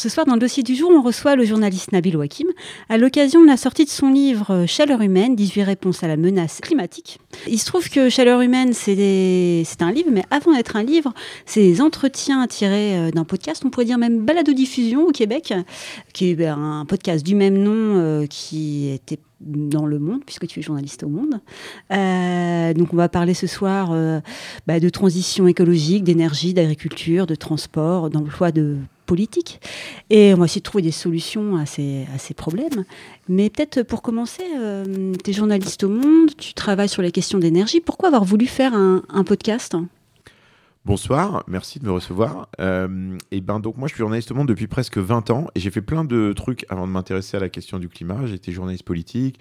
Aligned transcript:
Ce 0.00 0.08
soir, 0.08 0.24
dans 0.24 0.32
le 0.32 0.40
dossier 0.40 0.62
du 0.62 0.74
jour, 0.74 0.90
on 0.90 1.02
reçoit 1.02 1.36
le 1.36 1.44
journaliste 1.44 1.92
Nabil 1.92 2.16
Wakim 2.16 2.46
à 2.88 2.96
l'occasion 2.96 3.42
de 3.42 3.46
la 3.46 3.58
sortie 3.58 3.84
de 3.84 3.90
son 3.90 4.08
livre 4.08 4.64
Chaleur 4.66 5.02
humaine, 5.02 5.36
18 5.36 5.62
réponses 5.62 6.02
à 6.02 6.08
la 6.08 6.16
menace 6.16 6.60
climatique. 6.62 7.18
Il 7.46 7.58
se 7.58 7.66
trouve 7.66 7.86
que 7.90 8.08
Chaleur 8.08 8.40
humaine, 8.40 8.72
c'est 8.72 8.96
un 9.80 9.92
livre, 9.92 10.08
mais 10.10 10.22
avant 10.30 10.54
d'être 10.54 10.76
un 10.76 10.84
livre, 10.84 11.12
c'est 11.44 11.60
des 11.60 11.82
entretiens 11.82 12.46
tirés 12.46 12.96
euh, 12.96 13.10
d'un 13.10 13.24
podcast, 13.24 13.62
on 13.66 13.68
pourrait 13.68 13.84
dire 13.84 13.98
même 13.98 14.24
balado-diffusion 14.24 15.06
au 15.06 15.12
Québec, 15.12 15.52
qui 16.14 16.30
est 16.30 16.34
ben, 16.34 16.58
un 16.58 16.86
podcast 16.86 17.22
du 17.22 17.34
même 17.34 17.58
nom 17.58 17.98
euh, 17.98 18.26
qui 18.26 18.88
était 18.88 19.18
dans 19.42 19.84
le 19.84 19.98
monde, 19.98 20.22
puisque 20.24 20.46
tu 20.46 20.60
es 20.60 20.62
journaliste 20.62 21.02
au 21.02 21.10
monde. 21.10 21.42
Euh, 21.92 22.72
donc 22.72 22.94
on 22.94 22.96
va 22.96 23.10
parler 23.10 23.34
ce 23.34 23.46
soir 23.46 23.94
bah, 24.66 24.80
de 24.80 24.88
transition 24.88 25.46
écologique, 25.46 26.04
d'énergie, 26.04 26.54
d'agriculture, 26.54 27.26
de 27.26 27.34
transport, 27.34 28.08
d'emploi 28.08 28.50
de 28.50 28.78
Et 30.10 30.34
on 30.34 30.38
va 30.38 30.44
essayer 30.44 30.60
de 30.60 30.64
trouver 30.64 30.82
des 30.82 30.90
solutions 30.90 31.56
à 31.56 31.66
ces, 31.66 32.06
problèmes. 32.36 32.84
Mais 33.28 33.50
peut-être 33.50 33.82
pour 33.82 34.02
commencer, 34.02 34.44
euh, 34.56 35.14
tu 35.24 35.30
es 35.30 35.32
journaliste 35.32 35.84
au 35.84 35.88
Monde, 35.88 36.30
tu 36.36 36.54
travailles 36.54 36.88
sur 36.88 37.02
les 37.02 37.12
questions 37.12 37.38
d'énergie. 37.38 37.80
Pourquoi 37.80 38.08
avoir 38.08 38.24
voulu 38.24 38.46
faire 38.46 38.74
un, 38.74 39.24
podcast? 39.24 39.76
Bonsoir, 40.84 41.44
merci 41.46 41.78
de 41.78 41.84
me 41.84 41.92
recevoir. 41.92 42.48
Euh, 42.60 43.18
et 43.30 43.40
ben 43.40 43.60
donc 43.60 43.76
moi 43.76 43.86
je 43.86 43.94
suis 43.94 43.98
journaliste 43.98 44.30
au 44.30 44.34
Monde 44.34 44.48
depuis 44.48 44.66
presque 44.66 44.96
20 44.96 45.30
ans 45.30 45.48
et 45.54 45.60
j'ai 45.60 45.70
fait 45.70 45.82
plein 45.82 46.04
de 46.04 46.32
trucs 46.32 46.64
avant 46.70 46.86
de 46.86 46.92
m'intéresser 46.92 47.36
à 47.36 47.40
la 47.40 47.50
question 47.50 47.78
du 47.78 47.88
climat. 47.88 48.24
J'étais 48.24 48.50
journaliste 48.50 48.84
politique, 48.84 49.38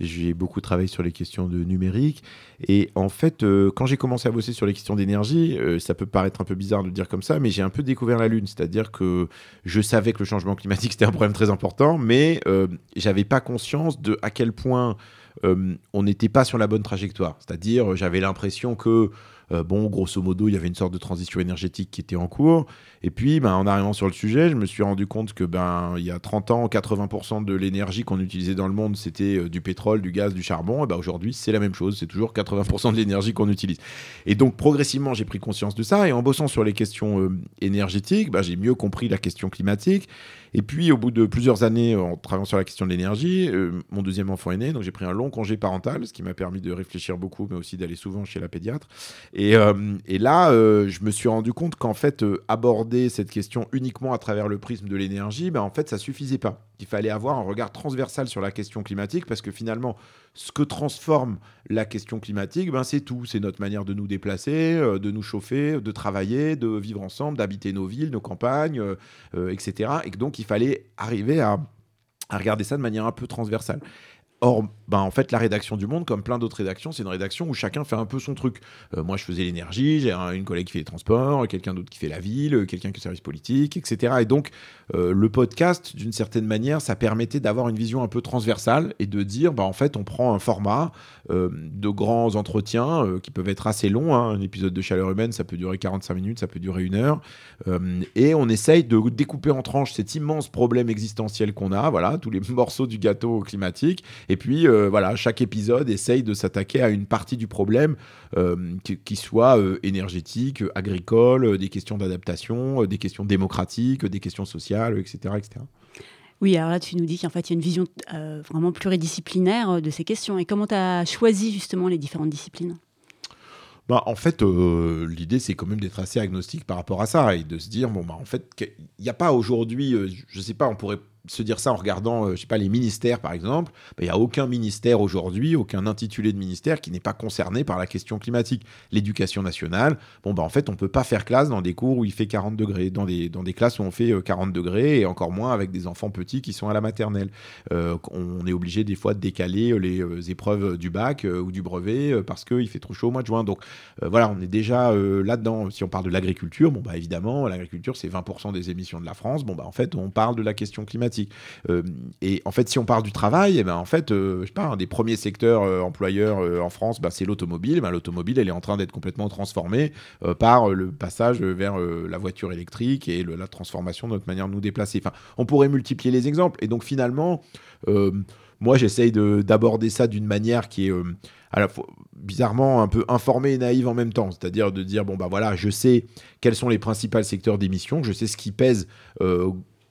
j'ai 0.00 0.34
beaucoup 0.34 0.60
travaillé 0.60 0.88
sur 0.88 1.02
les 1.02 1.12
questions 1.12 1.46
de 1.46 1.62
numérique. 1.62 2.22
Et 2.66 2.90
en 2.94 3.08
fait, 3.08 3.42
euh, 3.42 3.70
quand 3.74 3.86
j'ai 3.86 3.96
commencé 3.96 4.28
à 4.28 4.32
bosser 4.32 4.52
sur 4.52 4.66
les 4.66 4.72
questions 4.72 4.96
d'énergie, 4.96 5.58
euh, 5.58 5.78
ça 5.78 5.94
peut 5.94 6.06
paraître 6.06 6.40
un 6.40 6.44
peu 6.44 6.54
bizarre 6.54 6.82
de 6.82 6.88
le 6.88 6.92
dire 6.92 7.08
comme 7.08 7.22
ça, 7.22 7.38
mais 7.38 7.50
j'ai 7.50 7.62
un 7.62 7.70
peu 7.70 7.82
découvert 7.82 8.18
la 8.18 8.28
Lune. 8.28 8.46
C'est-à-dire 8.46 8.90
que 8.90 9.28
je 9.64 9.80
savais 9.80 10.12
que 10.12 10.18
le 10.20 10.24
changement 10.24 10.54
climatique, 10.54 10.92
c'était 10.92 11.04
un 11.04 11.12
problème 11.12 11.32
très 11.32 11.50
important, 11.50 11.98
mais 11.98 12.40
euh, 12.48 12.66
j'avais 12.96 13.24
pas 13.24 13.40
conscience 13.40 14.00
de 14.00 14.18
à 14.22 14.30
quel 14.30 14.52
point 14.52 14.96
on 15.94 16.02
n'était 16.02 16.28
pas 16.28 16.44
sur 16.44 16.58
la 16.58 16.66
bonne 16.66 16.82
trajectoire. 16.82 17.38
C'est-à-dire, 17.38 17.96
j'avais 17.96 18.20
l'impression 18.20 18.74
que 18.74 19.10
euh, 19.52 19.62
bon, 19.62 19.86
grosso 19.88 20.22
modo, 20.22 20.48
il 20.48 20.54
y 20.54 20.56
avait 20.56 20.68
une 20.68 20.74
sorte 20.74 20.92
de 20.92 20.98
transition 20.98 21.40
énergétique 21.40 21.90
qui 21.90 22.00
était 22.00 22.16
en 22.16 22.28
cours. 22.28 22.66
Et 23.02 23.10
puis, 23.10 23.40
ben, 23.40 23.54
en 23.54 23.66
arrivant 23.66 23.92
sur 23.92 24.06
le 24.06 24.12
sujet, 24.12 24.50
je 24.50 24.54
me 24.54 24.66
suis 24.66 24.82
rendu 24.82 25.06
compte 25.06 25.32
que 25.32 25.44
ben, 25.44 25.94
il 25.96 26.04
y 26.04 26.10
a 26.10 26.18
30 26.18 26.50
ans, 26.50 26.66
80% 26.66 27.44
de 27.44 27.54
l'énergie 27.54 28.04
qu'on 28.04 28.20
utilisait 28.20 28.54
dans 28.54 28.68
le 28.68 28.74
monde, 28.74 28.96
c'était 28.96 29.38
euh, 29.38 29.48
du 29.48 29.60
pétrole, 29.60 30.02
du 30.02 30.12
gaz, 30.12 30.34
du 30.34 30.42
charbon. 30.42 30.84
Et 30.84 30.86
ben, 30.86 30.96
aujourd'hui, 30.96 31.32
c'est 31.32 31.52
la 31.52 31.60
même 31.60 31.74
chose. 31.74 31.96
C'est 31.98 32.06
toujours 32.06 32.32
80% 32.32 32.92
de 32.92 32.96
l'énergie 32.96 33.32
qu'on 33.32 33.48
utilise. 33.48 33.78
Et 34.26 34.34
donc, 34.34 34.56
progressivement, 34.56 35.14
j'ai 35.14 35.24
pris 35.24 35.38
conscience 35.38 35.74
de 35.74 35.82
ça. 35.82 36.08
Et 36.08 36.12
en 36.12 36.22
bossant 36.22 36.48
sur 36.48 36.64
les 36.64 36.72
questions 36.72 37.20
euh, 37.20 37.38
énergétiques, 37.60 38.28
j'ai 38.42 38.56
mieux 38.56 38.74
compris 38.74 39.08
la 39.08 39.18
question 39.18 39.48
climatique. 39.48 40.08
Et 40.54 40.62
puis, 40.62 40.92
au 40.92 40.96
bout 40.96 41.10
de 41.10 41.26
plusieurs 41.26 41.62
années 41.62 41.96
en 41.96 42.16
travaillant 42.16 42.44
sur 42.44 42.56
la 42.56 42.64
question 42.64 42.86
de 42.86 42.90
l'énergie, 42.90 43.50
mon 43.90 44.02
deuxième 44.02 44.30
enfant 44.30 44.50
est 44.50 44.56
né, 44.56 44.72
donc 44.72 44.82
j'ai 44.82 44.90
pris 44.90 45.04
un 45.04 45.12
long 45.12 45.30
congé 45.30 45.56
parental, 45.56 46.06
ce 46.06 46.12
qui 46.12 46.22
m'a 46.22 46.34
permis 46.34 46.60
de 46.60 46.72
réfléchir 46.72 47.16
beaucoup, 47.16 47.46
mais 47.50 47.56
aussi 47.56 47.76
d'aller 47.76 47.96
souvent 47.96 48.24
chez 48.24 48.40
la 48.40 48.48
pédiatre. 48.48 48.88
Euh, 49.38 49.98
et, 50.06 50.18
là, 50.18 50.50
euh, 50.50 50.88
je 50.88 51.02
me 51.02 51.10
suis 51.10 51.28
rendu 51.28 51.52
compte 51.52 51.76
qu'en 51.76 51.94
fait, 51.94 52.22
euh, 52.22 52.42
aborder 52.48 53.08
cette 53.08 53.30
question 53.30 53.66
uniquement 53.72 54.12
à 54.12 54.18
travers 54.18 54.48
le 54.48 54.58
prisme 54.58 54.88
de 54.88 54.96
l'énergie, 54.96 55.50
ben, 55.50 55.60
en 55.60 55.70
fait, 55.70 55.88
ça 55.88 55.98
suffisait 55.98 56.38
pas. 56.38 56.69
Il 56.80 56.86
fallait 56.86 57.10
avoir 57.10 57.38
un 57.38 57.42
regard 57.42 57.72
transversal 57.72 58.28
sur 58.28 58.40
la 58.40 58.50
question 58.50 58.82
climatique 58.82 59.26
parce 59.26 59.42
que 59.42 59.50
finalement, 59.50 59.96
ce 60.34 60.52
que 60.52 60.62
transforme 60.62 61.38
la 61.68 61.84
question 61.84 62.20
climatique, 62.20 62.70
ben, 62.70 62.84
c'est 62.84 63.00
tout. 63.00 63.24
C'est 63.24 63.40
notre 63.40 63.60
manière 63.60 63.84
de 63.84 63.94
nous 63.94 64.06
déplacer, 64.06 64.74
de 64.74 65.10
nous 65.10 65.22
chauffer, 65.22 65.80
de 65.80 65.92
travailler, 65.92 66.56
de 66.56 66.68
vivre 66.68 67.02
ensemble, 67.02 67.38
d'habiter 67.38 67.72
nos 67.72 67.86
villes, 67.86 68.10
nos 68.10 68.20
campagnes, 68.20 68.82
etc. 69.34 69.90
Et 70.04 70.10
donc, 70.10 70.38
il 70.38 70.44
fallait 70.44 70.84
arriver 70.96 71.40
à 71.40 71.58
regarder 72.30 72.64
ça 72.64 72.76
de 72.76 72.82
manière 72.82 73.06
un 73.06 73.12
peu 73.12 73.26
transversale. 73.26 73.80
Or, 74.42 74.64
ben, 74.88 74.98
en 74.98 75.10
fait, 75.10 75.32
la 75.32 75.38
rédaction 75.38 75.76
du 75.76 75.86
Monde, 75.86 76.06
comme 76.06 76.22
plein 76.22 76.38
d'autres 76.38 76.56
rédactions, 76.56 76.92
c'est 76.92 77.02
une 77.02 77.08
rédaction 77.08 77.48
où 77.48 77.54
chacun 77.54 77.84
fait 77.84 77.94
un 77.94 78.06
peu 78.06 78.18
son 78.18 78.34
truc. 78.34 78.60
Euh, 78.96 79.04
moi, 79.04 79.16
je 79.16 79.24
faisais 79.24 79.44
l'énergie, 79.44 80.00
j'ai 80.00 80.12
une 80.12 80.44
collègue 80.44 80.66
qui 80.66 80.72
fait 80.72 80.78
les 80.78 80.84
transports, 80.84 81.46
quelqu'un 81.46 81.74
d'autre 81.74 81.90
qui 81.90 81.98
fait 81.98 82.08
la 82.08 82.20
ville, 82.20 82.66
quelqu'un 82.66 82.90
qui 82.90 82.94
fait 82.94 82.98
le 82.98 83.02
service 83.02 83.20
politique, 83.20 83.76
etc. 83.76 84.14
Et 84.20 84.24
donc, 84.24 84.50
euh, 84.94 85.12
le 85.12 85.28
podcast, 85.28 85.94
d'une 85.94 86.12
certaine 86.12 86.46
manière, 86.46 86.80
ça 86.80 86.96
permettait 86.96 87.38
d'avoir 87.38 87.68
une 87.68 87.76
vision 87.76 88.02
un 88.02 88.08
peu 88.08 88.22
transversale 88.22 88.94
et 88.98 89.06
de 89.06 89.22
dire, 89.22 89.52
ben, 89.52 89.62
en 89.62 89.74
fait, 89.74 89.96
on 89.98 90.04
prend 90.04 90.34
un 90.34 90.38
format 90.38 90.90
euh, 91.30 91.50
de 91.52 91.88
grands 91.90 92.34
entretiens 92.34 93.06
qui 93.22 93.30
peuvent 93.30 93.48
être 93.48 93.66
assez 93.66 93.90
longs. 93.90 94.14
Hein. 94.14 94.30
Un 94.30 94.40
épisode 94.40 94.72
de 94.72 94.80
Chaleur 94.80 95.10
Humaine, 95.10 95.32
ça 95.32 95.44
peut 95.44 95.58
durer 95.58 95.76
45 95.76 96.14
minutes, 96.14 96.38
ça 96.40 96.46
peut 96.46 96.60
durer 96.60 96.82
une 96.82 96.94
heure. 96.94 97.20
et 98.16 98.34
on 98.34 98.48
essaye 98.48 98.84
de 98.84 98.98
découper 99.10 99.50
en 99.50 99.62
tranches 99.62 99.92
cet 99.92 100.14
immense 100.14 100.48
problème 100.48 100.88
existentiel 100.88 101.52
qu'on 101.52 101.72
a, 101.72 101.90
voilà, 101.90 102.18
tous 102.18 102.30
les 102.30 102.40
morceaux 102.48 102.86
du 102.86 102.98
gâteau 102.98 103.40
climatique 103.40 104.02
et 104.30 104.36
puis, 104.36 104.68
euh, 104.68 104.88
voilà, 104.88 105.16
chaque 105.16 105.40
épisode 105.40 105.90
essaye 105.90 106.22
de 106.22 106.34
s'attaquer 106.34 106.82
à 106.82 106.88
une 106.88 107.04
partie 107.04 107.36
du 107.36 107.48
problème, 107.48 107.96
euh, 108.36 108.76
qui, 109.04 109.16
soit 109.16 109.58
euh, 109.58 109.80
énergétique, 109.82 110.62
agricole, 110.76 111.58
des 111.58 111.68
questions 111.68 111.98
d'adaptation, 111.98 112.84
des 112.84 112.98
questions 112.98 113.24
démocratiques, 113.24 114.06
des 114.06 114.20
questions 114.20 114.44
sociales, 114.44 115.00
etc. 115.00 115.34
etc. 115.36 115.64
Oui, 116.40 116.56
alors 116.56 116.70
là, 116.70 116.78
tu 116.78 116.94
nous 116.94 117.06
dis 117.06 117.18
qu'en 117.18 117.28
fait, 117.28 117.50
il 117.50 117.54
y 117.54 117.54
a 117.54 117.56
une 117.56 117.60
vision 117.60 117.86
vraiment 118.48 118.70
pluridisciplinaire 118.70 119.82
de 119.82 119.90
ces 119.90 120.04
questions. 120.04 120.38
Et 120.38 120.44
comment 120.44 120.68
tu 120.68 120.76
as 120.76 121.04
choisi 121.06 121.52
justement 121.52 121.88
les 121.88 121.98
différentes 121.98 122.30
disciplines? 122.30 122.76
Bah, 123.88 124.04
en 124.06 124.14
fait, 124.14 124.42
l'idée, 124.42 125.40
c'est 125.40 125.54
quand 125.54 125.66
même 125.66 125.80
d'être 125.80 125.98
assez 125.98 126.20
agnostique 126.20 126.64
par 126.64 126.76
rapport 126.76 127.02
à 127.02 127.06
ça 127.06 127.34
et 127.34 127.42
de 127.42 127.58
se 127.58 127.68
dire, 127.68 127.90
bon, 127.90 128.04
bah, 128.04 128.16
en 128.18 128.24
fait, 128.24 128.48
il 128.60 129.02
n'y 129.02 129.08
a 129.08 129.14
pas 129.14 129.32
aujourd'hui, 129.32 129.90
je 130.28 130.38
ne 130.38 130.42
sais 130.42 130.54
pas, 130.54 130.68
on 130.68 130.76
pourrait 130.76 131.00
se 131.30 131.42
dire 131.44 131.60
ça 131.60 131.72
en 131.72 131.76
regardant, 131.76 132.26
euh, 132.26 132.34
je 132.34 132.40
sais 132.40 132.46
pas, 132.46 132.58
les 132.58 132.68
ministères 132.68 133.20
par 133.20 133.32
exemple, 133.32 133.70
il 134.00 134.04
n'y 134.04 134.10
a 134.10 134.18
aucun 134.18 134.48
ministère 134.48 135.00
aujourd'hui, 135.00 135.54
aucun 135.54 135.86
intitulé 135.86 136.32
de 136.32 136.38
ministère 136.38 136.80
qui 136.80 136.90
n'est 136.90 136.98
pas 136.98 137.12
concerné 137.12 137.62
par 137.62 137.78
la 137.78 137.86
question 137.86 138.18
climatique. 138.18 138.64
L'éducation 138.90 139.42
nationale, 139.42 139.96
bon, 140.24 140.34
bah, 140.34 140.42
en 140.42 140.48
fait, 140.48 140.68
on 140.68 140.74
peut 140.74 140.88
pas 140.88 141.04
faire 141.04 141.24
classe 141.24 141.48
dans 141.48 141.62
des 141.62 141.74
cours 141.74 141.98
où 141.98 142.04
il 142.04 142.12
fait 142.12 142.26
40 142.26 142.56
degrés, 142.56 142.90
dans 142.90 143.04
des, 143.04 143.28
dans 143.28 143.44
des 143.44 143.52
classes 143.52 143.78
où 143.78 143.82
on 143.82 143.92
fait 143.92 144.12
40 144.24 144.48
euh, 144.48 144.52
degrés, 144.52 145.00
et 145.00 145.06
encore 145.06 145.30
moins 145.30 145.52
avec 145.52 145.70
des 145.70 145.86
enfants 145.86 146.10
petits 146.10 146.42
qui 146.42 146.52
sont 146.52 146.68
à 146.68 146.74
la 146.74 146.80
maternelle. 146.80 147.30
Euh, 147.72 147.96
on 148.10 148.44
est 148.46 148.52
obligé 148.52 148.82
des 148.82 148.96
fois 148.96 149.14
de 149.14 149.20
décaler 149.20 149.78
les 149.78 150.30
épreuves 150.30 150.76
du 150.78 150.90
bac 150.90 151.24
ou 151.24 151.52
du 151.52 151.62
brevet 151.62 152.22
parce 152.24 152.44
qu'il 152.44 152.68
fait 152.68 152.80
trop 152.80 152.92
chaud 152.92 153.08
au 153.08 153.10
mois 153.10 153.22
de 153.22 153.28
juin. 153.28 153.44
Donc 153.44 153.62
voilà, 154.02 154.28
on 154.28 154.40
est 154.40 154.48
déjà 154.48 154.92
là-dedans. 154.92 155.70
Si 155.70 155.84
on 155.84 155.88
parle 155.88 156.04
de 156.04 156.10
l'agriculture, 156.10 156.72
bon, 156.72 156.80
bah, 156.80 156.96
évidemment, 156.96 157.46
l'agriculture, 157.46 157.96
c'est 157.96 158.08
20% 158.08 158.52
des 158.52 158.70
émissions 158.70 159.00
de 159.00 159.06
la 159.06 159.14
France. 159.14 159.44
Bon, 159.44 159.54
bah, 159.54 159.64
en 159.66 159.72
fait, 159.72 159.94
on 159.94 160.10
parle 160.10 160.34
de 160.34 160.42
la 160.42 160.54
question 160.54 160.84
climatique 160.84 161.19
euh, 161.68 161.82
et 162.22 162.42
en 162.44 162.50
fait, 162.50 162.68
si 162.68 162.78
on 162.78 162.84
parle 162.84 163.02
du 163.02 163.12
travail, 163.12 163.58
eh 163.58 163.64
ben, 163.64 163.76
en 163.76 163.84
fait, 163.84 164.10
euh, 164.10 164.42
je 164.42 164.46
sais 164.46 164.52
pas, 164.52 164.66
un 164.66 164.76
des 164.76 164.86
premiers 164.86 165.16
secteurs 165.16 165.62
euh, 165.62 165.80
employeurs 165.80 166.38
en 166.62 166.70
France, 166.70 167.00
bah, 167.00 167.10
c'est 167.10 167.24
l'automobile. 167.24 167.80
Ben, 167.80 167.90
l'automobile, 167.90 168.38
elle 168.38 168.48
est 168.48 168.52
en 168.52 168.60
train 168.60 168.76
d'être 168.76 168.92
complètement 168.92 169.28
transformée 169.28 169.92
par 170.38 170.70
le 170.70 170.90
passage 170.90 171.40
vers 171.40 171.78
la 171.78 172.18
voiture 172.18 172.52
électrique 172.52 173.08
et 173.08 173.24
la 173.24 173.46
transformation 173.46 174.08
de 174.08 174.14
notre 174.14 174.26
manière 174.26 174.48
de 174.48 174.52
nous 174.52 174.60
déplacer. 174.60 175.00
Enfin, 175.04 175.14
on 175.38 175.46
pourrait 175.46 175.68
multiplier 175.68 176.10
les 176.10 176.28
exemples. 176.28 176.62
Et 176.62 176.68
donc, 176.68 176.84
finalement, 176.84 177.42
moi, 178.60 178.76
j'essaye 178.76 179.12
d'aborder 179.12 179.90
ça 179.90 180.06
d'une 180.06 180.26
manière 180.26 180.68
qui 180.68 180.88
est 180.88 180.92
à 181.52 181.60
la 181.60 181.68
fois, 181.68 181.86
bizarrement 182.14 182.82
un 182.82 182.88
peu 182.88 183.04
informée 183.08 183.52
et 183.52 183.58
naïve 183.58 183.88
en 183.88 183.94
même 183.94 184.12
temps. 184.12 184.30
C'est-à-dire 184.30 184.72
de 184.72 184.82
dire, 184.82 185.04
bon, 185.04 185.16
bah 185.16 185.26
voilà, 185.28 185.56
je 185.56 185.70
sais 185.70 186.06
quels 186.40 186.54
sont 186.54 186.68
les 186.68 186.78
principaux 186.78 187.22
secteurs 187.22 187.58
d'émissions, 187.58 188.02
je 188.02 188.12
sais 188.12 188.26
ce 188.26 188.36
qui 188.36 188.52
pèse 188.52 188.86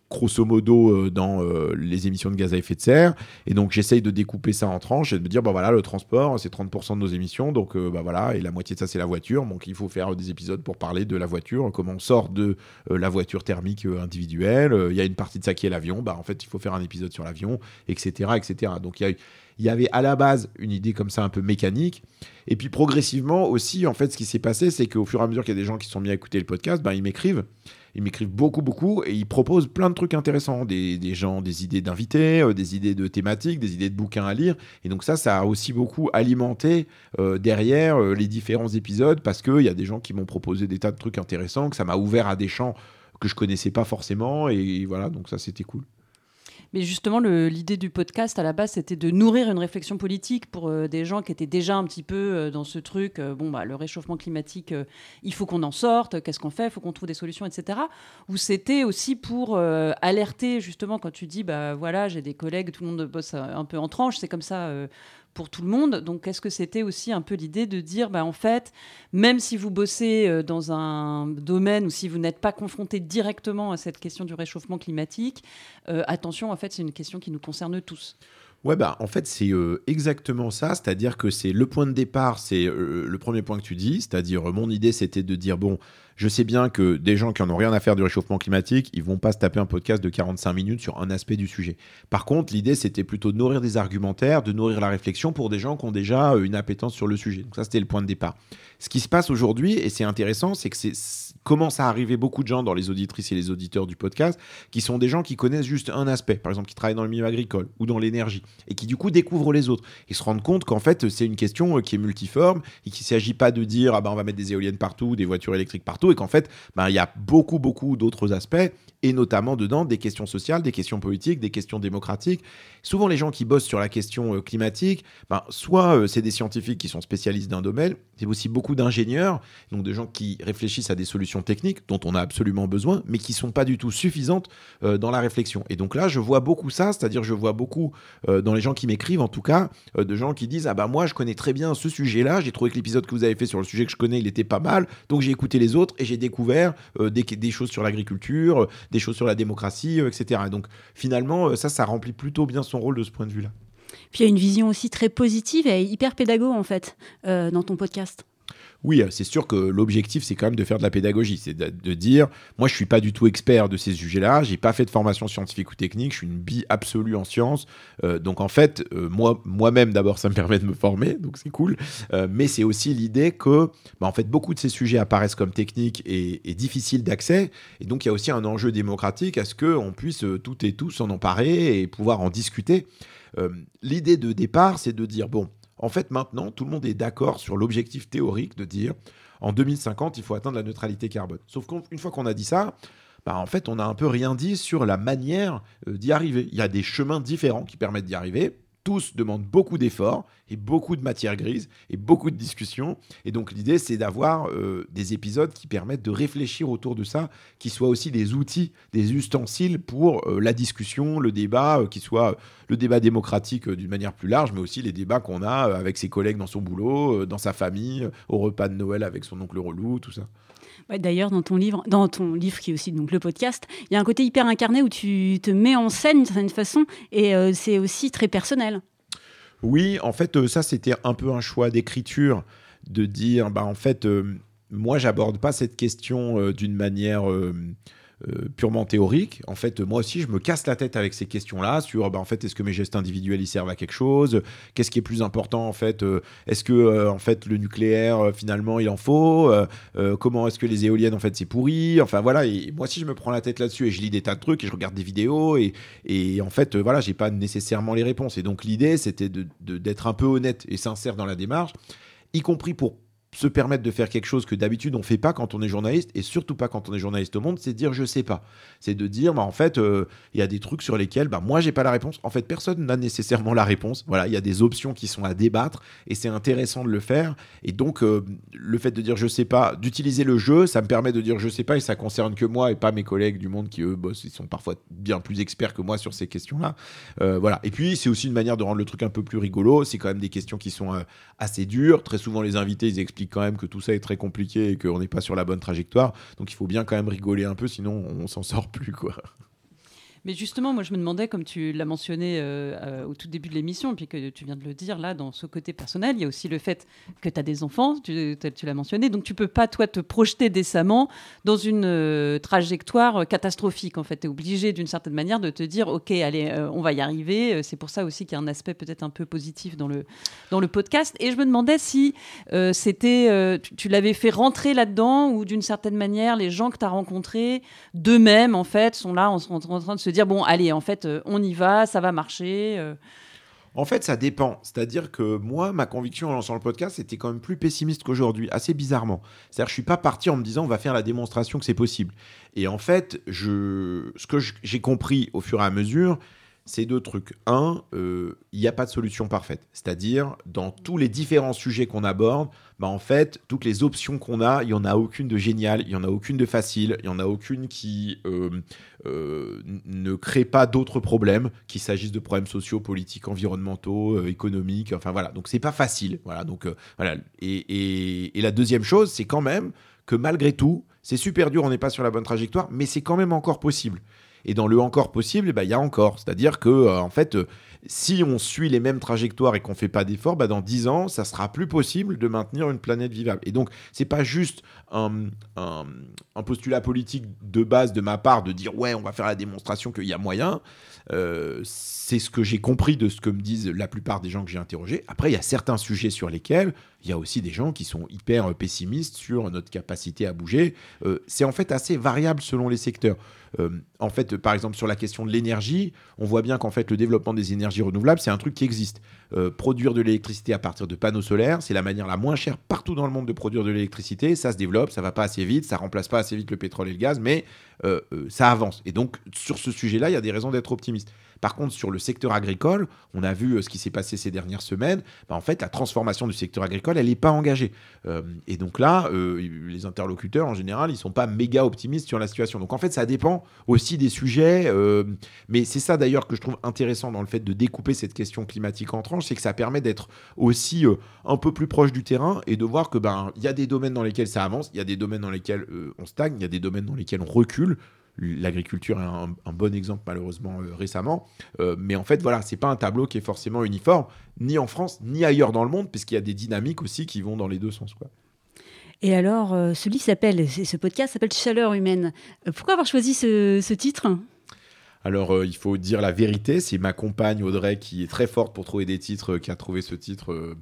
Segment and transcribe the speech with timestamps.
[0.10, 3.14] grosso modo euh, dans euh, les émissions de gaz à effet de serre.
[3.46, 5.82] Et donc j'essaye de découper ça en tranches et de me dire, bah voilà, le
[5.82, 8.88] transport, c'est 30% de nos émissions, donc euh, bah voilà, et la moitié de ça,
[8.88, 9.46] c'est la voiture.
[9.46, 12.58] Donc il faut faire des épisodes pour parler de la voiture, comment on sort de
[12.90, 14.76] la voiture thermique individuelle.
[14.90, 16.60] Il y a une partie de ça qui est l'avion, bah en fait, il faut
[16.60, 18.74] faire un épisode sur l'avion, etc., etc.
[18.82, 19.16] Donc il
[19.60, 22.04] y avait à la base une idée comme ça un peu mécanique.
[22.48, 25.28] Et puis progressivement aussi, en fait, ce qui s'est passé, c'est qu'au fur et à
[25.28, 27.04] mesure qu'il y a des gens qui sont mis à écouter le podcast, ben, ils
[27.04, 27.44] m'écrivent.
[27.96, 30.66] Ils m'écrivent beaucoup, beaucoup, et ils proposent plein de trucs intéressants.
[30.66, 34.26] Des, des gens, des idées d'invités, euh, des idées de thématiques, des idées de bouquins
[34.26, 34.56] à lire.
[34.84, 36.88] Et donc ça, ça a aussi beaucoup alimenté
[37.20, 40.68] euh, derrière euh, les différents épisodes, parce qu'il y a des gens qui m'ont proposé
[40.68, 42.76] des tas de trucs intéressants, que ça m'a ouvert à des champs
[43.20, 44.50] que je connaissais pas forcément.
[44.50, 45.84] Et voilà, donc ça, c'était cool.
[46.74, 50.70] Mais justement, l'idée du podcast à la base, c'était de nourrir une réflexion politique pour
[50.70, 53.18] euh, des gens qui étaient déjà un petit peu euh, dans ce truc.
[53.18, 54.74] Euh, bon, bah, le réchauffement climatique,
[55.24, 56.22] il faut qu'on en sorte.
[56.22, 57.80] Qu'est-ce qu'on fait Il faut qu'on trouve des solutions, etc.
[58.28, 62.84] Ou c'était aussi pour alerter justement quand tu dis, bah voilà, j'ai des collègues, tout
[62.84, 64.18] le monde bosse un peu en tranche.
[64.18, 64.72] C'est comme ça
[65.40, 66.02] pour tout le monde.
[66.02, 68.74] Donc, est-ce que c'était aussi un peu l'idée de dire, bah, en fait,
[69.14, 73.72] même si vous bossez euh, dans un domaine ou si vous n'êtes pas confronté directement
[73.72, 75.46] à cette question du réchauffement climatique,
[75.88, 78.18] euh, attention, en fait, c'est une question qui nous concerne tous.
[78.66, 80.76] Ouais, bah, en fait, c'est euh, exactement ça.
[80.76, 84.02] C'est-à-dire que c'est le point de départ, c'est le premier point que tu dis.
[84.02, 85.80] C'est-à-dire, mon idée, c'était de dire, bon,
[86.20, 88.90] je sais bien que des gens qui en ont rien à faire du réchauffement climatique,
[88.92, 91.78] ils vont pas se taper un podcast de 45 minutes sur un aspect du sujet.
[92.10, 95.60] Par contre, l'idée, c'était plutôt de nourrir des argumentaires, de nourrir la réflexion pour des
[95.60, 97.44] gens qui ont déjà euh, une appétence sur le sujet.
[97.44, 98.36] Donc ça, c'était le point de départ.
[98.80, 100.94] Ce qui se passe aujourd'hui, et c'est intéressant, c'est que c'est
[101.44, 104.40] commence à arriver beaucoup de gens dans les auditrices et les auditeurs du podcast
[104.72, 107.10] qui sont des gens qui connaissent juste un aspect, par exemple qui travaillent dans le
[107.10, 109.84] milieu agricole ou dans l'énergie, et qui du coup découvrent les autres.
[110.10, 113.04] Ils se rendent compte qu'en fait c'est une question euh, qui est multiforme et qu'il
[113.04, 115.56] ne s'agit pas de dire ah ben on va mettre des éoliennes partout, des voitures
[115.56, 118.72] électriques partout, et qu'en fait ben, il y a beaucoup beaucoup d'autres aspects,
[119.04, 122.42] et notamment dedans des questions sociales, des questions politiques, des questions démocratiques.
[122.84, 126.32] Souvent les gens qui bossent sur la question euh, climatique, ben, soit euh, c'est des
[126.32, 129.42] scientifiques qui sont spécialistes d'un domaine, c'est aussi beaucoup d'ingénieurs,
[129.72, 133.18] donc de gens qui réfléchissent à des solutions techniques dont on a absolument besoin, mais
[133.18, 134.50] qui sont pas du tout suffisantes
[134.84, 135.64] euh, dans la réflexion.
[135.70, 137.94] Et donc là, je vois beaucoup ça, c'est-à-dire je vois beaucoup
[138.28, 141.06] dans les gens qui m'écrivent, en tout cas, de gens qui disent ah bah moi
[141.06, 143.60] je connais très bien ce sujet-là, j'ai trouvé que l'épisode que vous avez fait sur
[143.60, 146.06] le sujet que je connais, il était pas mal, donc j'ai écouté les autres et
[146.06, 150.42] j'ai découvert des, des, choses sur l'agriculture, des choses sur la démocratie, etc.
[150.48, 153.52] Et donc finalement, ça, ça remplit plutôt bien son rôle de ce point de vue-là.
[154.12, 157.64] Puis il y a une vision aussi très positive et hyper pédago en fait dans
[157.64, 158.26] ton podcast.
[158.84, 161.38] Oui, c'est sûr que l'objectif, c'est quand même de faire de la pédagogie.
[161.38, 164.44] C'est de, dire, moi, je suis pas du tout expert de ces sujets-là.
[164.44, 166.14] J'ai pas fait de formation scientifique ou technique.
[166.14, 167.66] Je suis une bille absolue en sciences.
[168.06, 171.16] Euh, donc, en fait, euh, moi, moi-même, d'abord, ça me permet de me former.
[171.16, 171.76] Donc, c'est cool.
[172.14, 175.52] Euh, mais c'est aussi l'idée que, bah, en fait, beaucoup de ces sujets apparaissent comme
[175.52, 177.52] techniques et, difficiles d'accès.
[177.80, 180.74] Et donc, il y a aussi un enjeu démocratique à ce qu'on puisse toutes et
[180.74, 182.86] tous en emparer et pouvoir en discuter.
[183.82, 185.50] l'idée de départ, c'est de dire, bon,
[185.80, 188.94] en fait, maintenant, tout le monde est d'accord sur l'objectif théorique de dire
[189.42, 191.40] en 2050, il faut atteindre la neutralité carbone.
[191.48, 192.76] Sauf qu'une fois qu'on a dit ça,
[193.26, 196.48] bah, en fait, on n'a un peu rien dit sur la manière euh, d'y arriver.
[196.52, 200.56] Il y a des chemins différents qui permettent d'y arriver tous demandent beaucoup d'efforts et
[200.56, 202.98] beaucoup de matière grise et beaucoup de discussions.
[203.24, 207.30] Et donc l'idée, c'est d'avoir euh, des épisodes qui permettent de réfléchir autour de ça,
[207.60, 212.00] qui soient aussi des outils, des ustensiles pour euh, la discussion, le débat, euh, qui
[212.00, 212.36] soit
[212.68, 216.10] le débat démocratique d'une manière plus large, mais aussi les débats qu'on a avec ses
[216.10, 220.00] collègues dans son boulot, dans sa famille, au repas de Noël avec son oncle relou,
[220.00, 220.28] tout ça.
[220.98, 223.98] D'ailleurs, dans ton livre, dans ton livre qui est aussi donc le podcast, il y
[223.98, 227.36] a un côté hyper incarné où tu te mets en scène d'une certaine façon, et
[227.36, 228.82] euh, c'est aussi très personnel.
[229.62, 232.44] Oui, en fait, euh, ça c'était un peu un choix d'écriture
[232.90, 234.40] de dire, bah en fait, euh,
[234.72, 237.24] moi j'aborde pas cette question d'une manière
[238.28, 239.42] euh, purement théorique.
[239.48, 242.26] En fait, moi aussi, je me casse la tête avec ces questions-là sur, bah, en
[242.26, 244.42] fait, est-ce que mes gestes individuels ils servent à quelque chose?
[244.74, 248.32] Qu'est-ce qui est plus important en fait euh, Est-ce que euh, en fait le nucléaire
[248.36, 249.52] finalement il en faut?
[250.20, 252.02] Comment est-ce que les éoliennes en fait c'est pourri?
[252.02, 252.44] Enfin voilà.
[252.74, 254.64] Moi aussi, je me prends la tête là-dessus et je lis des tas de trucs
[254.64, 255.74] et je regarde des vidéos et,
[256.06, 258.38] et en fait voilà, j'ai pas nécessairement les réponses.
[258.38, 261.74] Et donc l'idée, c'était d'être de, d'être un peu honnête et sincère dans la démarche,
[262.34, 262.98] y compris pour
[263.36, 266.10] se permettre de faire quelque chose que d'habitude on fait pas quand on est journaliste
[266.16, 268.44] et surtout pas quand on est journaliste au monde, c'est de dire je sais pas.
[268.80, 271.40] C'est de dire bah en fait euh, il y a des trucs sur lesquels bah
[271.40, 272.20] moi j'ai pas la réponse.
[272.24, 274.04] En fait personne n'a nécessairement la réponse.
[274.08, 277.00] Voilà, il y a des options qui sont à débattre et c'est intéressant de le
[277.00, 280.82] faire et donc euh, le fait de dire je sais pas, d'utiliser le jeu, ça
[280.82, 283.04] me permet de dire je sais pas et ça concerne que moi et pas mes
[283.04, 286.16] collègues du monde qui eux bossent, ils sont parfois bien plus experts que moi sur
[286.16, 286.76] ces questions-là.
[287.22, 287.60] Euh, voilà.
[287.64, 290.00] Et puis c'est aussi une manière de rendre le truc un peu plus rigolo, c'est
[290.00, 290.90] quand même des questions qui sont
[291.38, 294.18] assez dures, très souvent les invités ils expliquent quand même que tout ça est très
[294.18, 296.14] compliqué et qu'on n'est pas sur la bonne trajectoire.
[296.38, 299.16] Donc il faut bien quand même rigoler un peu, sinon on s'en sort plus, quoi.
[300.26, 303.50] Mais justement, moi, je me demandais, comme tu l'as mentionné euh, euh, au tout début
[303.50, 306.22] de l'émission, puis que tu viens de le dire là, dans ce côté personnel, il
[306.22, 306.88] y a aussi le fait
[307.22, 310.00] que tu as des enfants, tu, tu l'as mentionné, donc tu peux pas, toi, te
[310.00, 311.10] projeter décemment
[311.46, 313.98] dans une euh, trajectoire catastrophique.
[313.98, 316.92] En fait, tu es obligé, d'une certaine manière, de te dire, OK, allez, on va
[316.94, 317.64] y arriver.
[317.64, 320.06] C'est pour ça aussi qu'il y a un aspect peut-être un peu positif dans le,
[320.52, 321.16] dans le podcast.
[321.20, 322.14] Et je me demandais si
[322.74, 326.90] c'était, tu, l'avais fait rentrer là-dedans, ou d'une certaine manière, les gens que tu as
[326.90, 327.62] rencontrés,
[327.94, 331.06] d'eux-mêmes, en fait, sont là en, en train de se dire bon, allez, en fait,
[331.06, 332.76] euh, on y va, ça va marcher.
[332.78, 332.96] Euh.
[333.76, 334.60] En fait, ça dépend.
[334.64, 338.50] C'est-à-dire que moi, ma conviction en lançant le podcast, c'était quand même plus pessimiste qu'aujourd'hui,
[338.52, 339.22] assez bizarrement.
[339.52, 341.74] C'est-à-dire je suis pas parti en me disant on va faire la démonstration que c'est
[341.74, 342.14] possible.
[342.56, 344.12] Et en fait, je...
[344.16, 346.18] ce que j'ai compris au fur et à mesure,
[346.70, 347.34] c'est deux trucs.
[347.48, 349.68] Un, euh, il n'y a pas de solution parfaite.
[349.74, 354.40] C'est-à-dire, dans tous les différents sujets qu'on aborde, bah en fait, toutes les options qu'on
[354.40, 356.98] a, il n'y en a aucune de géniale, il n'y en a aucune de facile,
[357.00, 358.62] il n'y en a aucune qui euh,
[359.08, 365.12] euh, ne crée pas d'autres problèmes, qu'il s'agisse de problèmes sociaux, politiques, environnementaux, économiques, enfin
[365.12, 365.30] voilà.
[365.32, 366.20] Donc, c'est pas facile.
[366.24, 366.44] Voilà.
[366.44, 367.18] Donc, voilà.
[367.40, 369.72] Et, et la deuxième chose, c'est quand même
[370.06, 373.02] que malgré tout, c'est super dur, on n'est pas sur la bonne trajectoire, mais c'est
[373.02, 374.02] quand même encore possible.
[374.46, 376.20] Et dans le encore possible, eh ben, il y a encore.
[376.20, 377.48] C'est-à-dire que, euh, en fait, euh,
[377.88, 380.88] si on suit les mêmes trajectoires et qu'on ne fait pas d'efforts, bah, dans 10
[380.88, 383.42] ans, ça sera plus possible de maintenir une planète vivable.
[383.44, 385.30] Et donc, c'est pas juste un,
[386.46, 389.92] postulat politique de base de ma part de dire ouais, on va faire la démonstration
[389.92, 390.62] qu'il y a moyen.
[391.12, 394.44] Euh, c'est ce que j'ai compris de ce que me disent la plupart des gens
[394.44, 395.04] que j'ai interrogés.
[395.08, 397.86] Après, il y a certains sujets sur lesquels il y a aussi des gens qui
[397.86, 400.74] sont hyper pessimistes sur notre capacité à bouger.
[401.28, 403.16] c'est en fait assez variable selon les secteurs.
[403.60, 406.92] Euh, en fait, par exemple, sur la question de l'énergie, on voit bien qu'en fait,
[406.92, 409.02] le développement des énergies renouvelables, c'est un truc qui existe.
[409.34, 412.58] Euh, produire de l'électricité à partir de panneaux solaires, c'est la manière la moins chère
[412.58, 414.36] partout dans le monde de produire de l'électricité.
[414.36, 416.90] Ça se développe, ça va pas assez vite, ça remplace pas assez vite le pétrole
[416.90, 417.46] et le gaz, mais
[417.86, 418.82] euh, ça avance.
[418.86, 421.14] Et donc, sur ce sujet-là, il y a des raisons d'être optimiste.
[421.42, 424.62] Par contre, sur le secteur agricole, on a vu ce qui s'est passé ces dernières
[424.62, 425.02] semaines.
[425.28, 427.72] Bah, en fait, la transformation du secteur agricole, elle n'est pas engagée.
[428.48, 432.60] et donc là, les interlocuteurs, en général, ils sont pas méga optimistes sur la situation.
[432.60, 434.68] Donc en fait, ça dépend aussi des sujets.
[434.68, 435.04] Euh,
[435.48, 438.46] mais c'est ça d'ailleurs que je trouve intéressant dans le fait de découper cette question
[438.46, 442.04] climatique en tranches, c'est que ça permet d'être aussi euh, un peu plus proche du
[442.04, 444.70] terrain et de voir que ben il y a des domaines dans lesquels ça avance,
[444.74, 446.86] il y a des domaines dans lesquels euh, on stagne, il y a des domaines
[446.86, 447.78] dans lesquels on recule.
[448.22, 451.26] L'agriculture est un, bon exemple malheureusement récemment,
[451.78, 454.06] mais en fait voilà, c'est pas un tableau qui est forcément uniforme
[454.40, 457.22] ni en France ni ailleurs dans le monde, puisqu'il y a des dynamiques aussi qui
[457.22, 458.10] vont dans les deux sens quoi.
[459.02, 462.12] Et alors, euh, ce livre s'appelle, ce podcast s'appelle Chaleur humaine.
[462.48, 464.18] Euh, pourquoi avoir choisi ce, titre?
[465.06, 468.54] Alors, euh, il faut dire la vérité, c'est ma compagne Audrey qui est très forte
[468.54, 470.56] pour trouver des titres, qui a trouvé ce titre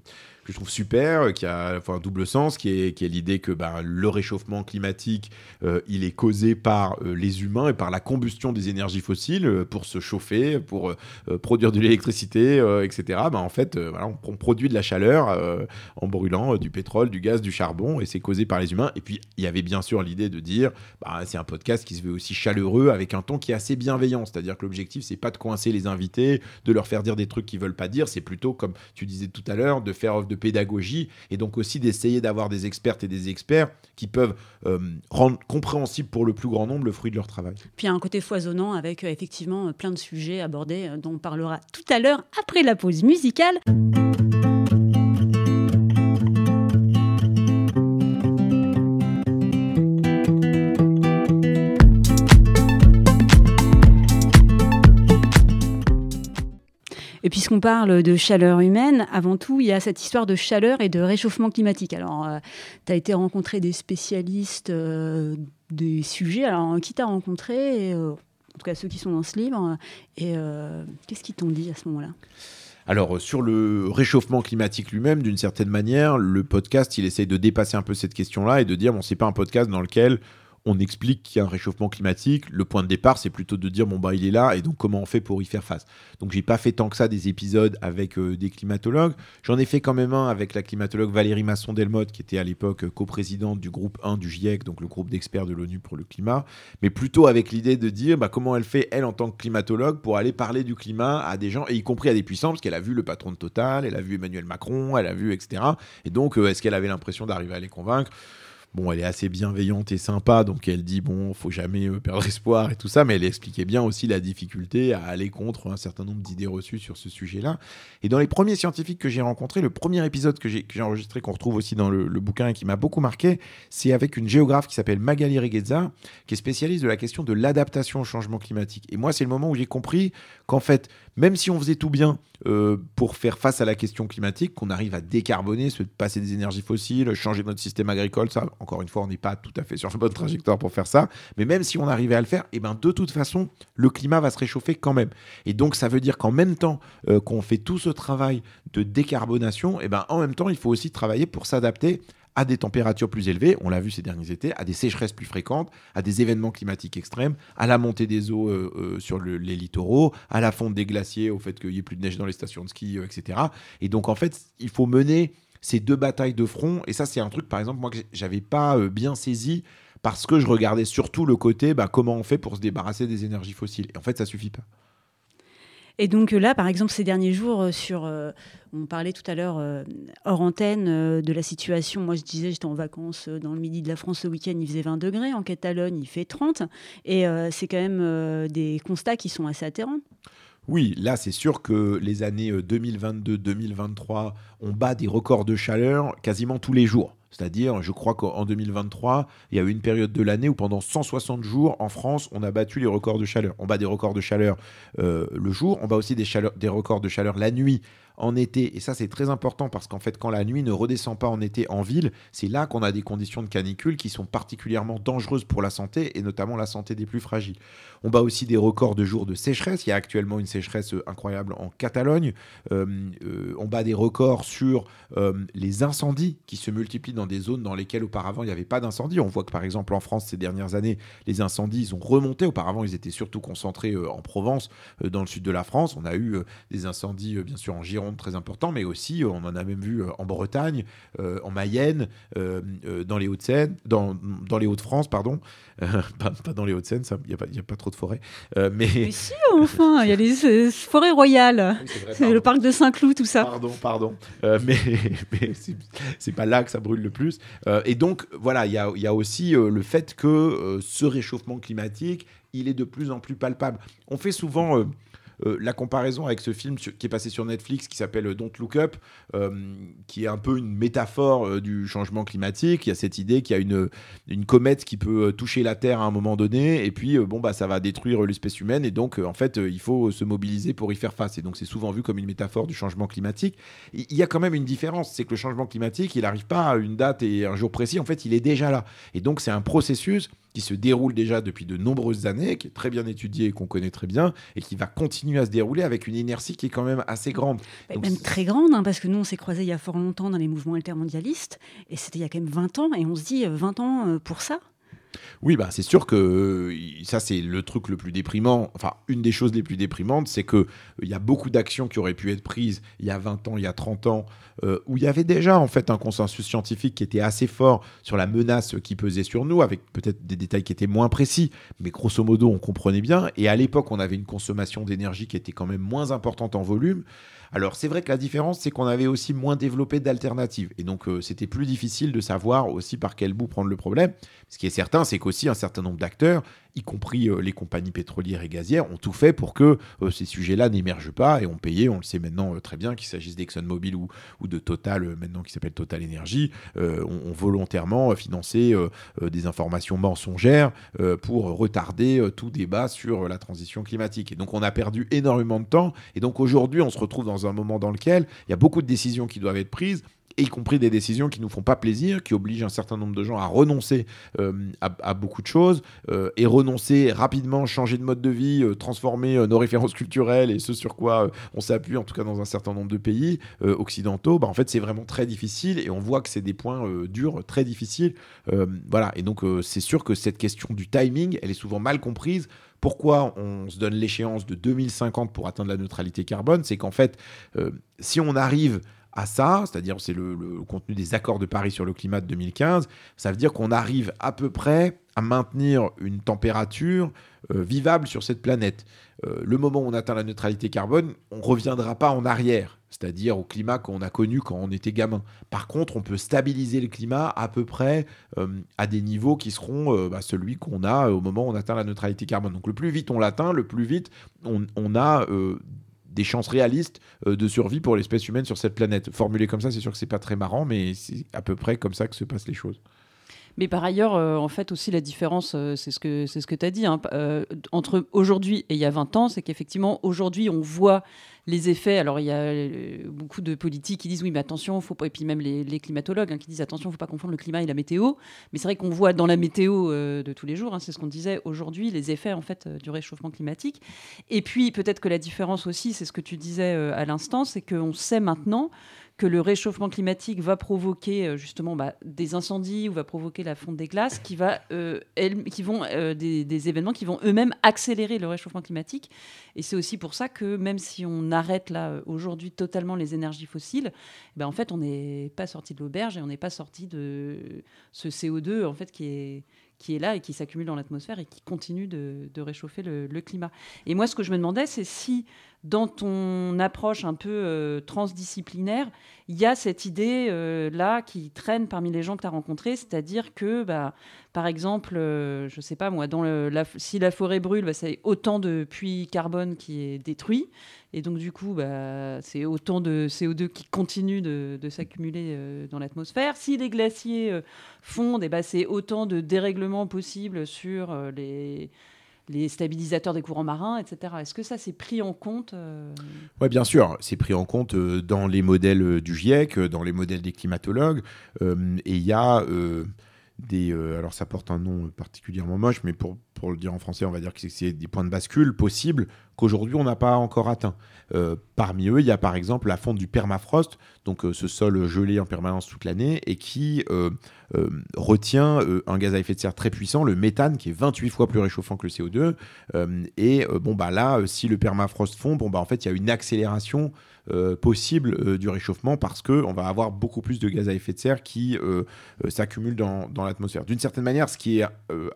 [0.47, 3.39] que je trouve super, qui a enfin, un double sens, qui est, qui est l'idée
[3.39, 5.29] que bah, le réchauffement climatique,
[5.61, 9.45] euh, il est causé par euh, les humains et par la combustion des énergies fossiles
[9.45, 10.95] euh, pour se chauffer, pour
[11.41, 13.19] produire de l'électricité, etc.
[13.29, 17.41] Bah, en fait, voilà, on, produit de la chaleur en brûlant du pétrole, du gaz,
[17.41, 18.91] du charbon, et c'est causé par les humains.
[18.95, 21.95] Et puis, il y avait bien sûr l'idée de dire, bah, c'est un podcast qui
[21.95, 24.25] se veut aussi chaleureux, avec un ton qui est assez bienveillant.
[24.25, 27.45] C'est-à-dire que l'objectif, c'est pas de coincer les invités, de leur faire dire des trucs
[27.45, 30.27] qu'ils veulent pas dire, c'est plutôt, comme tu disais tout à l'heure, de faire offre
[30.27, 34.79] de pédagogie et donc aussi d'essayer d'avoir des expertes et des experts qui peuvent euh,
[35.09, 37.55] rendre compréhensible pour le plus grand nombre le fruit de leur travail.
[37.75, 41.59] Puis un côté foisonnant avec euh, effectivement plein de sujets abordés euh, dont on parlera
[41.73, 43.59] tout à l'heure après la pause musicale.
[57.27, 60.79] Et puisqu'on parle de chaleur humaine, avant tout, il y a cette histoire de chaleur
[60.79, 61.91] et de réchauffement climatique.
[61.91, 62.39] Alors, euh,
[62.85, 65.35] tu as été rencontré des spécialistes euh,
[65.69, 66.45] des sujets.
[66.45, 69.77] Alors, qui t'a rencontré euh, En tout cas, ceux qui sont dans ce livre.
[70.15, 70.35] Et
[71.05, 72.13] qu'est-ce qu'ils t'ont dit à ce moment-là?
[72.85, 77.75] Alors, sur le réchauffement climatique lui-même, d'une certaine manière, le podcast, il essaye de dépasser
[77.75, 80.21] un peu cette question-là et de dire, bon, c'est pas un podcast dans lequel
[80.67, 82.45] on explique qu'il y a un réchauffement climatique.
[82.49, 84.75] Le point de départ, c'est plutôt de dire bon bah il est là et donc
[84.77, 85.85] comment on fait pour y faire face?
[86.19, 89.13] Donc j'ai pas fait tant que ça des épisodes avec euh, des climatologues.
[89.43, 92.43] J'en ai fait quand même un avec la climatologue Valérie Masson Delmotte qui était à
[92.43, 95.95] l'époque euh, coprésidente du groupe 1 du GIEC, donc le groupe d'experts de l'ONU pour
[95.95, 96.45] le climat,
[96.81, 100.01] mais plutôt avec l'idée de dire bah, comment elle fait elle en tant que climatologue
[100.01, 102.61] pour aller parler du climat à des gens et y compris à des puissants parce
[102.61, 105.31] qu'elle a vu le patron de Total, elle a vu Emmanuel Macron, elle a vu
[105.31, 105.61] etc.
[106.03, 108.11] Et donc euh, est-ce qu'elle avait l'impression d'arriver à les convaincre?
[108.73, 112.23] Bon, elle est assez bienveillante et sympa, donc elle dit bon, faut jamais euh, perdre
[112.27, 115.77] espoir et tout ça, mais elle expliquait bien aussi la difficulté à aller contre un
[115.77, 117.59] certain nombre d'idées reçues sur ce sujet-là.
[118.03, 121.31] Et dans les premiers scientifiques que j'ai rencontrés, le premier épisode que j'ai enregistré, qu'on
[121.31, 124.75] retrouve aussi dans le, bouquin et qui m'a beaucoup marqué, c'est avec une géographe qui
[124.75, 125.91] s'appelle Magali Regueza,
[126.27, 128.85] qui est spécialiste de la question de l'adaptation au changement climatique.
[128.89, 130.11] Et moi, c'est le moment où j'ai compris
[130.45, 134.07] qu'en fait, même si on faisait tout bien euh, pour faire face à la question
[134.07, 138.45] climatique, qu'on arrive à décarboner, se passer des énergies fossiles, changer notre système agricole, ça,
[138.59, 140.87] encore une fois, on n'est pas tout à fait sur la bonne trajectoire pour faire
[140.87, 141.09] ça.
[141.37, 143.89] Mais même si on arrivait à le faire, et eh ben, de toute façon, le
[143.89, 145.09] climat va se réchauffer quand même.
[145.45, 148.41] Et donc, ça veut dire qu'en même temps euh, qu'on fait tout ce travail
[148.73, 152.01] de décarbonation, eh ben, en même temps, il faut aussi travailler pour s'adapter
[152.37, 155.25] à des températures plus élevées, on l'a vu ces derniers étés, à des sécheresses plus
[155.25, 159.55] fréquentes, à des événements climatiques extrêmes, à la montée des eaux euh, euh, sur les
[159.55, 162.27] littoraux, à la fonte des glaciers, au fait qu'il n'y ait plus de neige dans
[162.27, 163.39] les stations de ski, etc.
[163.81, 166.81] Et donc en fait, il faut mener ces deux batailles de front.
[166.87, 169.63] Et ça, c'est un truc, par exemple, moi que j'avais pas bien saisi
[170.01, 173.25] parce que je regardais surtout le côté bah, comment on fait pour se débarrasser des
[173.25, 173.87] énergies fossiles.
[173.93, 174.63] Et en fait, ça suffit pas.
[175.99, 178.03] Et donc là, par exemple, ces derniers jours, sur,
[178.71, 179.83] on parlait tout à l'heure
[180.25, 182.01] hors antenne de la situation.
[182.01, 184.67] Moi, je disais, j'étais en vacances dans le midi de la France ce week-end, il
[184.67, 185.33] faisait 20 degrés.
[185.33, 186.61] En Catalogne, il fait 30.
[187.05, 189.99] Et c'est quand même des constats qui sont assez atterrants.
[190.67, 196.59] Oui, là, c'est sûr que les années 2022-2023, on bat des records de chaleur quasiment
[196.59, 197.15] tous les jours.
[197.31, 200.81] C'est-à-dire, je crois qu'en 2023, il y a eu une période de l'année où pendant
[200.81, 203.53] 160 jours, en France, on a battu les records de chaleur.
[203.59, 204.57] On bat des records de chaleur
[204.99, 207.81] euh, le jour, on bat aussi des records de chaleur la nuit
[208.17, 211.17] en été, et ça c'est très important parce qu'en fait quand la nuit ne redescend
[211.17, 214.25] pas en été en ville, c'est là qu'on a des conditions de canicule qui sont
[214.25, 217.57] particulièrement dangereuses pour la santé et notamment la santé des plus fragiles.
[218.03, 220.93] On bat aussi des records de jours de sécheresse, il y a actuellement une sécheresse
[220.93, 222.33] euh, incroyable en Catalogne,
[222.71, 222.85] euh,
[223.23, 224.85] euh, on bat des records sur
[225.53, 228.79] les incendies qui se multiplient dans des zones dans lesquelles auparavant il n'y avait pas
[228.79, 229.19] d'incendie.
[229.19, 230.97] On voit que par exemple en France ces dernières années,
[231.27, 234.69] les incendies ils ont remonté, auparavant ils étaient surtout concentrés en Provence,
[235.03, 236.37] dans le sud de la France, on a eu
[236.71, 239.79] des incendies bien sûr en Gironde, très important, mais aussi, euh, on en a même
[239.79, 240.83] vu euh, en Bretagne,
[241.19, 244.15] euh, en Mayenne, dans les Hauts-de-Seine, dans,
[244.47, 245.39] dans, les Hauts-de-France, pardon.
[246.19, 248.19] Pas, dans les Hauts-de-Seine, il n'y a, a, pas trop de forêts.
[248.55, 248.69] mais...
[248.71, 249.11] mais...
[249.11, 251.77] si, enfin, il y a les forêts royales,
[252.19, 253.45] le parc de Saint-Cloud, tout ça.
[253.45, 254.15] Pardon, pardon.
[254.43, 254.77] mais,
[255.31, 255.51] mais
[256.19, 257.39] c'est pas là que ça brûle le plus.
[257.85, 262.27] et donc, voilà, il y a, y a, aussi le fait que ce réchauffement climatique,
[262.53, 263.79] il est de plus en plus palpable.
[264.07, 264.83] On fait souvent
[265.45, 268.75] euh, la comparaison avec ce film qui est passé sur Netflix qui s'appelle Don't Look
[268.75, 268.95] Up,
[269.35, 269.51] euh,
[270.07, 272.87] qui est un peu une métaphore euh, du changement climatique.
[272.87, 273.89] Il y a cette idée qu'il y a une,
[274.27, 277.53] une comète qui peut toucher la Terre à un moment donné, et puis bon, bah,
[277.53, 280.95] ça va détruire l'espèce humaine, et donc en fait, il faut se mobiliser pour y
[280.95, 281.37] faire face.
[281.37, 283.57] Et donc c'est souvent vu comme une métaphore du changement climatique.
[283.93, 286.69] Il y a quand même une différence, c'est que le changement climatique, il n'arrive pas
[286.69, 288.85] à une date et un jour précis, en fait, il est déjà là.
[289.13, 292.71] Et donc c'est un processus qui se déroule déjà depuis de nombreuses années, qui est
[292.71, 295.83] très bien étudié et qu'on connaît très bien, et qui va continuer à se dérouler
[295.83, 297.61] avec une inertie qui est quand même assez grande.
[297.91, 300.31] même très grande, hein, parce que nous, on s'est croisés il y a fort longtemps
[300.31, 301.59] dans les mouvements altermondialistes,
[301.91, 303.83] et c'était il y a quand même 20 ans, et on se dit 20 euh,
[303.83, 304.59] ans euh, pour ça?
[305.41, 308.71] Oui, bah, c'est sûr que euh, ça, c'est le truc le plus déprimant.
[308.75, 310.65] Enfin, une des choses les plus déprimantes, c'est qu'il
[311.01, 313.57] il y a beaucoup d'actions qui auraient pu être prises il y a 20 ans,
[313.57, 314.25] il y a 30 ans,
[314.63, 317.83] euh, où il y avait déjà en fait un consensus scientifique qui était assez fort
[318.01, 321.51] sur la menace qui pesait sur nous, avec peut-être des détails qui étaient moins précis,
[321.79, 323.29] mais grosso modo, on comprenait bien.
[323.37, 326.63] Et à l'époque, on avait une consommation d'énergie qui était quand même moins importante en
[326.63, 327.03] volume.
[327.51, 330.69] Alors c'est vrai que la différence, c'est qu'on avait aussi moins développé d'alternatives.
[330.77, 334.13] Et donc euh, c'était plus difficile de savoir aussi par quel bout prendre le problème.
[334.49, 336.43] Ce qui est certain, c'est qu'aussi un certain nombre d'acteurs,
[336.77, 340.25] y compris euh, les compagnies pétrolières et gazières, ont tout fait pour que euh, ces
[340.25, 343.95] sujets-là n'émergent pas et ont payé, on le sait maintenant très bien, qu'il s'agisse d'ExxonMobil
[343.95, 344.07] ou,
[344.39, 348.75] ou de Total, maintenant qui s'appelle Total Energy, ont, volontairement financé
[349.21, 350.71] des informations mensongères
[351.21, 354.31] pour retarder tout débat sur la transition climatique.
[354.31, 355.93] Et donc on a perdu énormément de temps.
[356.15, 358.81] Et donc aujourd'hui, on se retrouve dans un moment dans lequel il y a beaucoup
[358.81, 360.03] de décisions qui doivent être prises
[360.37, 363.23] y compris des décisions qui nous font pas plaisir, qui obligent un certain nombre de
[363.23, 364.05] gens à renoncer
[364.39, 368.75] euh, à, beaucoup de choses euh, et renoncer rapidement, changer de mode de vie, euh,
[368.75, 372.45] transformer nos références culturelles et ce sur quoi on s'appuie, en tout cas dans un
[372.45, 374.39] certain nombre de pays occidentaux.
[374.39, 377.43] Bah, en fait, c'est vraiment très difficile et on voit que c'est des points durs,
[377.45, 378.13] très difficiles.
[378.89, 379.11] voilà.
[379.15, 382.47] Et donc, c'est sûr que cette question du timing, elle est souvent mal comprise
[382.79, 386.63] pourquoi on se donne l'échéance de 2050 pour atteindre la neutralité carbone?
[386.63, 387.17] C'est qu'en fait,
[387.99, 388.81] si on arrive
[389.17, 392.87] à ça, c'est-à-dire c'est le, contenu des accords de Paris sur le climat de 2015,
[393.17, 397.11] ça veut dire qu'on arrive à peu près à maintenir une température
[397.51, 398.85] euh, vivable sur cette planète.
[399.25, 402.77] Euh, le moment où on atteint la neutralité carbone, on ne reviendra pas en arrière,
[402.91, 405.23] c'est-à-dire au climat qu'on a connu quand on était gamin.
[405.49, 408.05] Par contre, on peut stabiliser le climat à peu près
[408.37, 411.73] euh, à des niveaux qui seront bah, celui qu'on a au moment où on atteint
[411.73, 412.53] la neutralité carbone.
[412.53, 414.11] Donc le plus vite on l'atteint, le plus vite
[414.45, 415.25] on, on a
[416.17, 419.15] des chances réalistes euh, de survie pour l'espèce humaine sur cette planète.
[419.15, 421.77] Formulé comme ça, c'est sûr que c'est pas très marrant, mais c'est à peu près
[421.77, 422.81] comme ça que se passent les choses.
[423.57, 426.55] Mais par ailleurs, euh, en fait, aussi la différence, euh, c'est ce que ce que
[426.55, 427.01] tu as dit, hein,
[427.71, 431.03] entre aujourd'hui et il y a 20 ans, c'est qu'effectivement, aujourd'hui, on voit
[431.47, 431.97] les effets.
[431.97, 435.07] Alors, il y a euh, beaucoup de politiques qui disent oui, mais attention, faut pas.
[435.07, 437.65] Et puis même les, climatologues hein, qui disent attention, faut pas confondre le climat et
[437.65, 438.13] la météo.
[438.51, 440.91] Mais c'est vrai qu'on voit dans la météo euh, de tous les jours, hein, c'est
[440.91, 443.81] ce qu'on disait aujourd'hui, les effets en fait euh, du réchauffement climatique.
[444.29, 447.61] Et puis peut-être que la différence aussi, c'est ce que tu disais à l'instant, c'est
[447.61, 448.69] qu'on sait maintenant
[449.17, 453.55] que le réchauffement climatique va provoquer euh, justement bah, des incendies ou va provoquer la
[453.55, 454.99] fonte des glaces, qui, euh,
[455.63, 459.09] vont euh, des, événements qui vont eux-mêmes accélérer le réchauffement climatique.
[459.55, 463.47] Et c'est aussi pour ça que même si on arrête là aujourd'hui totalement les énergies
[463.47, 466.51] fossiles, eh ben, en fait on n'est pas sorti de l'auberge et on n'est pas
[466.51, 469.05] sorti de ce CO2 en fait qui
[469.89, 473.51] est là et qui s'accumule dans l'atmosphère et qui continue de, réchauffer le, climat.
[473.87, 475.25] Et moi, ce que je me demandais, c'est si
[475.63, 478.89] dans ton approche un peu euh, transdisciplinaire,
[479.27, 483.33] il y a cette idée-là qui traîne parmi les gens que tu as rencontrés, c'est-à-dire
[483.33, 483.93] que, bah,
[484.31, 486.05] par exemple, je ne sais pas moi,
[486.77, 490.49] si la forêt brûle, bah, c'est autant de puits carbone qui est détruit,
[490.93, 496.37] et donc du coup, bah, c'est autant de CO2 qui continue de, s'accumuler dans l'atmosphère.
[496.37, 497.41] Si les glaciers
[497.81, 501.69] fondent, bah, c'est autant de dérèglements possibles sur les
[502.29, 504.15] les stabilisateurs des courants marins, etc.
[504.19, 505.93] Est-ce que ça, c'est pris en compte euh
[506.41, 509.83] Oui, bien sûr, c'est pris en compte euh, dans les modèles euh, du GIEC, dans
[509.83, 511.01] les modèles des climatologues.
[511.41, 511.45] et
[511.85, 512.43] il y a
[513.39, 513.71] des...
[513.71, 517.11] alors ça porte un nom particulièrement moche, mais pour, pour le dire en français, on
[517.11, 520.75] va dire que c'est des points de bascule possibles qu'aujourd'hui on n'a pas encore atteints.
[521.55, 525.19] parmi eux, il y a par exemple la fonte du permafrost, donc ce sol gelé
[525.19, 526.83] en permanence toute l'année, et qui
[527.55, 530.77] euh, retient euh, un gaz à effet de serre très puissant, le méthane, qui est
[530.77, 532.35] 28 fois plus réchauffant que le CO2.
[532.75, 535.91] Euh, et bon, bah là, si le permafrost fond, bon, bah en fait, il y
[535.91, 536.91] a une accélération
[537.61, 541.23] possible du réchauffement parce qu'on va avoir beaucoup plus de gaz à effet de serre
[541.23, 541.57] qui
[542.29, 543.65] s'accumulent dans, dans l'atmosphère.
[543.65, 544.65] D'une certaine manière, ce qui est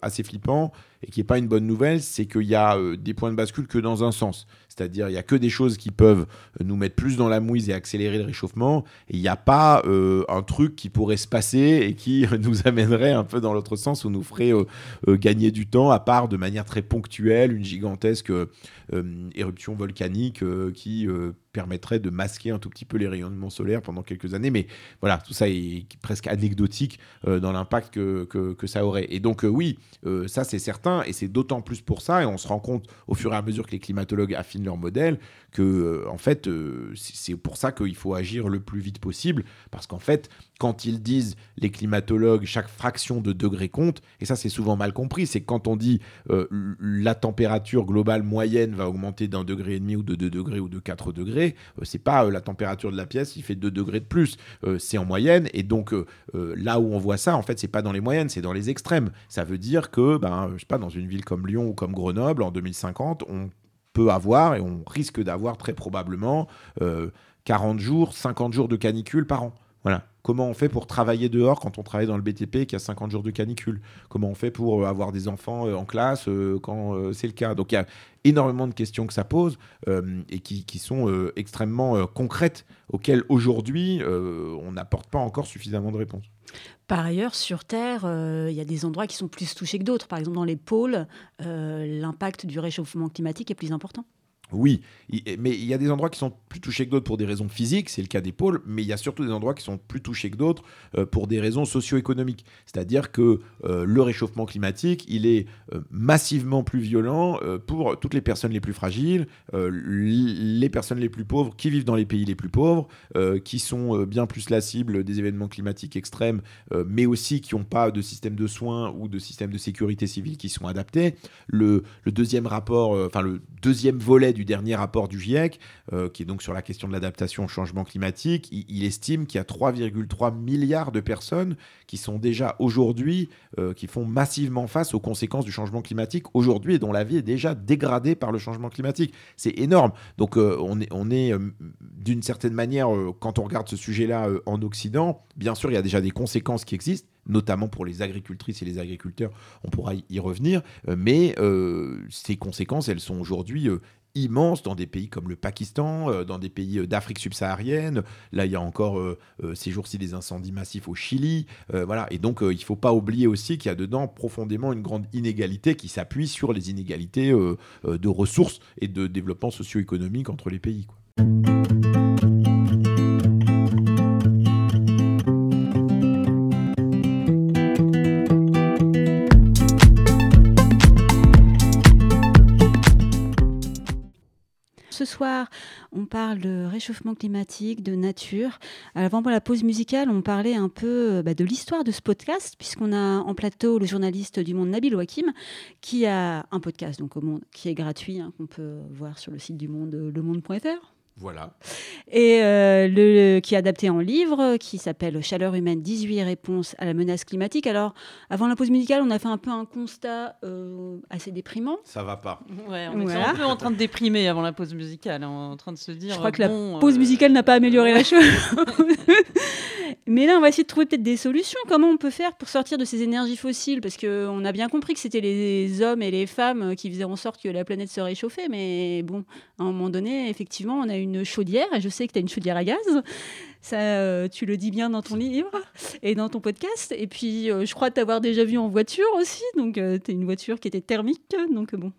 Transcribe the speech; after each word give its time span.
assez 0.02 0.24
flippant 0.24 0.72
et 1.04 1.12
qui 1.12 1.20
n'est 1.20 1.26
pas 1.26 1.38
une 1.38 1.48
bonne 1.48 1.66
nouvelle, 1.66 2.02
c'est 2.02 2.26
qu'il 2.26 2.44
y 2.44 2.56
a 2.56 2.78
des 2.98 3.14
points 3.14 3.32
de 3.32 3.36
bascule 3.36 3.68
que 3.68 3.78
dans 3.78 4.04
un 4.04 4.12
sens. 4.12 4.48
C'est-à-dire, 4.82 5.10
il 5.10 5.12
n'y 5.12 5.18
a 5.18 5.24
que 5.24 5.36
des 5.36 5.50
choses 5.50 5.78
qui 5.78 5.92
peuvent 5.92 6.26
nous 6.64 6.76
mettre 6.76 6.96
plus 6.96 7.18
dans 7.18 7.30
la 7.30 7.40
mouise 7.40 7.70
et 7.70 7.74
accélérer 7.74 8.18
le 8.18 8.26
réchauffement. 8.26 8.84
Il 9.10 9.20
n'y 9.20 9.28
a 9.28 9.36
pas 9.36 9.84
un 9.86 10.42
truc 10.42 10.76
qui 10.76 10.90
pourrait 10.90 11.18
se 11.18 11.28
passer 11.28 11.82
et 11.84 11.94
qui 11.94 12.26
nous 12.40 12.68
amènerait 12.68 13.12
un 13.12 13.24
peu 13.24 13.42
dans 13.42 13.54
l'autre 13.54 13.76
sens 13.76 14.06
ou 14.06 14.10
nous 14.10 14.24
ferait 14.24 14.54
euh, 14.54 14.64
euh, 15.08 15.18
gagner 15.18 15.52
du 15.52 15.68
temps, 15.68 15.92
à 15.92 16.00
part 16.00 16.28
de 16.28 16.38
manière 16.38 16.66
très 16.66 16.82
ponctuelle, 16.82 17.54
une 17.54 17.64
gigantesque 17.64 18.32
euh, 18.32 19.30
éruption 19.36 19.76
volcanique 19.76 20.44
qui 20.74 21.08
permettrait 21.54 22.00
de 22.00 22.10
masquer 22.10 22.52
un 22.52 22.60
tout 22.60 22.70
petit 22.70 22.86
peu 22.86 22.98
les 22.98 23.08
rayonnements 23.08 23.50
solaires 23.50 23.82
pendant 23.82 24.04
quelques 24.04 24.34
années. 24.34 24.50
Mais 24.50 24.68
voilà, 25.00 25.18
tout 25.18 25.34
ça 25.34 25.48
est 25.48 25.86
presque 26.02 26.28
anecdotique 26.28 27.00
dans 27.26 27.52
l'impact 27.52 27.94
que, 27.94 28.26
que, 28.26 28.68
ça 28.68 28.86
aurait. 28.86 29.08
Et 29.10 29.20
donc 29.20 29.44
oui, 29.44 29.78
ça 30.28 30.44
c'est 30.44 30.60
certain, 30.60 31.04
et 31.04 31.14
c'est 31.14 31.28
d'autant 31.28 31.62
plus 31.62 31.82
pour 31.82 32.02
ça, 32.02 32.24
et 32.24 32.26
on 32.26 32.38
se 32.38 32.48
rend 32.48 32.60
compte 32.60 32.88
au 33.08 33.16
fur 33.16 33.34
et 33.34 33.36
à 33.36 33.42
mesure 33.42 33.66
que 33.66 33.72
les 33.72 33.80
climatologues 33.80 34.34
affinent 34.34 34.66
leur 34.66 34.71
modèle, 34.78 35.20
que 35.52 36.06
en 36.08 36.18
fait 36.18 36.50
c'est 36.96 37.36
pour 37.36 37.58
ça 37.58 37.72
qu'il 37.72 37.96
faut 37.96 38.14
agir 38.14 38.48
le 38.48 38.60
plus 38.60 38.80
vite 38.80 39.00
possible, 39.00 39.44
parce 39.70 39.88
qu'en 39.88 40.00
fait, 40.00 40.30
quand 40.60 40.86
ils 40.86 41.02
disent 41.02 41.36
les 41.58 41.72
climatologues, 41.72 42.46
chaque 42.46 42.68
fraction 42.68 43.22
de 43.22 43.34
degré 43.34 43.70
compte, 43.70 44.02
et 44.20 44.26
ça 44.26 44.36
c'est 44.36 44.50
souvent 44.50 44.76
mal 44.76 44.94
compris, 44.94 45.28
c'est 45.28 45.42
quand 45.42 45.68
on 45.68 45.76
dit 45.76 46.00
euh, 46.30 46.48
la 46.80 47.16
température 47.16 47.86
globale 47.86 48.24
moyenne 48.24 48.76
va 48.76 48.88
augmenter 48.88 49.28
d'un 49.28 49.44
degré 49.44 49.76
et 49.76 49.80
demi 49.80 49.96
ou 49.96 50.04
de 50.04 50.16
deux 50.16 50.30
degrés 50.30 50.60
ou 50.60 50.70
de 50.70 50.80
4 50.80 51.12
degrés, 51.12 51.56
euh, 51.80 51.84
c'est 51.84 52.00
pas 52.00 52.26
euh, 52.26 52.32
la 52.32 52.42
température 52.42 52.92
de 52.92 52.98
la 52.98 53.06
pièce 53.06 53.32
qui 53.32 53.42
fait 53.42 53.56
2 53.56 53.72
degrés 53.72 54.00
de 54.00 54.06
plus, 54.06 54.38
c'est 54.78 54.98
en 54.98 55.06
moyenne, 55.06 55.48
et 55.54 55.64
donc 55.64 55.94
là 56.34 56.80
où 56.80 56.94
on 56.94 57.00
voit 57.00 57.18
ça, 57.18 57.36
en 57.36 57.42
fait 57.42 57.60
c'est 57.60 57.68
pas 57.68 57.82
dans 57.82 57.92
les 57.92 58.02
moyennes, 58.02 58.30
c'est 58.30 58.42
dans 58.42 58.54
les 58.54 58.70
extrêmes. 58.70 59.12
Ça 59.30 59.44
veut 59.44 59.58
dire 59.58 59.92
que, 59.92 60.18
ben, 60.18 60.52
je 60.54 60.60
sais 60.60 60.66
pas, 60.66 60.78
dans 60.78 60.90
une 60.90 61.08
ville 61.08 61.26
comme 61.26 61.48
Lyon 61.48 61.68
ou 61.68 61.74
comme 61.74 61.94
Grenoble, 61.94 62.44
en 62.44 62.52
2050, 62.52 63.24
on 63.30 63.50
peut 63.94 64.12
avoir, 64.12 64.56
et 64.56 64.62
on 64.62 64.84
risque 64.88 65.22
d'avoir 65.22 65.58
très 65.58 65.74
probablement 65.74 66.48
40 67.46 67.80
jours, 67.80 68.14
50 68.14 68.54
jours 68.54 68.68
de 68.68 68.76
canicule 68.76 69.28
par 69.28 69.44
an. 69.44 69.54
Voilà. 69.84 70.04
Comment 70.24 70.48
on 70.48 70.54
fait 70.54 70.70
pour 70.70 70.86
travailler 70.86 71.30
dehors 71.30 71.60
quand 71.60 71.80
on 71.80 71.84
travaille 71.84 72.06
dans 72.06 72.16
le 72.16 72.22
BTP 72.22 72.68
qui 72.68 72.76
a 72.76 72.80
50 72.80 73.10
jours 73.10 73.24
de 73.24 73.32
canicule? 73.32 73.82
Comment 74.10 74.30
on 74.30 74.36
fait 74.36 74.52
pour 74.52 74.84
euh, 74.84 74.86
avoir 74.88 75.12
des 75.12 75.28
enfants 75.28 75.66
euh, 75.66 75.74
en 75.74 75.86
classe 75.86 76.28
euh, 76.28 76.60
quand 76.62 77.12
c'est 77.14 77.26
le 77.26 77.34
cas? 77.34 77.56
Donc 77.56 77.72
il 77.72 77.76
y 77.76 77.78
a 77.80 77.88
énormément 78.24 78.68
de 78.68 78.74
questions 78.74 79.08
que 79.08 79.14
ça 79.14 79.24
pose 79.24 79.58
et 79.88 80.40
qui, 80.40 80.80
sont 80.80 81.32
extrêmement 81.36 82.06
concrètes, 82.08 82.66
auxquelles 82.90 83.24
aujourd'hui 83.30 84.02
on 84.06 84.72
n'apporte 84.72 85.10
pas 85.10 85.20
encore 85.20 85.48
suffisamment 85.48 85.92
de 85.92 85.98
réponses. 85.98 86.26
Par 86.88 87.06
ailleurs, 87.06 87.36
sur 87.36 87.64
Terre, 87.64 88.02
il 88.50 88.54
y 88.54 88.62
a 88.62 88.66
des 88.66 88.86
endroits 88.86 89.08
qui 89.08 89.16
sont 89.16 89.28
plus 89.28 89.56
touchés 89.56 89.80
que 89.80 89.84
d'autres. 89.84 90.08
Par 90.08 90.20
exemple, 90.20 90.36
dans 90.36 90.44
les 90.44 90.58
pôles, 90.58 91.08
l'impact 91.40 92.46
du 92.46 92.60
réchauffement 92.60 93.10
climatique 93.10 93.50
est 93.52 93.56
plus 93.56 93.72
important. 93.72 94.06
Oui, 94.52 94.82
mais 95.40 95.52
il 95.52 95.66
y 95.66 95.74
a 95.74 95.78
des 95.78 95.90
endroits 95.90 96.10
qui 96.10 96.20
sont 96.20 96.34
plus 96.50 96.60
touchés 96.60 96.86
que 96.86 96.92
d'autres 96.92 97.06
pour 97.06 97.18
des 97.18 97.26
raisons 97.26 97.50
physiques, 97.50 97.90
c'est 97.90 98.02
le 98.02 98.08
cas 98.08 98.22
des 98.22 98.32
pôles, 98.32 98.62
mais 98.66 98.82
il 98.82 98.88
y 98.88 98.94
a 98.94 98.98
surtout 98.98 99.26
des 99.26 99.32
endroits 99.32 99.54
qui 99.54 99.64
sont 99.64 99.78
plus 99.78 100.02
touchés 100.02 100.30
que 100.30 100.38
d'autres 100.38 100.64
euh, 100.98 101.06
pour 101.06 101.28
des 101.28 101.40
raisons 101.40 101.66
socio-économiques. 101.66 102.46
C'est-à-dire 102.66 103.12
que 103.12 103.40
euh, 103.64 103.86
le 103.86 104.02
réchauffement 104.02 104.46
climatique, 104.46 105.06
il 105.08 105.26
est 105.26 105.48
euh, 105.74 105.82
massivement 105.90 106.64
plus 106.64 106.80
violent 106.80 107.40
pour 107.68 108.00
toutes 108.00 108.14
les 108.14 108.22
personnes 108.22 108.52
les 108.52 108.60
plus 108.60 108.74
fragiles, 108.74 109.28
les 109.54 110.70
personnes 110.70 111.00
les 111.00 111.10
plus 111.10 111.26
pauvres 111.26 111.56
qui 111.56 111.70
vivent 111.70 111.86
dans 111.86 111.96
les 111.96 112.06
pays 112.06 112.26
les 112.26 112.36
plus 112.36 112.50
pauvres, 112.50 112.88
qui 113.44 113.60
sont 113.60 114.04
bien 114.04 114.26
plus 114.26 114.50
la 114.50 114.62
cible 114.62 115.04
des 115.04 115.20
événements 115.20 115.48
climatiques 115.48 115.96
extrêmes, 115.96 116.42
mais 116.88 117.06
aussi 117.06 117.42
qui 117.42 117.56
n'ont 117.56 117.64
pas 117.64 117.92
de 117.92 118.02
système 118.02 118.36
de 118.36 118.48
soins 118.48 118.94
ou 118.98 119.08
de 119.08 119.20
système 119.20 119.52
de 119.52 119.58
sécurité 119.58 120.08
civile 120.08 120.38
qui 120.38 120.50
sont 120.50 120.68
adaptés. 120.68 121.16
Le 121.48 121.84
deuxième 122.06 122.48
rapport, 122.48 122.92
enfin 123.06 123.22
le 123.22 123.42
deuxième 123.62 123.98
volet 123.98 124.34
du 124.34 124.41
du 124.42 124.46
dernier 124.46 124.74
rapport 124.74 125.08
du 125.08 125.20
GIEC, 125.20 125.60
euh, 125.94 126.10
qui 126.10 126.24
est 126.24 126.26
donc 126.26 126.42
sur 126.42 126.52
la 126.52 126.64
question 126.64 126.88
de 126.88 126.94
l'adaptation 126.94 127.46
au 127.46 127.48
changement 127.48 127.84
climatique, 127.84 128.50
il, 128.52 128.84
estime 128.84 129.28
qu'il 129.28 129.38
y 129.38 129.42
a 129.42 129.44
3,3 129.44 130.36
milliards 130.36 130.92
de 130.92 131.00
personnes 131.00 131.56
qui 131.86 131.98
sont 131.98 132.18
déjà 132.18 132.56
aujourd'hui, 132.58 133.30
euh, 133.60 133.74
qui 133.74 133.86
font 133.86 134.04
massivement 134.04 134.66
face 134.66 134.96
aux 134.96 135.00
conséquences 135.00 135.46
du 135.46 135.52
changement 135.52 135.84
climatique 135.84 136.26
aujourd'hui 136.34 136.76
et 136.76 136.80
dont 136.80 136.92
la 136.92 137.04
vie 137.04 137.18
est 137.18 137.22
déjà 137.22 137.54
dégradée 137.54 138.16
par 138.16 138.32
le 138.32 138.40
changement 138.40 138.70
climatique. 138.70 139.14
C'est 139.38 139.60
énorme. 139.60 139.92
Donc 140.18 140.38
euh, 140.38 140.58
on 140.60 140.82
est, 140.82 140.90
on 140.92 141.12
est 141.12 141.34
d'une 141.82 142.24
certaine 142.24 142.54
manière, 142.54 142.88
quand 143.20 143.38
on 143.38 143.44
regarde 143.44 143.70
ce 143.70 143.76
sujet-là 143.76 144.28
en 144.48 144.60
Occident, 144.64 145.24
bien 145.36 145.54
sûr, 145.54 145.70
il 145.70 145.76
y 145.76 145.78
a 145.78 145.84
déjà 145.84 146.02
des 146.02 146.12
conséquences 146.12 146.66
qui 146.66 146.74
existent 146.74 147.08
notamment 147.28 147.68
pour 147.68 147.86
les 147.86 148.02
agricultrices 148.02 148.64
et 148.64 148.66
les 148.66 148.80
agriculteurs, 148.80 149.30
on 149.64 149.70
pourra 149.70 149.94
y 149.94 150.20
revenir, 150.20 150.64
mais 150.88 151.36
ces 152.10 152.36
conséquences, 152.36 152.90
elles 152.90 153.00
sont 153.00 153.20
aujourd'hui 153.20 153.70
immense 154.16 154.64
dans 154.64 154.76
des 154.76 154.88
pays 154.88 155.10
comme 155.10 155.30
le 155.30 155.36
Pakistan, 155.36 156.10
euh, 156.10 156.24
dans 156.24 156.40
des 156.40 156.50
pays 156.50 156.80
euh, 156.80 156.88
d'Afrique 156.88 157.20
subsaharienne. 157.20 158.04
Là, 158.32 158.46
il 158.46 158.52
y 158.52 158.56
a 158.56 158.62
encore 158.62 159.00
euh, 159.00 159.18
ces 159.54 159.72
jours-ci 159.72 159.98
des 159.98 160.14
incendies 160.14 160.52
massifs 160.52 160.88
au 160.88 160.96
Chili. 160.96 161.46
voilà. 161.70 162.08
Et 162.12 162.18
donc, 162.18 162.40
il 162.42 162.48
ne 162.48 162.58
faut 162.58 162.76
pas 162.76 162.94
oublier 162.94 163.28
aussi 163.28 163.58
qu'il 163.58 163.70
y 163.70 163.72
a 163.72 163.76
dedans 163.76 164.08
profondément 164.08 164.74
une 164.74 164.82
grande 164.82 165.06
inégalité 165.14 165.76
qui 165.76 165.88
s'appuie 165.88 166.28
sur 166.28 166.54
les 166.54 166.70
inégalités 166.70 167.32
de 167.32 168.08
ressources 168.08 168.60
et 168.80 168.88
de 168.88 169.08
développement 169.08 169.52
socio-économique 169.52 170.30
entre 170.30 170.50
les 170.50 170.60
pays. 170.60 170.88
On 185.92 186.06
parle 186.06 186.40
de 186.40 186.66
réchauffement 186.66 187.16
climatique, 187.16 187.84
de 187.84 187.96
nature. 187.96 188.60
Avant 188.96 189.22
la 189.22 189.42
pause 189.42 189.64
musicale, 189.64 190.10
on 190.10 190.22
parlait 190.22 190.56
un 190.56 190.70
peu 190.70 191.12
euh, 191.12 191.24
bah, 191.24 191.34
de 191.34 191.44
l'histoire 191.44 191.84
de 191.84 191.92
ce 191.92 192.02
podcast, 192.02 192.56
puisqu'on 192.58 192.94
a 192.94 193.20
en 193.20 193.36
plateau 193.36 193.80
le 193.80 193.86
journaliste 193.86 194.40
du 194.40 194.54
Monde 194.54 194.70
Nabil 194.70 194.96
Wakim, 194.96 195.32
qui 195.82 196.06
a 196.06 196.46
un 196.52 196.60
podcast 196.60 197.00
donc 197.00 197.18
au 197.18 197.22
Monde 197.22 197.42
qui 197.52 197.70
est 197.70 197.74
gratuit, 197.74 198.20
hein, 198.20 198.34
qu'on 198.38 198.48
peut 198.48 198.80
voir 198.92 199.20
sur 199.20 199.32
le 199.32 199.40
site 199.40 199.58
du 199.58 199.68
Monde, 199.68 199.94
lemonde.fr 199.94 201.01
Voilà. 201.18 201.54
Et 202.12 202.42
euh, 202.42 202.88
le, 202.88 203.40
qui 203.40 203.56
est 203.56 203.58
adapté 203.58 203.90
en 203.90 204.00
livre, 204.00 204.58
qui 204.58 204.78
s'appelle 204.78 205.22
Chaleur 205.24 205.54
humaine, 205.56 205.82
18 205.82 206.24
réponses 206.24 206.76
à 206.80 206.86
la 206.86 206.94
menace 206.94 207.26
climatique. 207.26 207.68
Alors, 207.68 207.94
avant 208.30 208.48
la 208.48 208.56
pause 208.56 208.70
musicale, 208.70 209.02
on 209.06 209.12
a 209.12 209.20
fait 209.20 209.28
un 209.28 209.38
peu 209.38 209.52
un 209.52 209.66
constat 209.66 210.36
euh, 210.44 210.98
assez 211.10 211.32
déprimant. 211.32 211.78
Ça 211.84 212.04
va 212.04 212.18
pas. 212.18 212.42
Ouais, 212.68 212.88
on 212.94 213.08
est 213.08 213.16
un 213.16 213.36
peu 213.36 213.44
en 213.44 213.56
train 213.56 213.72
de 213.72 213.76
déprimer 213.76 214.28
avant 214.28 214.42
la 214.42 214.54
pause 214.54 214.74
musicale, 214.74 215.24
hein, 215.24 215.30
en 215.30 215.58
train 215.58 215.74
de 215.74 215.78
se 215.78 215.92
dire. 215.92 216.14
Je 216.14 216.18
crois 216.18 216.32
que 216.32 216.42
la 216.42 216.50
pause 216.80 216.98
musicale 216.98 217.32
n'a 217.32 217.44
pas 217.44 217.54
amélioré 217.54 217.94
la 217.94 218.04
chose. 218.04 218.24
Mais 220.08 220.26
là, 220.26 220.34
on 220.38 220.42
va 220.42 220.50
essayer 220.50 220.64
de 220.64 220.68
trouver 220.68 220.86
peut-être 220.86 221.04
des 221.04 221.18
solutions. 221.18 221.60
Comment 221.68 221.88
on 221.88 221.98
peut 221.98 222.10
faire 222.10 222.36
pour 222.36 222.50
sortir 222.50 222.78
de 222.78 222.86
ces 222.86 223.04
énergies 223.04 223.38
fossiles? 223.38 223.82
Parce 223.82 223.98
qu'on 223.98 224.44
a 224.44 224.52
bien 224.52 224.68
compris 224.68 224.94
que 224.94 225.00
c'était 225.00 225.22
les 225.22 225.82
hommes 225.82 226.02
et 226.02 226.12
les 226.12 226.26
femmes 226.26 226.76
qui 226.76 226.90
faisaient 226.90 227.04
en 227.04 227.16
sorte 227.16 227.42
que 227.42 227.50
la 227.50 227.64
planète 227.64 227.90
se 227.90 228.02
réchauffait. 228.02 228.48
Mais 228.50 229.04
bon, 229.04 229.24
à 229.60 229.64
un 229.64 229.66
moment 229.68 229.90
donné, 229.90 230.30
effectivement, 230.30 230.76
on 230.76 230.90
a 230.90 230.98
une 231.02 231.24
chaudière. 231.24 231.68
Et 231.74 231.82
je 231.82 231.90
sais 231.90 232.08
que 232.08 232.14
tu 232.14 232.20
as 232.20 232.22
une 232.22 232.30
chaudière 232.30 232.58
à 232.58 232.64
gaz. 232.64 232.78
Ça, 233.62 233.80
euh, 233.80 234.28
tu 234.28 234.46
le 234.46 234.58
dis 234.58 234.72
bien 234.72 234.90
dans 234.90 235.02
ton 235.02 235.16
livre 235.16 235.52
et 236.02 236.16
dans 236.16 236.30
ton 236.30 236.42
podcast. 236.42 236.94
Et 236.98 237.08
puis, 237.08 237.52
euh, 237.52 237.66
je 237.66 237.74
crois 237.76 237.92
t'avoir 237.92 238.20
déjà 238.20 238.44
vu 238.44 238.58
en 238.58 238.68
voiture 238.68 239.06
aussi. 239.18 239.44
Donc, 239.56 239.78
euh, 239.78 240.00
tu 240.04 240.12
une 240.12 240.26
voiture 240.26 240.60
qui 240.60 240.68
était 240.68 240.82
thermique. 240.82 241.36
Donc, 241.54 241.76
bon. 241.76 241.94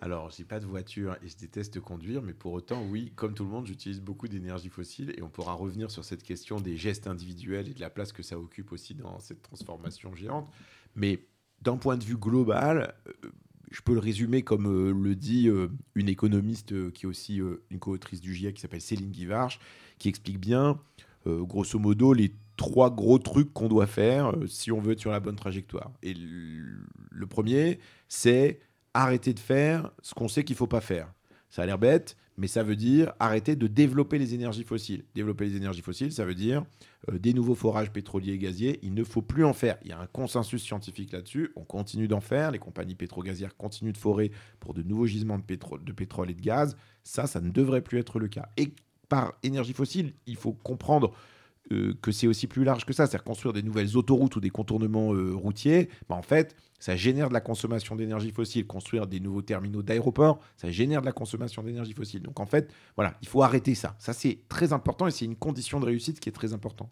Alors, 0.00 0.30
j'ai 0.30 0.44
pas 0.44 0.60
de 0.60 0.64
voiture 0.64 1.16
et 1.24 1.28
je 1.28 1.36
déteste 1.36 1.80
conduire, 1.80 2.22
mais 2.22 2.32
pour 2.32 2.52
autant, 2.52 2.82
oui, 2.88 3.12
comme 3.16 3.34
tout 3.34 3.44
le 3.44 3.50
monde, 3.50 3.66
j'utilise 3.66 4.00
beaucoup 4.00 4.28
d'énergie 4.28 4.68
fossile 4.68 5.12
et 5.18 5.22
on 5.22 5.28
pourra 5.28 5.54
revenir 5.54 5.90
sur 5.90 6.04
cette 6.04 6.22
question 6.22 6.60
des 6.60 6.76
gestes 6.76 7.08
individuels 7.08 7.68
et 7.68 7.74
de 7.74 7.80
la 7.80 7.90
place 7.90 8.12
que 8.12 8.22
ça 8.22 8.38
occupe 8.38 8.70
aussi 8.70 8.94
dans 8.94 9.18
cette 9.18 9.42
transformation 9.42 10.14
géante. 10.14 10.48
Mais 10.94 11.26
d'un 11.62 11.76
point 11.76 11.96
de 11.96 12.04
vue 12.04 12.16
global, 12.16 12.94
je 13.70 13.82
peux 13.82 13.92
le 13.92 13.98
résumer 13.98 14.42
comme 14.42 14.66
euh, 14.66 14.92
le 14.92 15.14
dit 15.14 15.48
euh, 15.48 15.68
une 15.94 16.08
économiste 16.08 16.92
qui 16.92 17.06
est 17.06 17.08
aussi 17.08 17.40
une 17.70 17.78
co-autrice 17.78 18.20
du 18.20 18.34
GIEC 18.34 18.54
qui 18.54 18.60
s'appelle 18.60 18.80
Céline 18.80 19.10
Guivarch, 19.10 19.58
qui 19.98 20.08
explique 20.08 20.38
bien, 20.38 20.80
grosso 21.26 21.78
modo, 21.78 22.14
les 22.14 22.32
trois 22.56 22.90
gros 22.90 23.18
trucs 23.18 23.52
qu'on 23.52 23.68
doit 23.68 23.86
faire 23.86 24.32
si 24.46 24.72
on 24.72 24.80
veut 24.80 24.92
être 24.92 25.00
sur 25.00 25.10
la 25.10 25.20
bonne 25.20 25.36
trajectoire. 25.36 25.90
Et 26.02 26.14
le 26.14 27.26
premier, 27.26 27.78
c'est 28.08 28.60
arrêter 28.94 29.34
de 29.34 29.38
faire 29.38 29.90
ce 30.02 30.14
qu'on 30.14 30.28
sait 30.28 30.44
qu'il 30.44 30.54
ne 30.54 30.58
faut 30.58 30.66
pas 30.66 30.80
faire. 30.80 31.12
Ça 31.50 31.62
a 31.62 31.66
l'air 31.66 31.78
bête, 31.78 32.16
mais 32.38 32.46
ça 32.46 32.62
veut 32.62 32.76
dire 32.76 33.12
arrêter 33.18 33.56
de 33.56 33.66
développer 33.66 34.16
les 34.16 34.32
énergies 34.32 34.62
fossiles. 34.62 35.04
Développer 35.14 35.46
les 35.46 35.56
énergies 35.56 35.82
fossiles, 35.82 36.12
ça 36.12 36.24
veut 36.24 36.36
dire 36.36 36.64
euh, 37.10 37.18
des 37.18 37.34
nouveaux 37.34 37.56
forages 37.56 37.92
pétroliers 37.92 38.32
et 38.32 38.38
gaziers. 38.38 38.78
Il 38.82 38.94
ne 38.94 39.02
faut 39.02 39.22
plus 39.22 39.44
en 39.44 39.52
faire. 39.52 39.76
Il 39.82 39.90
y 39.90 39.92
a 39.92 39.98
un 39.98 40.06
consensus 40.06 40.62
scientifique 40.62 41.12
là-dessus. 41.12 41.50
On 41.56 41.64
continue 41.64 42.06
d'en 42.06 42.20
faire. 42.20 42.52
Les 42.52 42.60
compagnies 42.60 42.94
pétro-gazières 42.94 43.56
continuent 43.56 43.92
de 43.92 43.98
forer 43.98 44.30
pour 44.60 44.72
de 44.72 44.82
nouveaux 44.84 45.06
gisements 45.06 45.38
de 45.38 45.42
pétrole, 45.42 45.82
de 45.84 45.92
pétrole 45.92 46.30
et 46.30 46.34
de 46.34 46.40
gaz. 46.40 46.76
Ça, 47.02 47.26
ça 47.26 47.40
ne 47.40 47.50
devrait 47.50 47.82
plus 47.82 47.98
être 47.98 48.20
le 48.20 48.28
cas. 48.28 48.48
Et 48.56 48.72
par 49.08 49.34
énergie 49.42 49.72
fossile, 49.72 50.14
il 50.26 50.36
faut 50.36 50.52
comprendre 50.52 51.12
euh, 51.72 51.94
que 52.00 52.12
c'est 52.12 52.26
aussi 52.26 52.46
plus 52.46 52.64
large 52.64 52.84
que 52.84 52.92
ça, 52.92 53.06
c'est-à-dire 53.06 53.24
construire 53.24 53.52
des 53.52 53.62
nouvelles 53.62 53.96
autoroutes 53.96 54.36
ou 54.36 54.40
des 54.40 54.50
contournements 54.50 55.12
euh, 55.12 55.34
routiers, 55.34 55.88
bah, 56.08 56.16
en 56.16 56.22
fait, 56.22 56.56
ça 56.78 56.96
génère 56.96 57.28
de 57.28 57.34
la 57.34 57.40
consommation 57.40 57.96
d'énergie 57.96 58.30
fossile. 58.30 58.66
Construire 58.66 59.06
des 59.06 59.20
nouveaux 59.20 59.42
terminaux 59.42 59.82
d'aéroports, 59.82 60.38
ça 60.56 60.70
génère 60.70 61.00
de 61.00 61.06
la 61.06 61.12
consommation 61.12 61.62
d'énergie 61.62 61.92
fossile. 61.92 62.22
Donc 62.22 62.40
en 62.40 62.46
fait, 62.46 62.72
voilà, 62.96 63.14
il 63.22 63.28
faut 63.28 63.42
arrêter 63.42 63.74
ça. 63.74 63.96
Ça, 63.98 64.12
c'est 64.12 64.38
très 64.48 64.72
important 64.72 65.06
et 65.06 65.10
c'est 65.10 65.24
une 65.24 65.36
condition 65.36 65.80
de 65.80 65.86
réussite 65.86 66.20
qui 66.20 66.28
est 66.28 66.32
très 66.32 66.52
importante. 66.52 66.90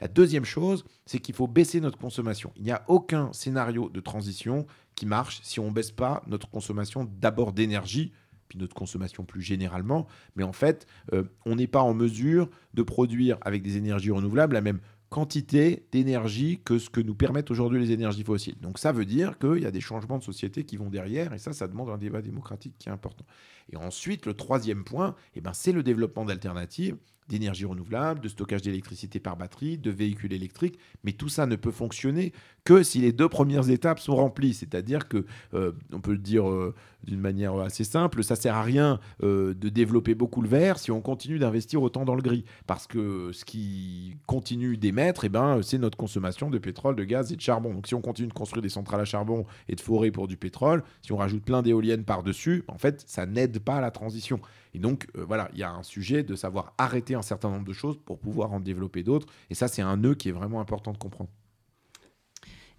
La 0.00 0.08
deuxième 0.08 0.44
chose, 0.44 0.84
c'est 1.06 1.18
qu'il 1.18 1.34
faut 1.34 1.48
baisser 1.48 1.80
notre 1.80 1.98
consommation. 1.98 2.52
Il 2.56 2.62
n'y 2.62 2.70
a 2.70 2.84
aucun 2.86 3.32
scénario 3.32 3.88
de 3.88 4.00
transition 4.00 4.66
qui 4.94 5.06
marche 5.06 5.40
si 5.42 5.58
on 5.58 5.68
ne 5.68 5.72
baisse 5.72 5.90
pas 5.90 6.22
notre 6.26 6.48
consommation 6.48 7.08
d'abord 7.20 7.52
d'énergie, 7.52 8.12
puis 8.48 8.58
notre 8.58 8.74
consommation 8.74 9.24
plus 9.24 9.42
généralement. 9.42 10.06
Mais 10.36 10.44
en 10.44 10.52
fait, 10.52 10.86
euh, 11.12 11.24
on 11.46 11.56
n'est 11.56 11.66
pas 11.66 11.82
en 11.82 11.94
mesure 11.94 12.48
de 12.74 12.82
produire 12.82 13.38
avec 13.42 13.62
des 13.62 13.76
énergies 13.76 14.10
renouvelables 14.10 14.54
la 14.54 14.60
même 14.60 14.80
quantité 15.08 15.86
d'énergie 15.90 16.60
que 16.64 16.78
ce 16.78 16.90
que 16.90 17.00
nous 17.00 17.14
permettent 17.14 17.50
aujourd'hui 17.50 17.80
les 17.80 17.92
énergies 17.92 18.24
fossiles. 18.24 18.58
Donc 18.60 18.78
ça 18.78 18.92
veut 18.92 19.06
dire 19.06 19.38
qu'il 19.38 19.62
y 19.62 19.66
a 19.66 19.70
des 19.70 19.80
changements 19.80 20.18
de 20.18 20.22
société 20.22 20.64
qui 20.64 20.76
vont 20.76 20.90
derrière, 20.90 21.32
et 21.32 21.38
ça, 21.38 21.52
ça 21.52 21.66
demande 21.66 21.88
un 21.88 21.98
débat 21.98 22.20
démocratique 22.20 22.74
qui 22.78 22.88
est 22.88 22.92
important. 22.92 23.24
Et 23.72 23.76
ensuite, 23.76 24.26
le 24.26 24.34
troisième 24.34 24.84
point, 24.84 25.14
eh 25.34 25.40
ben, 25.40 25.52
c'est 25.52 25.72
le 25.72 25.82
développement 25.82 26.24
d'alternatives 26.24 26.96
d'énergie 27.28 27.66
renouvelable, 27.66 28.20
de 28.20 28.28
stockage 28.28 28.62
d'électricité 28.62 29.20
par 29.20 29.36
batterie, 29.36 29.78
de 29.78 29.90
véhicules 29.90 30.32
électriques, 30.32 30.78
mais 31.04 31.12
tout 31.12 31.28
ça 31.28 31.46
ne 31.46 31.56
peut 31.56 31.70
fonctionner 31.70 32.32
que 32.64 32.82
si 32.82 33.00
les 33.00 33.12
deux 33.12 33.28
premières 33.28 33.70
étapes 33.70 34.00
sont 34.00 34.16
remplies. 34.16 34.54
C'est-à-dire 34.54 35.08
que, 35.08 35.26
euh, 35.54 35.72
on 35.92 36.00
peut 36.00 36.12
le 36.12 36.18
dire 36.18 36.48
euh, 36.48 36.74
d'une 37.04 37.20
manière 37.20 37.54
assez 37.56 37.84
simple, 37.84 38.24
ça 38.24 38.36
sert 38.36 38.56
à 38.56 38.62
rien 38.62 38.98
euh, 39.22 39.54
de 39.54 39.68
développer 39.68 40.14
beaucoup 40.14 40.42
le 40.42 40.48
vert 40.48 40.78
si 40.78 40.90
on 40.90 41.00
continue 41.00 41.38
d'investir 41.38 41.82
autant 41.82 42.04
dans 42.04 42.14
le 42.14 42.22
gris, 42.22 42.44
parce 42.66 42.86
que 42.86 43.30
ce 43.32 43.44
qui 43.44 44.16
continue 44.26 44.76
d'émettre, 44.76 45.24
eh 45.24 45.28
ben, 45.28 45.60
c'est 45.62 45.78
notre 45.78 45.96
consommation 45.96 46.50
de 46.50 46.58
pétrole, 46.58 46.96
de 46.96 47.04
gaz 47.04 47.32
et 47.32 47.36
de 47.36 47.40
charbon. 47.40 47.74
Donc 47.74 47.86
si 47.86 47.94
on 47.94 48.00
continue 48.00 48.28
de 48.28 48.32
construire 48.32 48.62
des 48.62 48.68
centrales 48.68 49.00
à 49.00 49.04
charbon 49.04 49.44
et 49.68 49.74
de 49.74 49.80
forer 49.80 50.10
pour 50.10 50.28
du 50.28 50.36
pétrole, 50.36 50.82
si 51.02 51.12
on 51.12 51.16
rajoute 51.16 51.44
plein 51.44 51.62
d'éoliennes 51.62 52.04
par-dessus, 52.04 52.64
en 52.68 52.78
fait, 52.78 53.04
ça 53.06 53.26
n'aide 53.26 53.57
pas 53.60 53.76
à 53.76 53.80
la 53.80 53.90
transition. 53.90 54.40
Et 54.74 54.78
donc, 54.78 55.06
voilà, 55.14 55.48
il 55.52 55.58
y 55.58 55.62
a 55.62 55.70
un 55.70 55.82
sujet 55.82 56.22
de 56.22 56.34
savoir 56.34 56.74
arrêter 56.78 57.14
un 57.14 57.22
certain 57.22 57.50
nombre 57.50 57.64
de 57.64 57.72
choses 57.72 57.98
pour 58.04 58.18
pouvoir 58.18 58.52
en 58.52 58.60
développer 58.60 59.02
d'autres. 59.02 59.26
Et 59.50 59.54
ça, 59.54 59.68
c'est 59.68 59.82
un 59.82 59.96
nœud 59.96 60.14
qui 60.14 60.28
est 60.28 60.32
vraiment 60.32 60.60
important 60.60 60.92
de 60.92 60.98
comprendre. 60.98 61.30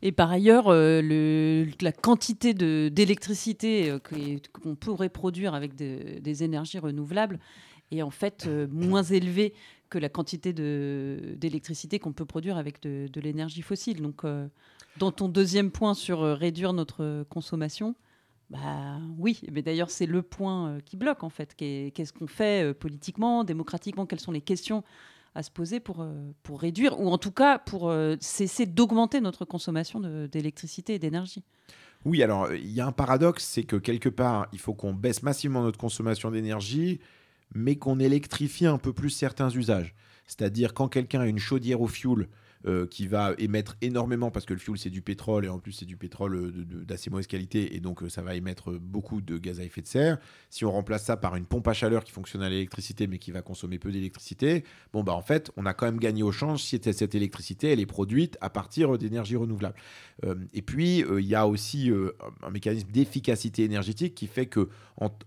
Et 0.02 0.12
par 0.12 0.32
ailleurs, 0.32 0.65
euh, 0.68 1.65
la 1.82 1.92
quantité 1.92 2.54
d'électricité 2.54 3.92
euh, 3.92 4.00
qu'on 4.54 4.76
pourrait 4.76 5.10
produire 5.10 5.54
avec 5.54 5.76
des 5.76 6.44
énergies 6.44 6.80
renouvelables 6.80 7.39
est 7.92 8.02
en 8.02 8.12
fait 8.12 8.46
euh, 8.48 8.68
moins 8.72 9.04
élevée 9.04 9.54
que 9.89 9.98
la 9.98 10.10
quantité 10.10 10.54
d'électricité 10.54 12.00
qu'on 12.00 12.13
peut 12.13 12.26
produire 12.26 12.58
avec 12.58 12.80
de 12.84 13.20
l'énergie 13.20 13.63
fossile. 13.63 14.04
Donc, 14.04 14.22
dans 14.98 15.12
ton 15.12 15.28
deuxième 15.28 15.72
point 15.72 15.96
sur 15.96 16.22
réduire 16.22 16.74
notre 16.74 17.24
consommation, 17.24 17.96
bah 18.50 18.98
oui, 19.18 19.42
mais 19.52 19.62
d'ailleurs 19.62 19.92
c'est 19.92 20.08
le 20.08 20.24
point 20.24 20.70
euh, 20.70 20.80
qui 20.80 20.98
bloque 20.98 21.24
en 21.24 21.30
fait. 21.30 21.56
Qu'est-ce 21.56 22.14
qu'on 22.14 22.28
fait 22.28 22.70
euh, 22.70 22.74
politiquement, 22.74 23.44
démocratiquement? 23.44 24.06
Quelles 24.06 24.20
sont 24.20 24.32
les 24.32 24.42
questions 24.42 24.84
à 25.36 25.44
se 25.44 25.52
poser 25.52 25.80
pour, 25.80 26.02
euh, 26.02 26.32
pour 26.42 26.60
réduire, 26.60 27.00
ou 27.00 27.10
en 27.10 27.20
tout 27.20 27.32
cas 27.32 27.60
pour 27.60 27.94
cesser 28.20 28.66
d'augmenter 28.66 29.22
notre 29.22 29.46
consommation 29.46 30.00
d'électricité 30.28 30.96
et 30.96 31.00
d'énergie? 31.00 31.44
Oui, 32.06 32.24
alors 32.24 32.52
il 32.54 32.72
y 32.72 32.82
a 32.82 32.88
un 32.88 32.92
paradoxe, 32.92 33.44
c'est 33.44 33.64
que 33.64 33.76
quelque 33.76 34.10
part, 34.10 34.48
il 34.54 34.60
faut 34.60 34.74
qu'on 34.74 34.94
baisse 34.94 35.22
massivement 35.22 35.62
notre 35.62 35.78
consommation 35.78 36.32
d'énergie, 36.32 37.00
mais 37.54 37.76
qu'on 37.76 38.00
électrifie 38.00 38.66
un 38.66 38.78
peu 38.78 38.94
plus 38.94 39.10
certains 39.10 39.50
usages. 39.50 39.94
C'est-à-dire 40.26 40.74
quand 40.74 40.88
quelqu'un 40.88 41.22
a 41.22 41.28
une 41.28 41.40
chaudière 41.40 41.82
au 41.82 41.88
fioul 41.88 42.28
euh, 42.67 42.86
qui 42.88 43.08
va 43.08 43.36
émettre 43.38 43.78
énormément 43.80 44.32
parce 44.32 44.45
que 44.45 44.54
le 44.54 44.60
fuel 44.60 44.78
c'est 44.78 44.89
du 44.89 45.02
pétrole 45.02 45.45
et 45.45 45.48
en 45.48 45.60
plus 45.60 45.72
c'est 45.72 45.86
du 45.86 45.95
pétrole 45.95 46.36
euh, 46.36 46.52
d'assez 46.84 47.10
mauvaise 47.10 47.26
qualité 47.26 47.74
et 47.74 47.80
donc 47.80 48.04
euh, 48.04 48.10
ça 48.10 48.22
va 48.22 48.36
émettre 48.36 48.74
beaucoup 48.74 49.22
de 49.22 49.38
gaz 49.38 49.62
à 49.62 49.63
effet 49.63 49.82
de 49.82 49.88
serre. 49.88 50.17
Si 50.50 50.65
on 50.65 50.72
remplace 50.74 51.06
ça 51.06 51.15
par 51.15 51.38
une 51.38 51.45
pompe 51.45 51.69
à 51.69 51.74
chaleur 51.74 52.04
qui 52.04 52.12
fonctionne 52.12 52.41
à 52.41 52.50
l'électricité 52.50 53.08
mais 53.08 53.17
qui 53.17 53.32
va 53.32 53.41
consommer 53.41 53.80
peu 53.80 53.93
d'électricité, 53.93 54.65
bon 54.91 55.06
bah 55.06 55.13
en 55.13 55.22
fait 55.22 55.52
on 55.56 55.65
a 55.65 55.74
quand 55.74 55.86
même 55.86 56.00
gagné 56.00 56.22
au 56.22 56.34
change 56.34 56.62
si 56.62 56.78
cette 56.84 57.15
électricité 57.15 57.72
elle 57.72 57.80
est 57.80 57.86
produite 57.86 58.38
à 58.41 58.50
partir 58.50 58.98
d'énergie 58.98 59.38
renouvelable. 59.38 59.76
et 60.54 60.62
puis 60.62 61.06
il 61.17 61.26
y 61.26 61.36
a 61.36 61.48
aussi 61.48 61.89
un 62.43 62.50
mécanisme 62.50 62.91
d'efficacité 62.91 63.63
énergétique 63.63 64.15
qui 64.15 64.28
fait 64.28 64.48
que 64.48 64.67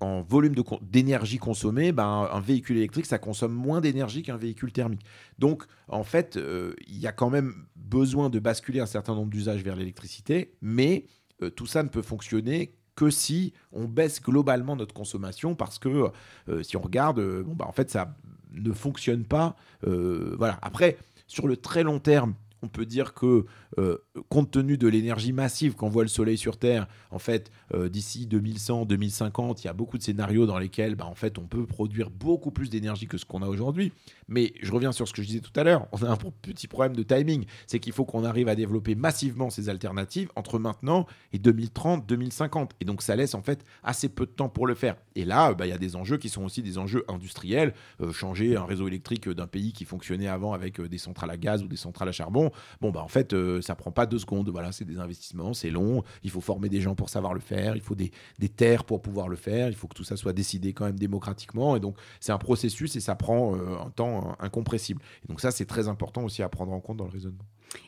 en, 0.00 0.20
volume 0.22 0.54
d'énergie 0.82 1.38
consommée, 1.38 1.92
ben, 1.92 2.28
un 2.30 2.40
véhicule 2.40 2.76
électrique 2.76 3.06
ça 3.06 3.18
consomme 3.18 3.54
moins 3.54 3.80
d'énergie 3.80 4.22
qu'un 4.22 4.36
véhicule 4.36 4.72
thermique. 4.72 5.04
Donc 5.42 5.64
en 5.88 6.04
fait 6.04 6.38
il 6.86 6.98
y 6.98 7.08
a 7.08 7.12
quand 7.12 7.28
même 7.28 7.66
besoin 7.74 8.30
de 8.30 8.38
basculer 8.38 8.78
un 8.78 8.86
certain 8.86 9.14
nombre 9.14 9.28
d'usages 9.28 9.62
vers 9.62 9.76
l'électricité, 9.76 10.54
mais 10.62 11.04
euh, 11.42 11.50
tout 11.50 11.66
ça 11.66 11.82
ne 11.82 11.88
peut 11.88 12.02
fonctionner 12.02 12.74
que 12.94 13.10
si 13.10 13.52
on 13.72 13.84
baisse 13.84 14.22
globalement 14.22 14.76
notre 14.76 14.94
consommation, 14.94 15.54
parce 15.54 15.78
que 15.78 16.10
euh, 16.48 16.62
si 16.62 16.76
on 16.76 16.82
regarde, 16.82 17.18
euh, 17.18 17.42
bah, 17.46 17.66
en 17.66 17.72
fait, 17.72 17.90
ça 17.90 18.14
ne 18.52 18.72
fonctionne 18.72 19.24
pas. 19.24 19.56
voilà. 19.82 20.58
Après, 20.62 20.98
sur 21.26 21.48
le 21.48 21.56
très 21.56 21.82
long 21.82 21.98
terme, 21.98 22.34
on 22.62 22.68
peut 22.68 22.86
dire 22.86 23.12
que 23.12 23.44
euh, 23.78 23.98
compte 24.28 24.50
tenu 24.50 24.78
de 24.78 24.88
l'énergie 24.88 25.32
massive 25.32 25.74
qu'envoie 25.74 26.02
le 26.02 26.08
Soleil 26.08 26.38
sur 26.38 26.56
Terre, 26.56 26.86
en 27.10 27.18
fait, 27.18 27.50
euh, 27.74 27.88
d'ici 27.88 28.26
2100, 28.26 28.86
2050, 28.86 29.62
il 29.62 29.66
y 29.66 29.70
a 29.70 29.72
beaucoup 29.72 29.98
de 29.98 30.02
scénarios 30.02 30.46
dans 30.46 30.58
lesquels, 30.58 30.94
bah, 30.94 31.06
en 31.06 31.14
fait, 31.14 31.38
on 31.38 31.46
peut 31.46 31.66
produire 31.66 32.10
beaucoup 32.10 32.52
plus 32.52 32.70
d'énergie 32.70 33.06
que 33.06 33.18
ce 33.18 33.24
qu'on 33.24 33.42
a 33.42 33.48
aujourd'hui. 33.48 33.92
Mais 34.28 34.54
je 34.62 34.72
reviens 34.72 34.92
sur 34.92 35.08
ce 35.08 35.12
que 35.12 35.22
je 35.22 35.26
disais 35.26 35.40
tout 35.40 35.52
à 35.58 35.64
l'heure. 35.64 35.88
On 35.92 36.02
a 36.02 36.10
un 36.10 36.16
petit 36.16 36.68
problème 36.68 36.94
de 36.94 37.02
timing, 37.02 37.44
c'est 37.66 37.80
qu'il 37.80 37.92
faut 37.92 38.04
qu'on 38.04 38.24
arrive 38.24 38.48
à 38.48 38.54
développer 38.54 38.94
massivement 38.94 39.50
ces 39.50 39.68
alternatives 39.68 40.30
entre 40.36 40.58
maintenant 40.58 41.06
et 41.32 41.38
2030, 41.38 42.06
2050. 42.06 42.72
Et 42.80 42.84
donc, 42.84 43.02
ça 43.02 43.16
laisse 43.16 43.34
en 43.34 43.42
fait 43.42 43.64
assez 43.82 44.08
peu 44.08 44.26
de 44.26 44.30
temps 44.30 44.48
pour 44.48 44.66
le 44.66 44.74
faire. 44.74 44.96
Et 45.16 45.24
là, 45.24 45.52
bah, 45.54 45.66
il 45.66 45.70
y 45.70 45.74
a 45.74 45.78
des 45.78 45.96
enjeux 45.96 46.16
qui 46.16 46.28
sont 46.28 46.44
aussi 46.44 46.62
des 46.62 46.78
enjeux 46.78 47.04
industriels. 47.08 47.74
Euh, 48.00 48.12
changer 48.12 48.56
un 48.56 48.64
réseau 48.64 48.86
électrique 48.86 49.28
d'un 49.28 49.46
pays 49.46 49.72
qui 49.72 49.84
fonctionnait 49.84 50.28
avant 50.28 50.52
avec 50.52 50.80
des 50.80 50.98
centrales 50.98 51.30
à 51.30 51.36
gaz 51.36 51.62
ou 51.62 51.66
des 51.66 51.76
centrales 51.76 52.08
à 52.08 52.12
charbon, 52.12 52.51
Bon, 52.80 52.90
bah 52.90 53.02
en 53.02 53.08
fait, 53.08 53.34
ça 53.60 53.74
prend 53.74 53.90
pas 53.90 54.06
deux 54.06 54.18
secondes. 54.18 54.48
Voilà, 54.48 54.72
c'est 54.72 54.84
des 54.84 54.98
investissements, 54.98 55.54
c'est 55.54 55.70
long. 55.70 56.02
Il 56.22 56.30
faut 56.30 56.40
former 56.40 56.68
des 56.68 56.80
gens 56.80 56.94
pour 56.94 57.08
savoir 57.08 57.34
le 57.34 57.40
faire. 57.40 57.76
Il 57.76 57.82
faut 57.82 57.94
des, 57.94 58.10
des 58.38 58.48
terres 58.48 58.84
pour 58.84 59.02
pouvoir 59.02 59.28
le 59.28 59.36
faire. 59.36 59.68
Il 59.68 59.74
faut 59.74 59.88
que 59.88 59.94
tout 59.94 60.04
ça 60.04 60.16
soit 60.16 60.32
décidé 60.32 60.72
quand 60.72 60.84
même 60.84 60.98
démocratiquement. 60.98 61.76
Et 61.76 61.80
donc, 61.80 61.96
c'est 62.20 62.32
un 62.32 62.38
processus 62.38 62.96
et 62.96 63.00
ça 63.00 63.14
prend 63.14 63.54
un 63.54 63.90
temps 63.90 64.36
incompressible. 64.40 65.02
Et 65.24 65.28
donc, 65.28 65.40
ça, 65.40 65.50
c'est 65.50 65.66
très 65.66 65.88
important 65.88 66.24
aussi 66.24 66.42
à 66.42 66.48
prendre 66.48 66.72
en 66.72 66.80
compte 66.80 66.96
dans 66.96 67.06
le 67.06 67.10
raisonnement. 67.10 67.44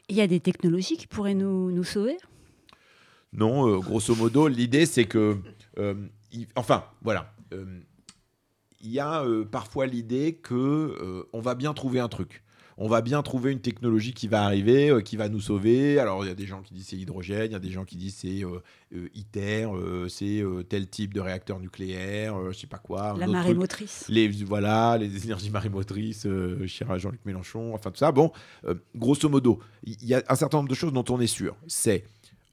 Il 0.09 0.17
y 0.17 0.21
a 0.21 0.27
des 0.27 0.41
technologies 0.41 0.97
qui 0.97 1.07
pourraient 1.07 1.35
nous, 1.35 1.71
nous 1.71 1.85
sauver? 1.85 2.17
Non, 3.33 3.69
euh, 3.69 3.79
grosso 3.81 4.15
modo, 4.15 4.47
l'idée 4.47 4.87
c'est 4.87 5.07
que, 5.07 5.37
euh, 5.79 5.95
enfin, 6.55 6.85
voilà, 7.03 7.35
euh, 7.53 7.81
il 8.81 8.91
y 8.91 9.01
a 9.01 9.25
parfois 9.51 9.87
l'idée 9.87 10.35
que 10.35 11.27
on 11.33 11.41
va 11.41 11.55
bien 11.55 11.75
trouver 11.75 12.01
un 12.01 12.09
truc 12.09 12.44
on 12.79 12.89
va 12.89 13.03
bien 13.03 13.23
trouver 13.23 13.53
une 13.53 13.61
technologie 13.61 14.13
qui 14.13 14.29
va 14.29 14.45
arriver, 14.45 14.91
euh, 14.91 15.01
qui 15.01 15.17
va 15.17 15.29
nous 15.29 15.41
sauver. 15.41 15.99
Alors, 15.99 16.25
il 16.25 16.29
y 16.29 16.31
a 16.31 16.35
des 16.35 16.47
gens 16.47 16.63
qui 16.63 16.75
disent 16.75 16.89
c'est 16.89 16.97
l'hydrogène, 16.97 17.47
il 17.47 17.53
y 17.53 17.57
a 17.57 17.61
des 17.61 17.71
gens 17.71 17.85
qui 17.85 17.97
disent 17.97 18.17
c'est 18.17 18.45
euh, 18.45 18.61
euh, 18.95 19.09
ITER, 19.15 19.69
c'est 20.09 20.45
tel 20.69 20.89
type 20.89 21.15
de 21.15 21.21
réacteur 21.21 21.61
nucléaire, 21.61 22.37
je 22.53 22.59
sais 22.59 22.67
pas 22.67 22.79
quoi. 22.79 23.15
La 23.19 23.27
marée 23.27 23.55
motrice. 23.55 24.07
Les, 24.09 24.29
voilà, 24.29 24.99
les 24.99 25.25
énergies 25.25 25.51
marémotrices, 25.51 26.27
cher 26.67 26.99
Jean-Luc 26.99 27.21
Mélenchon, 27.25 27.75
enfin 27.75 27.91
tout 27.91 27.99
ça. 27.99 28.13
Bon, 28.13 28.33
grosso 28.95 29.29
modo, 29.29 29.61
il 29.85 30.05
y 30.05 30.15
a 30.15 30.23
un 30.29 30.35
certain 30.35 30.59
nombre 30.59 30.71
de 30.71 30.75
choses 30.75 30.93
dont 30.93 31.05
on 31.11 31.21
est 31.21 31.27
sûr. 31.27 31.57
C'est 31.67 32.05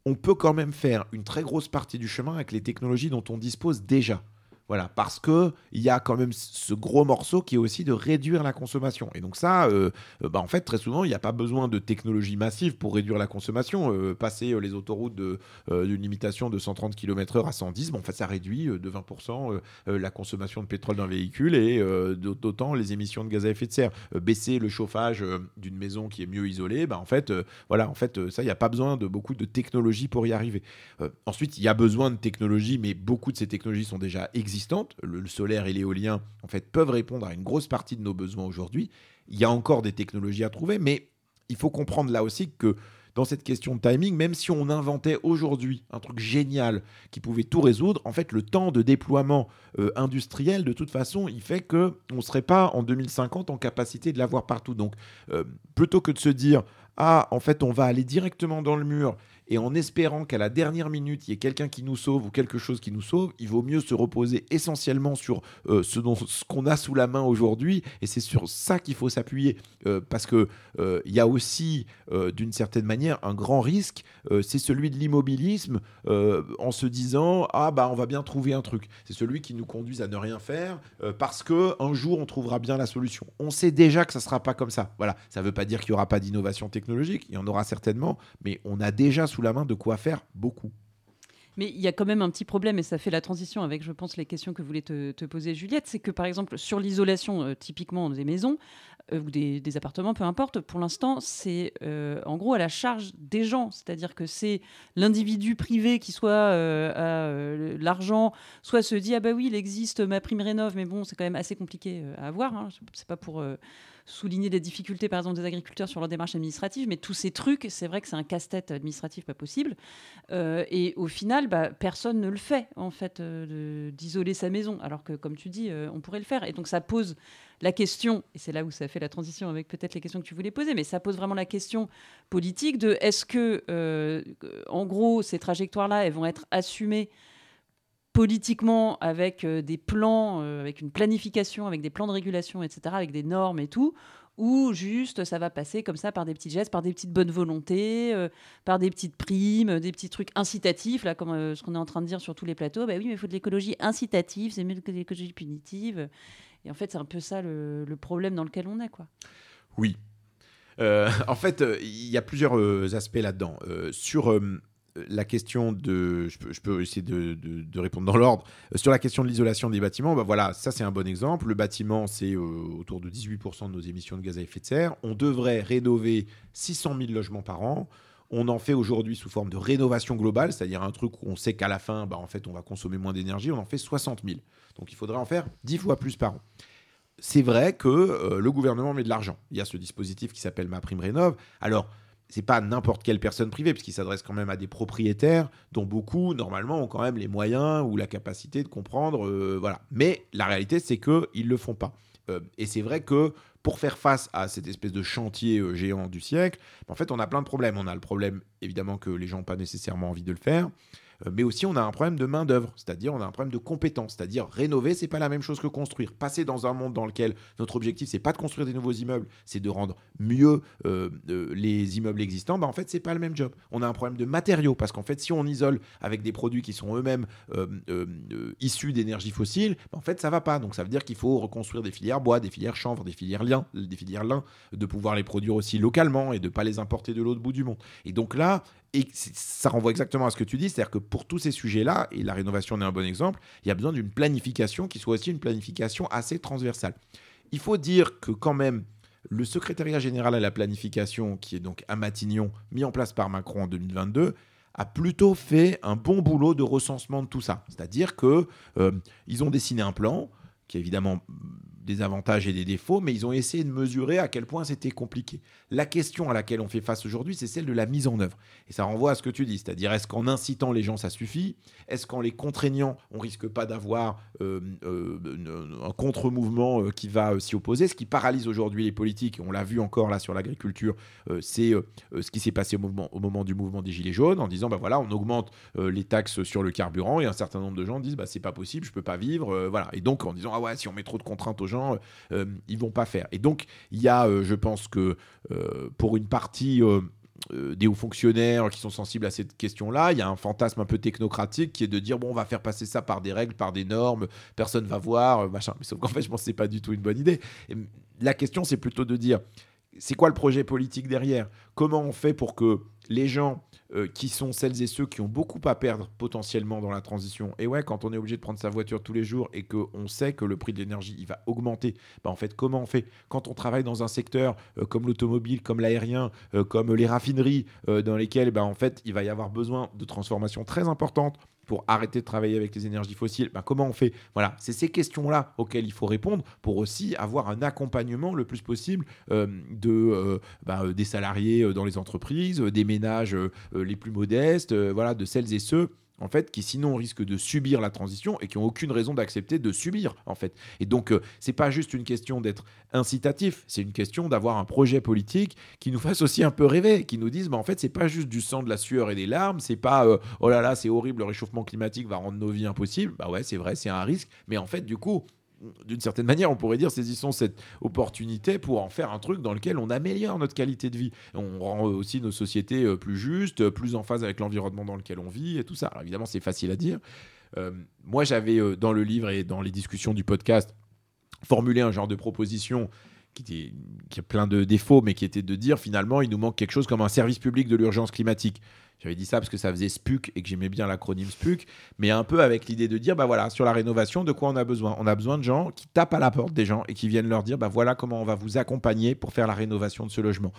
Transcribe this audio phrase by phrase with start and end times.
[0.06, 3.24] on peut quand même faire une très grosse partie du chemin avec les technologies dont
[3.30, 4.24] on dispose déjà.
[4.72, 7.92] Voilà, parce que il y a quand même ce gros morceau qui est aussi de
[7.92, 9.10] réduire la consommation.
[9.14, 9.90] Et donc ça, euh,
[10.24, 12.96] euh, bah en fait, très souvent, il n'y a pas besoin de technologie massive pour
[12.96, 13.94] réduire la consommation.
[13.94, 18.28] Euh, passer les autoroutes d'une limitation de 130 km/h à 110, bon, en fait, ça
[18.28, 21.84] réduit de 20% la consommation de pétrole d'un véhicule et
[22.16, 23.92] d'autant les émissions de gaz à effet de serre.
[24.22, 25.22] baisser le chauffage
[25.58, 27.34] d'une maison qui est mieux isolée, bah, en fait,
[27.68, 30.32] voilà, en fait, ça, il n'y a pas besoin de beaucoup de technologie pour y
[30.32, 30.64] arriver.
[31.26, 34.61] ensuite, il y a besoin de technologie, mais beaucoup de ces technologies sont déjà existantes
[35.04, 38.46] le, solaire et l'éolien, en fait, peuvent répondre à une grosse partie de nos besoins
[38.46, 38.90] aujourd'hui.
[39.28, 41.10] Il y a encore des technologies à trouver, mais
[41.50, 42.76] il faut comprendre là aussi que
[43.14, 47.44] dans cette question de timing, même si on inventait aujourd'hui un truc génial qui pouvait
[47.44, 51.60] tout résoudre, en fait, le temps de déploiement euh, industriel, de toute façon, il fait
[51.60, 54.76] que on serait pas en 2050 en capacité de l'avoir partout.
[54.76, 54.94] Donc,
[55.30, 55.44] euh,
[55.76, 56.64] plutôt que de se dire
[56.98, 59.16] ah, en fait, on va aller directement dans le mur
[59.48, 62.30] et en espérant qu'à la dernière minute, il y ait quelqu'un qui nous sauve ou
[62.30, 66.46] quelque chose qui nous sauve, il vaut mieux se reposer essentiellement sur euh, ce, ce
[66.46, 70.26] qu'on a sous la main aujourd'hui, et c'est sur ça qu'il faut s'appuyer, euh, parce
[70.26, 70.48] que
[70.80, 71.86] euh, il y a aussi,
[72.36, 74.04] d'une certaine manière, un grand risque,
[74.42, 78.88] c'est celui de l'immobilisme, en se disant ah bah on va bien trouver un truc.
[79.06, 80.80] C'est celui qui nous conduit à ne rien faire,
[81.18, 83.26] parce que un jour on trouvera bien la solution.
[83.40, 84.94] On sait déjà que ça sera pas comme ça.
[84.98, 87.64] Voilà, ça veut pas dire qu'il y aura pas d'innovation technologique, il y en aura
[87.64, 90.72] certainement, mais on a déjà sous la main de quoi faire beaucoup.
[91.58, 93.84] Mais il y a quand même un petit problème, et ça fait la transition avec,
[93.84, 97.44] je pense, les questions que voulait te, poser Juliette, c'est que par exemple, sur l'isolation,
[97.44, 98.58] euh, typiquement des maisons
[99.12, 103.12] euh, ou des, appartements, peu importe, pour l'instant, c'est euh, en gros à la charge
[103.18, 103.70] des gens.
[103.70, 104.62] C'est-à-dire que c'est
[104.96, 107.32] l'individu privé qui soit a
[107.78, 111.18] l'argent, soit se dit, ah bah oui, il existe ma prime rénov, mais bon, c'est
[111.18, 112.56] quand même assez compliqué à avoir.
[112.56, 112.70] Hein.
[112.94, 113.44] C'est pas pour
[114.06, 117.68] souligner les difficultés, par exemple, des agriculteurs sur leur démarche administrative, mais tous ces trucs,
[117.70, 119.76] c'est vrai que c'est un casse-tête administratif pas possible.
[120.32, 124.80] Euh, et au final, bah, personne ne le fait, en fait, euh, d'isoler sa maison,
[124.82, 126.44] alors que, comme tu dis, euh, on pourrait le faire.
[126.44, 127.16] Et donc, ça pose
[127.62, 130.26] la question, et c'est là où ça fait la transition avec peut-être les questions que
[130.26, 131.90] tu voulais poser, mais ça pose vraiment la question
[132.30, 133.64] politique de est-ce que,
[134.68, 137.10] en gros, ces trajectoires-là, elles vont être assumées
[138.14, 142.82] politiquement avec euh, des plans, euh, avec une planification, avec des plans de régulation, etc.,
[142.94, 143.94] avec des normes et tout,
[144.38, 147.32] ou juste ça va passer comme ça par des petits gestes, par des petites bonnes
[147.32, 148.28] volontés, euh,
[148.66, 152.02] par des petites primes, des petits trucs incitatifs, là, comme ce qu'on est en train
[152.02, 152.86] de dire sur tous les plateaux.
[152.86, 156.10] Bah oui, mais il faut de l'écologie incitative, c'est mieux que de l'écologie punitive.
[156.66, 159.08] Et en fait, c'est un peu ça le, problème dans lequel on est, quoi.
[159.78, 159.98] Oui.
[161.28, 163.60] en fait, il y a plusieurs aspects là-dedans.
[163.92, 164.40] sur
[164.96, 169.30] la question de, je peux, essayer de, répondre dans l'ordre, euh, sur la question de
[169.30, 171.48] l'isolation des bâtiments, bah voilà, ça c'est un bon exemple.
[171.48, 174.66] Le bâtiment, c'est euh, autour de 18% de nos émissions de gaz à effet de
[174.66, 174.96] serre.
[175.04, 177.88] On devrait rénover 600 000 logements par an.
[178.30, 181.54] On en fait aujourd'hui sous forme de rénovation globale, c'est-à-dire un truc où on sait
[181.54, 183.52] qu'à la fin, bah, en fait, on va consommer moins d'énergie.
[183.52, 184.40] On en fait 60 000.
[184.80, 186.42] Donc il faudrait en faire 10 fois plus par an
[187.22, 189.38] c'est vrai que euh, le gouvernement met de l'argent.
[189.52, 191.36] Il y a ce dispositif qui s'appelle Ma Prime Rénov.
[191.62, 191.88] Alors,
[192.32, 196.34] c'est pas n'importe quelle personne privée, puisqu'il s'adresse quand même à des propriétaires dont beaucoup,
[196.34, 199.28] normalement, ont quand même les moyens ou la capacité de comprendre.
[199.28, 199.82] Euh, voilà.
[199.92, 201.94] Mais la réalité, c'est qu'ils ne le font pas.
[202.30, 206.08] Euh, et c'est vrai que pour faire face à cette espèce de chantier euh, géant
[206.08, 207.78] du siècle, en fait, on a plein de problèmes.
[207.78, 210.70] On a le problème, évidemment, que les gens n'ont pas nécessairement envie de le faire.
[211.26, 213.52] Euh, mais aussi on a un problème de main d'œuvre, c'est-à-dire on a un problème
[213.52, 216.14] de compétence, c'est-à-dire rénover c'est pas la même chose que construire.
[216.14, 219.28] Passer dans un monde dans lequel notre objectif c'est pas de construire des nouveaux immeubles,
[219.46, 223.20] c'est de rendre mieux euh, euh, les immeubles existants, bah en fait c'est pas le
[223.20, 223.54] même job.
[223.72, 226.62] On a un problème de matériaux parce qu'en fait si on isole avec des produits
[226.62, 227.26] qui sont eux-mêmes
[228.60, 230.60] issus d'énergie fossile, bah, en fait ça va pas.
[230.60, 233.44] Donc ça veut dire qu'il faut reconstruire des filières bois, des filières chanvre, des filières
[233.44, 237.14] lin, des filières lin, de pouvoir les produire aussi localement et de pas les importer
[237.14, 237.78] de l'autre bout du monde.
[238.06, 241.26] Et donc là, et ça renvoie exactement à ce que tu dis, c'est-à-dire que pour
[241.26, 243.94] tous ces sujets-là, et la rénovation en est un bon exemple, il y a besoin
[243.94, 246.94] d'une planification qui soit aussi une planification assez transversale.
[247.54, 248.84] Il faut dire que quand même,
[249.30, 253.30] le secrétariat général à la planification, qui est donc à Matignon, mis en place par
[253.30, 254.36] Macron en 2022,
[254.74, 257.64] a plutôt fait un bon boulot de recensement de tout ça.
[257.70, 258.92] C'est-à-dire que euh,
[259.28, 260.30] ils ont dessiné un plan
[260.68, 261.22] qui est évidemment
[261.84, 264.92] des avantages et des défauts, mais ils ont essayé de mesurer à quel point c'était
[264.92, 265.42] compliqué.
[265.70, 268.38] La question à laquelle on fait face aujourd'hui, c'est celle de la mise en œuvre.
[268.68, 271.10] Et ça renvoie à ce que tu dis, c'est-à-dire est-ce qu'en incitant les gens, ça
[271.10, 271.56] suffit?
[271.88, 277.40] Est-ce qu'en les contraignant, on risque pas d'avoir euh, euh, un contre-mouvement euh, qui va
[277.40, 277.88] s'y opposer?
[277.88, 280.96] Ce qui paralyse aujourd'hui les politiques, on l'a vu encore là sur l'agriculture,
[281.40, 281.74] c'est
[282.20, 282.80] ce qui s'est passé au,
[283.12, 286.44] au moment du mouvement des Gilets jaunes, en disant, bah voilà, on augmente les taxes
[286.44, 288.92] sur le carburant, et un certain nombre de gens disent, bah c'est pas possible, je
[288.92, 289.90] peux pas vivre, voilà.
[289.94, 291.81] Et donc en disant, ah ouais, si on met trop de contraintes aux gens,
[292.32, 293.28] euh, ils vont pas faire.
[293.32, 295.18] Et donc, il y a, euh, je pense que
[295.52, 296.82] euh, pour une partie
[297.52, 300.86] des hauts fonctionnaires qui sont sensibles à cette question-là, il y a un fantasme un
[300.86, 303.56] peu technocratique qui est de dire bon, on va faire passer ça par des règles,
[303.56, 305.74] par des normes, personne va voir, machin.
[305.80, 307.40] Mais sauf qu'en fait, je pense que c'est pas du tout une bonne idée.
[308.22, 309.40] la question, c'est plutôt de dire
[309.98, 311.50] c'est quoi le projet politique derrière?
[311.76, 312.80] Comment on fait pour que
[313.10, 313.64] les gens
[313.94, 317.54] euh, qui sont celles et ceux qui ont beaucoup à perdre potentiellement dans la transition.
[317.60, 320.08] Et ouais, quand on est obligé de prendre sa voiture tous les jours et qu'on
[320.08, 323.06] sait que le prix de l'énergie il va augmenter, bah en fait, comment on fait?
[323.28, 327.66] Quand on travaille dans un secteur euh, comme l'automobile, comme l'aérien, euh, comme les raffineries,
[327.88, 331.84] dans lesquelles bah, en fait, il va y avoir besoin de transformations très importantes pour
[331.88, 334.14] arrêter de travailler avec les énergies fossiles, bah, comment on fait?
[334.34, 338.62] Voilà, c'est ces questions-là auxquelles il faut répondre pour aussi avoir un accompagnement le plus
[338.62, 343.36] possible de, bah, des salariés dans les entreprises, des ménages
[343.82, 345.90] les plus modestes, voilà, de celles et ceux
[346.22, 349.60] en fait, qui sinon risquent de subir la transition et qui ont aucune raison d'accepter
[349.60, 350.56] de subir, en fait.
[350.80, 352.64] Et donc, euh, c'est pas juste une question d'être
[352.94, 357.06] incitatif, c'est une question d'avoir un projet politique qui nous fasse aussi un peu rêver,
[357.06, 359.16] qui nous dise, bah, en fait, c'est pas juste du sang, de la sueur et
[359.16, 362.38] des larmes, c'est pas, euh, oh là là, c'est horrible, le réchauffement climatique va rendre
[362.38, 363.14] nos vies impossibles.
[363.18, 365.26] Bah ouais, c'est vrai, c'est un risque, mais en fait, du coup,
[365.86, 369.54] d'une certaine manière, on pourrait dire, saisissons cette opportunité pour en faire un truc dans
[369.54, 371.12] lequel on améliore notre qualité de vie.
[371.34, 375.20] On rend aussi nos sociétés euh, plus justes, plus en phase avec l'environnement dans lequel
[375.20, 375.88] on vit et tout ça.
[375.88, 377.00] Alors évidemment, c'est facile à dire.
[377.58, 377.72] Euh,
[378.04, 380.74] moi, j'avais euh, dans le livre et dans les discussions du podcast
[381.44, 382.90] formulé un genre de proposition
[383.34, 383.74] qui,
[384.18, 386.88] a plein de défauts, mais qui était de dire finalement, il nous manque quelque chose
[386.88, 388.62] comme un service public de l'urgence climatique.
[389.00, 391.66] J'avais dit ça parce que ça faisait SPUC et que j'aimais bien l'acronyme SPUC,
[391.98, 394.56] mais un peu avec l'idée de dire, bah voilà, sur la rénovation, de quoi on
[394.56, 394.96] a besoin?
[395.00, 397.28] On a besoin de gens qui tapent à la porte des gens et qui viennent
[397.28, 400.22] leur dire, bah voilà comment on va vous accompagner pour faire la rénovation de ce
[400.22, 400.54] logement.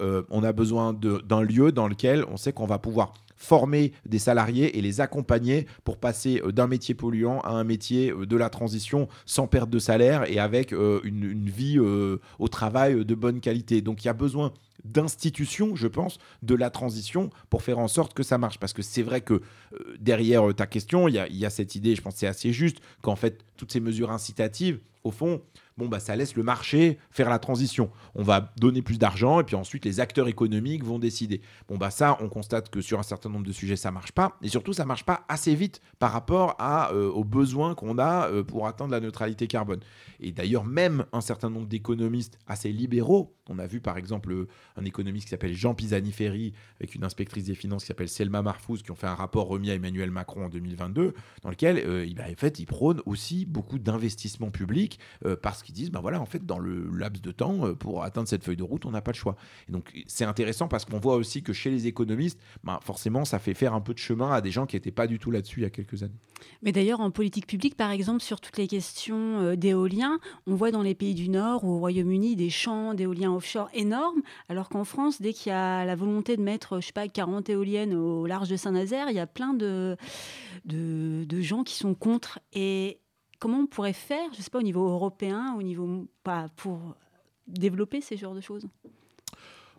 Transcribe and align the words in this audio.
Euh, 0.00 0.24
on 0.30 0.42
a 0.42 0.52
besoin 0.52 0.92
d'un 0.92 1.42
lieu 1.42 1.70
dans 1.70 1.86
lequel 1.86 2.24
on 2.32 2.36
sait 2.36 2.52
qu'on 2.52 2.66
va 2.66 2.80
pouvoir 2.80 3.12
former 3.36 3.92
des 4.06 4.18
salariés 4.18 4.78
et 4.78 4.82
les 4.82 5.00
accompagner 5.00 5.66
pour 5.84 5.98
passer 5.98 6.40
euh, 6.44 6.52
d'un 6.52 6.66
métier 6.66 6.94
polluant 6.94 7.40
à 7.40 7.50
un 7.50 7.64
métier 7.64 8.10
euh, 8.10 8.26
de 8.26 8.36
la 8.36 8.50
transition 8.50 9.08
sans 9.26 9.46
perte 9.46 9.70
de 9.70 9.78
salaire 9.78 10.30
et 10.30 10.38
avec 10.38 10.72
une, 10.72 11.24
une 11.24 11.48
vie 11.48 11.78
au 11.78 12.48
travail 12.48 13.04
de 13.04 13.14
bonne 13.14 13.40
qualité. 13.40 13.80
Donc 13.80 14.04
il 14.04 14.06
y 14.06 14.10
a 14.10 14.14
besoin 14.14 14.52
d'institutions, 14.84 15.74
je 15.74 15.88
pense, 15.88 16.18
de 16.42 16.54
la 16.54 16.70
transition 16.70 17.30
pour 17.50 17.62
faire 17.62 17.78
en 17.78 17.88
sorte 17.88 18.14
que 18.14 18.22
ça 18.22 18.38
marche. 18.38 18.58
Parce 18.58 18.72
que 18.72 18.82
c'est 18.82 19.02
vrai 19.02 19.22
que 19.22 19.34
euh, 19.34 19.96
derrière 19.98 20.48
euh, 20.50 20.54
ta 20.54 20.66
question, 20.66 21.08
il 21.08 21.14
y, 21.14 21.46
a 21.46 21.50
cette 21.50 21.74
idée, 21.74 21.94
je 21.94 22.02
pense 22.02 22.16
c'est 22.16 22.26
assez 22.26 22.52
juste, 22.52 22.78
qu'en 23.02 23.16
fait, 23.16 23.44
toutes 23.56 23.72
ces 23.72 23.80
mesures 23.80 24.10
incitatives, 24.10 24.78
au 25.02 25.10
fond, 25.10 25.42
bon, 25.76 25.88
bah, 25.88 26.00
ça 26.00 26.16
laisse 26.16 26.36
le 26.36 26.42
marché 26.42 26.98
faire 27.10 27.28
la 27.28 27.38
transition. 27.38 27.90
On 28.14 28.22
va 28.22 28.52
donner 28.58 28.82
plus 28.82 28.98
d'argent 28.98 29.40
et 29.40 29.44
puis 29.44 29.56
ensuite 29.56 29.84
les 29.84 30.00
acteurs 30.00 30.28
économiques 30.28 30.84
vont 30.84 30.98
décider. 30.98 31.40
Bon, 31.68 31.76
bah, 31.76 31.90
ça, 31.90 32.16
on 32.20 32.28
constate 32.28 32.70
que 32.70 32.80
sur 32.80 32.98
un 32.98 33.02
certain 33.02 33.28
nombre 33.28 33.46
de 33.46 33.52
sujets, 33.52 33.76
ça 33.76 33.90
marche 33.90 34.12
pas. 34.12 34.36
Et 34.42 34.48
surtout, 34.48 34.72
ça 34.72 34.84
marche 34.84 35.04
pas 35.04 35.24
assez 35.28 35.54
vite 35.54 35.80
par 35.98 36.12
rapport 36.12 36.56
à, 36.58 36.92
euh, 36.92 37.10
aux 37.10 37.24
besoins 37.24 37.74
qu'on 37.74 37.98
a 37.98 38.28
euh, 38.30 38.42
pour 38.42 38.66
atteindre 38.66 38.92
la 38.92 39.00
neutralité 39.00 39.46
carbone. 39.46 39.80
Et 40.20 40.32
d'ailleurs, 40.32 40.64
même 40.64 41.06
un 41.12 41.20
certain 41.20 41.50
nombre 41.50 41.66
d'économistes 41.66 42.38
assez 42.46 42.72
libéraux, 42.72 43.34
on 43.48 43.58
a 43.58 43.66
vu 43.66 43.80
par 43.80 43.98
exemple 43.98 44.32
euh, 44.32 44.48
un 44.76 44.84
économiste 44.84 45.26
qui 45.26 45.30
s'appelle 45.30 45.54
Jean 45.54 45.74
Pisani-Ferry 45.74 46.52
avec 46.78 46.94
une 46.94 47.04
inspectrice 47.04 47.44
des 47.44 47.54
finances 47.54 47.82
qui 47.82 47.88
s'appelle 47.88 48.08
Selma 48.08 48.42
Marfouz 48.42 48.82
qui 48.82 48.90
ont 48.90 48.96
fait 48.96 49.06
un 49.06 49.14
rapport 49.14 49.48
remis 49.48 49.70
à 49.70 49.74
Emmanuel 49.74 50.10
Macron 50.10 50.46
en 50.46 50.48
2022 50.48 51.14
dans 51.42 51.50
lequel 51.50 51.78
il, 52.06 52.20
en 52.20 52.24
fait, 52.36 52.58
il 52.58 52.66
prône 52.66 53.00
aussi 53.06 53.44
beaucoup 53.44 53.78
d'investissements 53.78 54.50
publics 54.50 54.98
parce 55.42 55.62
qui 55.64 55.72
disent, 55.72 55.90
ben 55.90 56.00
voilà, 56.00 56.20
en 56.20 56.26
fait, 56.26 56.46
dans 56.46 56.58
le 56.58 56.88
laps 56.96 57.20
de 57.20 57.32
temps, 57.32 57.66
euh, 57.66 57.74
pour 57.74 58.04
atteindre 58.04 58.28
cette 58.28 58.44
feuille 58.44 58.56
de 58.56 58.62
route, 58.62 58.86
on 58.86 58.90
n'a 58.90 59.00
pas 59.00 59.10
de 59.10 59.16
choix. 59.16 59.36
Et 59.68 59.72
donc, 59.72 59.90
c'est 60.06 60.24
intéressant 60.24 60.68
parce 60.68 60.84
qu'on 60.84 60.98
voit 60.98 61.16
aussi 61.16 61.42
que 61.42 61.52
chez 61.52 61.70
les 61.70 61.86
économistes, 61.86 62.40
ben, 62.62 62.78
forcément, 62.82 63.24
ça 63.24 63.38
fait 63.38 63.54
faire 63.54 63.74
un 63.74 63.80
peu 63.80 63.94
de 63.94 63.98
chemin 63.98 64.30
à 64.30 64.40
des 64.40 64.50
gens 64.50 64.66
qui 64.66 64.76
n'étaient 64.76 64.92
pas 64.92 65.06
du 65.06 65.18
tout 65.18 65.30
là-dessus 65.30 65.60
il 65.60 65.62
y 65.64 65.66
a 65.66 65.70
quelques 65.70 66.02
années. 66.02 66.20
Mais 66.62 66.72
d'ailleurs, 66.72 67.00
en 67.00 67.10
politique 67.10 67.46
publique, 67.46 67.76
par 67.76 67.90
exemple, 67.90 68.22
sur 68.22 68.40
toutes 68.40 68.58
les 68.58 68.68
questions 68.68 69.40
euh, 69.40 69.56
d'éolien, 69.56 70.18
on 70.46 70.54
voit 70.54 70.70
dans 70.70 70.82
les 70.82 70.94
pays 70.94 71.14
du 71.14 71.28
Nord 71.28 71.64
ou 71.64 71.70
au 71.70 71.78
Royaume-Uni 71.78 72.36
des 72.36 72.50
champs 72.50 72.94
d'éolien 72.94 73.30
offshore 73.36 73.68
énormes, 73.74 74.22
alors 74.48 74.68
qu'en 74.68 74.84
France, 74.84 75.20
dès 75.20 75.32
qu'il 75.32 75.50
y 75.50 75.54
a 75.54 75.84
la 75.84 75.94
volonté 75.94 76.36
de 76.36 76.42
mettre, 76.42 76.80
je 76.80 76.86
sais 76.86 76.92
pas, 76.92 77.08
40 77.08 77.48
éoliennes 77.50 77.94
au 77.94 78.26
large 78.26 78.48
de 78.48 78.56
Saint-Nazaire, 78.56 79.10
il 79.10 79.16
y 79.16 79.20
a 79.20 79.26
plein 79.26 79.54
de, 79.54 79.96
gens 81.40 81.64
qui 81.64 81.74
sont 81.74 81.94
contre. 81.94 82.38
Et 82.52 82.98
comment 83.38 83.60
on 83.60 83.66
pourrait 83.66 83.92
faire, 83.92 84.32
je 84.36 84.42
sais 84.42 84.50
pas, 84.50 84.58
au 84.58 84.62
niveau 84.62 84.88
européen, 84.88 85.54
au 85.58 85.62
niveau 85.62 86.06
pas 86.22 86.48
pour 86.56 86.78
développer 87.46 88.00
ces 88.00 88.16
genres 88.16 88.34
de 88.34 88.40
choses? 88.40 88.66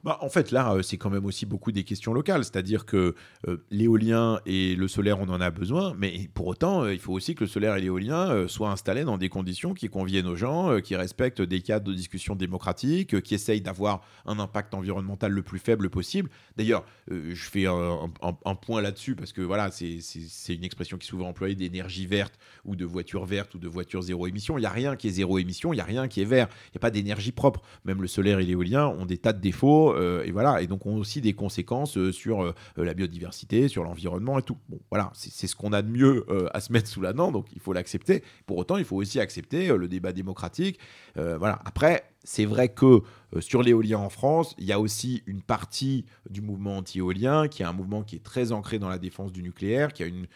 Bah, 0.05 0.19
en 0.21 0.29
fait, 0.29 0.51
là, 0.51 0.71
euh, 0.71 0.83
c'est 0.83 0.97
quand 0.97 1.09
même 1.09 1.25
aussi 1.25 1.47
beaucoup 1.47 1.71
des 1.71 1.83
questions 1.83 2.13
locales. 2.13 2.43
C'est-à-dire 2.43 2.85
que 2.85 3.15
euh, 3.47 3.57
l'éolien 3.71 4.39
et 4.45 4.75
le 4.75 4.87
solaire, 4.87 5.19
on 5.19 5.27
en 5.29 5.41
a 5.41 5.49
besoin, 5.49 5.95
mais 5.97 6.29
pour 6.35 6.45
autant, 6.45 6.83
euh, 6.83 6.93
il 6.93 6.99
faut 6.99 7.11
aussi 7.11 7.33
que 7.33 7.43
le 7.43 7.49
solaire 7.49 7.75
et 7.75 7.81
l'éolien 7.81 8.47
soient 8.47 8.69
installés 8.69 9.03
dans 9.03 9.17
des 9.17 9.29
conditions 9.29 9.73
qui 9.73 9.89
conviennent 9.89 10.27
aux 10.27 10.35
gens, 10.35 10.79
qui 10.79 10.95
respectent 10.95 11.41
des 11.41 11.61
cadres 11.61 11.85
de 11.85 11.93
discussion 11.93 12.35
démocratique, 12.35 13.19
qui 13.21 13.33
essayent 13.33 13.61
d'avoir 13.61 14.01
un 14.27 14.37
impact 14.37 14.75
environnemental 14.75 15.31
le 15.31 15.41
plus 15.41 15.57
faible 15.57 15.89
possible. 15.89 16.29
D'ailleurs, 16.55 16.85
je 17.09 17.33
fais 17.33 17.65
un, 17.65 18.55
point 18.61 18.81
là-dessus 18.81 19.15
parce 19.15 19.33
que 19.33 19.41
voilà, 19.41 19.71
c'est 19.71 20.53
une 20.53 20.63
expression 20.63 20.97
qui 20.97 21.07
est 21.07 21.09
souvent 21.09 21.29
employée 21.29 21.55
d'énergie 21.55 22.05
verte 22.05 22.37
ou 22.63 22.75
de 22.75 22.85
voitures 22.85 23.25
vertes 23.25 23.55
ou 23.55 23.57
de 23.57 23.67
voitures 23.67 24.03
zéro 24.03 24.27
émission. 24.27 24.57
Il 24.59 24.61
n'y 24.61 24.67
a 24.67 24.71
rien 24.71 24.95
qui 24.95 25.07
est 25.07 25.11
zéro 25.11 25.39
émission, 25.39 25.73
il 25.73 25.77
n'y 25.77 25.81
a 25.81 25.85
rien 25.85 26.07
qui 26.07 26.21
est 26.21 26.25
vert. 26.25 26.47
Il 26.67 26.75
n'y 26.75 26.79
a 26.79 26.81
pas 26.81 26.91
d'énergie 26.91 27.31
propre. 27.31 27.61
Même 27.85 28.01
le 28.01 28.07
solaire 28.07 28.39
et 28.39 28.45
l'éolien 28.45 28.87
ont 28.87 29.05
des 29.05 29.17
tas 29.17 29.33
de 29.33 29.41
défauts 29.41 29.94
euh, 29.95 30.23
et 30.23 30.31
voilà, 30.31 30.61
et 30.61 30.67
donc 30.67 30.85
ont 30.85 30.97
aussi 30.97 31.21
des 31.21 31.33
conséquences 31.33 31.97
euh, 31.97 32.11
sur 32.11 32.43
euh, 32.43 32.53
la 32.77 32.93
biodiversité, 32.93 33.67
sur 33.67 33.83
l'environnement 33.83 34.37
et 34.39 34.41
tout. 34.41 34.57
Bon, 34.69 34.79
voilà, 34.89 35.11
c'est 35.13 35.47
ce 35.47 35.55
qu'on 35.55 35.73
a 35.73 35.81
de 35.81 35.89
mieux 35.89 36.25
à 36.53 36.59
se 36.59 36.71
mettre 36.71 36.87
sous 36.87 37.01
la 37.01 37.13
dent, 37.13 37.31
donc 37.31 37.47
il 37.53 37.59
faut 37.59 37.73
l'accepter. 37.73 38.23
Pour 38.45 38.57
autant, 38.57 38.77
il 38.77 38.85
faut 38.85 38.95
aussi 38.95 39.19
accepter 39.19 39.67
le 39.67 39.87
débat 39.87 40.11
démocratique. 40.11 40.79
voilà. 41.15 41.59
Après, 41.65 42.03
c'est 42.25 42.45
vrai 42.45 42.69
que 42.69 43.03
euh, 43.35 43.39
sur 43.39 43.61
l'éolien 43.61 43.99
en 43.99 44.09
France, 44.09 44.55
il 44.57 44.65
y 44.65 44.71
a 44.71 44.79
aussi 44.79 45.21
une 45.27 45.41
partie 45.41 46.05
du 46.29 46.41
mouvement 46.41 46.77
anti-éolien 46.77 47.47
qui 47.47 47.61
est 47.61 47.65
un 47.65 47.71
mouvement 47.71 48.03
qui 48.03 48.15
est 48.15 48.23
très 48.23 48.51
ancré 48.51 48.79
dans 48.79 48.89
la 48.89 48.97
défense 48.97 49.31
du 49.31 49.43
nucléaire, 49.43 49.93
qui 49.93 50.03
a 50.03 50.07
une, 50.07 50.27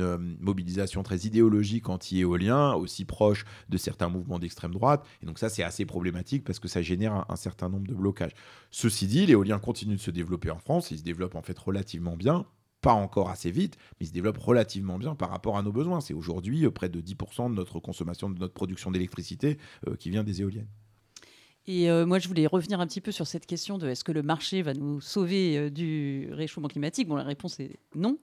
euh, 0.00 0.18
mobilisation 0.40 1.02
très 1.02 1.18
idéologique 1.18 1.88
anti-éolien, 1.88 2.74
aussi 2.74 3.04
proche 3.04 3.44
de 3.68 3.78
certains 3.78 4.08
mouvements 4.08 4.40
d'extrême 4.40 4.72
droite. 4.72 5.06
Et 5.22 5.26
donc 5.26 5.38
ça, 5.38 5.48
c'est 5.48 5.62
assez 5.62 5.86
problématique 5.86 6.44
parce 6.44 6.58
que 6.58 6.68
ça 6.68 6.82
génère 6.82 7.24
un, 7.28 7.36
certain 7.36 7.68
nombre 7.68 7.86
de 7.86 7.94
blocages. 7.94 8.32
Ceci 8.70 9.06
dit, 9.06 9.24
l'éolien 9.24 9.60
continue 9.60 9.94
de 9.94 10.00
se 10.00 10.10
développer 10.10 10.50
en 10.50 10.58
France, 10.58 10.90
il 10.90 10.98
se 10.98 11.04
développe 11.04 11.36
en 11.36 11.42
fait 11.42 11.58
relativement 11.58 12.16
bien 12.16 12.44
pas 12.82 12.94
encore 12.94 13.28
assez 13.28 13.50
vite, 13.50 13.76
mais 13.76 14.06
il 14.06 14.08
se 14.08 14.12
développe 14.14 14.38
relativement 14.38 14.96
bien 14.96 15.14
par 15.14 15.28
rapport 15.28 15.58
à 15.58 15.62
nos 15.62 15.70
besoins. 15.70 16.00
C'est 16.00 16.14
aujourd'hui 16.14 16.64
euh, 16.64 16.70
près 16.70 16.88
de 16.88 17.02
10% 17.02 17.50
de 17.50 17.54
notre 17.54 17.78
consommation, 17.78 18.30
de 18.30 18.38
notre 18.38 18.54
production 18.54 18.90
d'électricité 18.90 19.58
qui 19.98 20.08
vient 20.08 20.24
des 20.24 20.40
éoliennes. 20.40 20.66
Et 21.72 21.88
euh, 21.88 22.04
moi, 22.04 22.18
je 22.18 22.26
voulais 22.26 22.48
revenir 22.48 22.80
un 22.80 22.86
petit 22.88 23.00
peu 23.00 23.12
sur 23.12 23.28
cette 23.28 23.46
question 23.46 23.78
de 23.78 23.88
est-ce 23.88 24.02
que 24.02 24.10
le 24.10 24.24
marché 24.24 24.60
va 24.60 24.74
nous 24.74 25.00
sauver 25.00 25.56
euh, 25.56 25.70
du 25.70 26.28
réchauffement 26.32 26.66
climatique? 26.66 27.06
Bon, 27.06 27.14
la 27.14 27.22
réponse 27.22 27.60
est 27.60 27.78
non. 27.94 28.18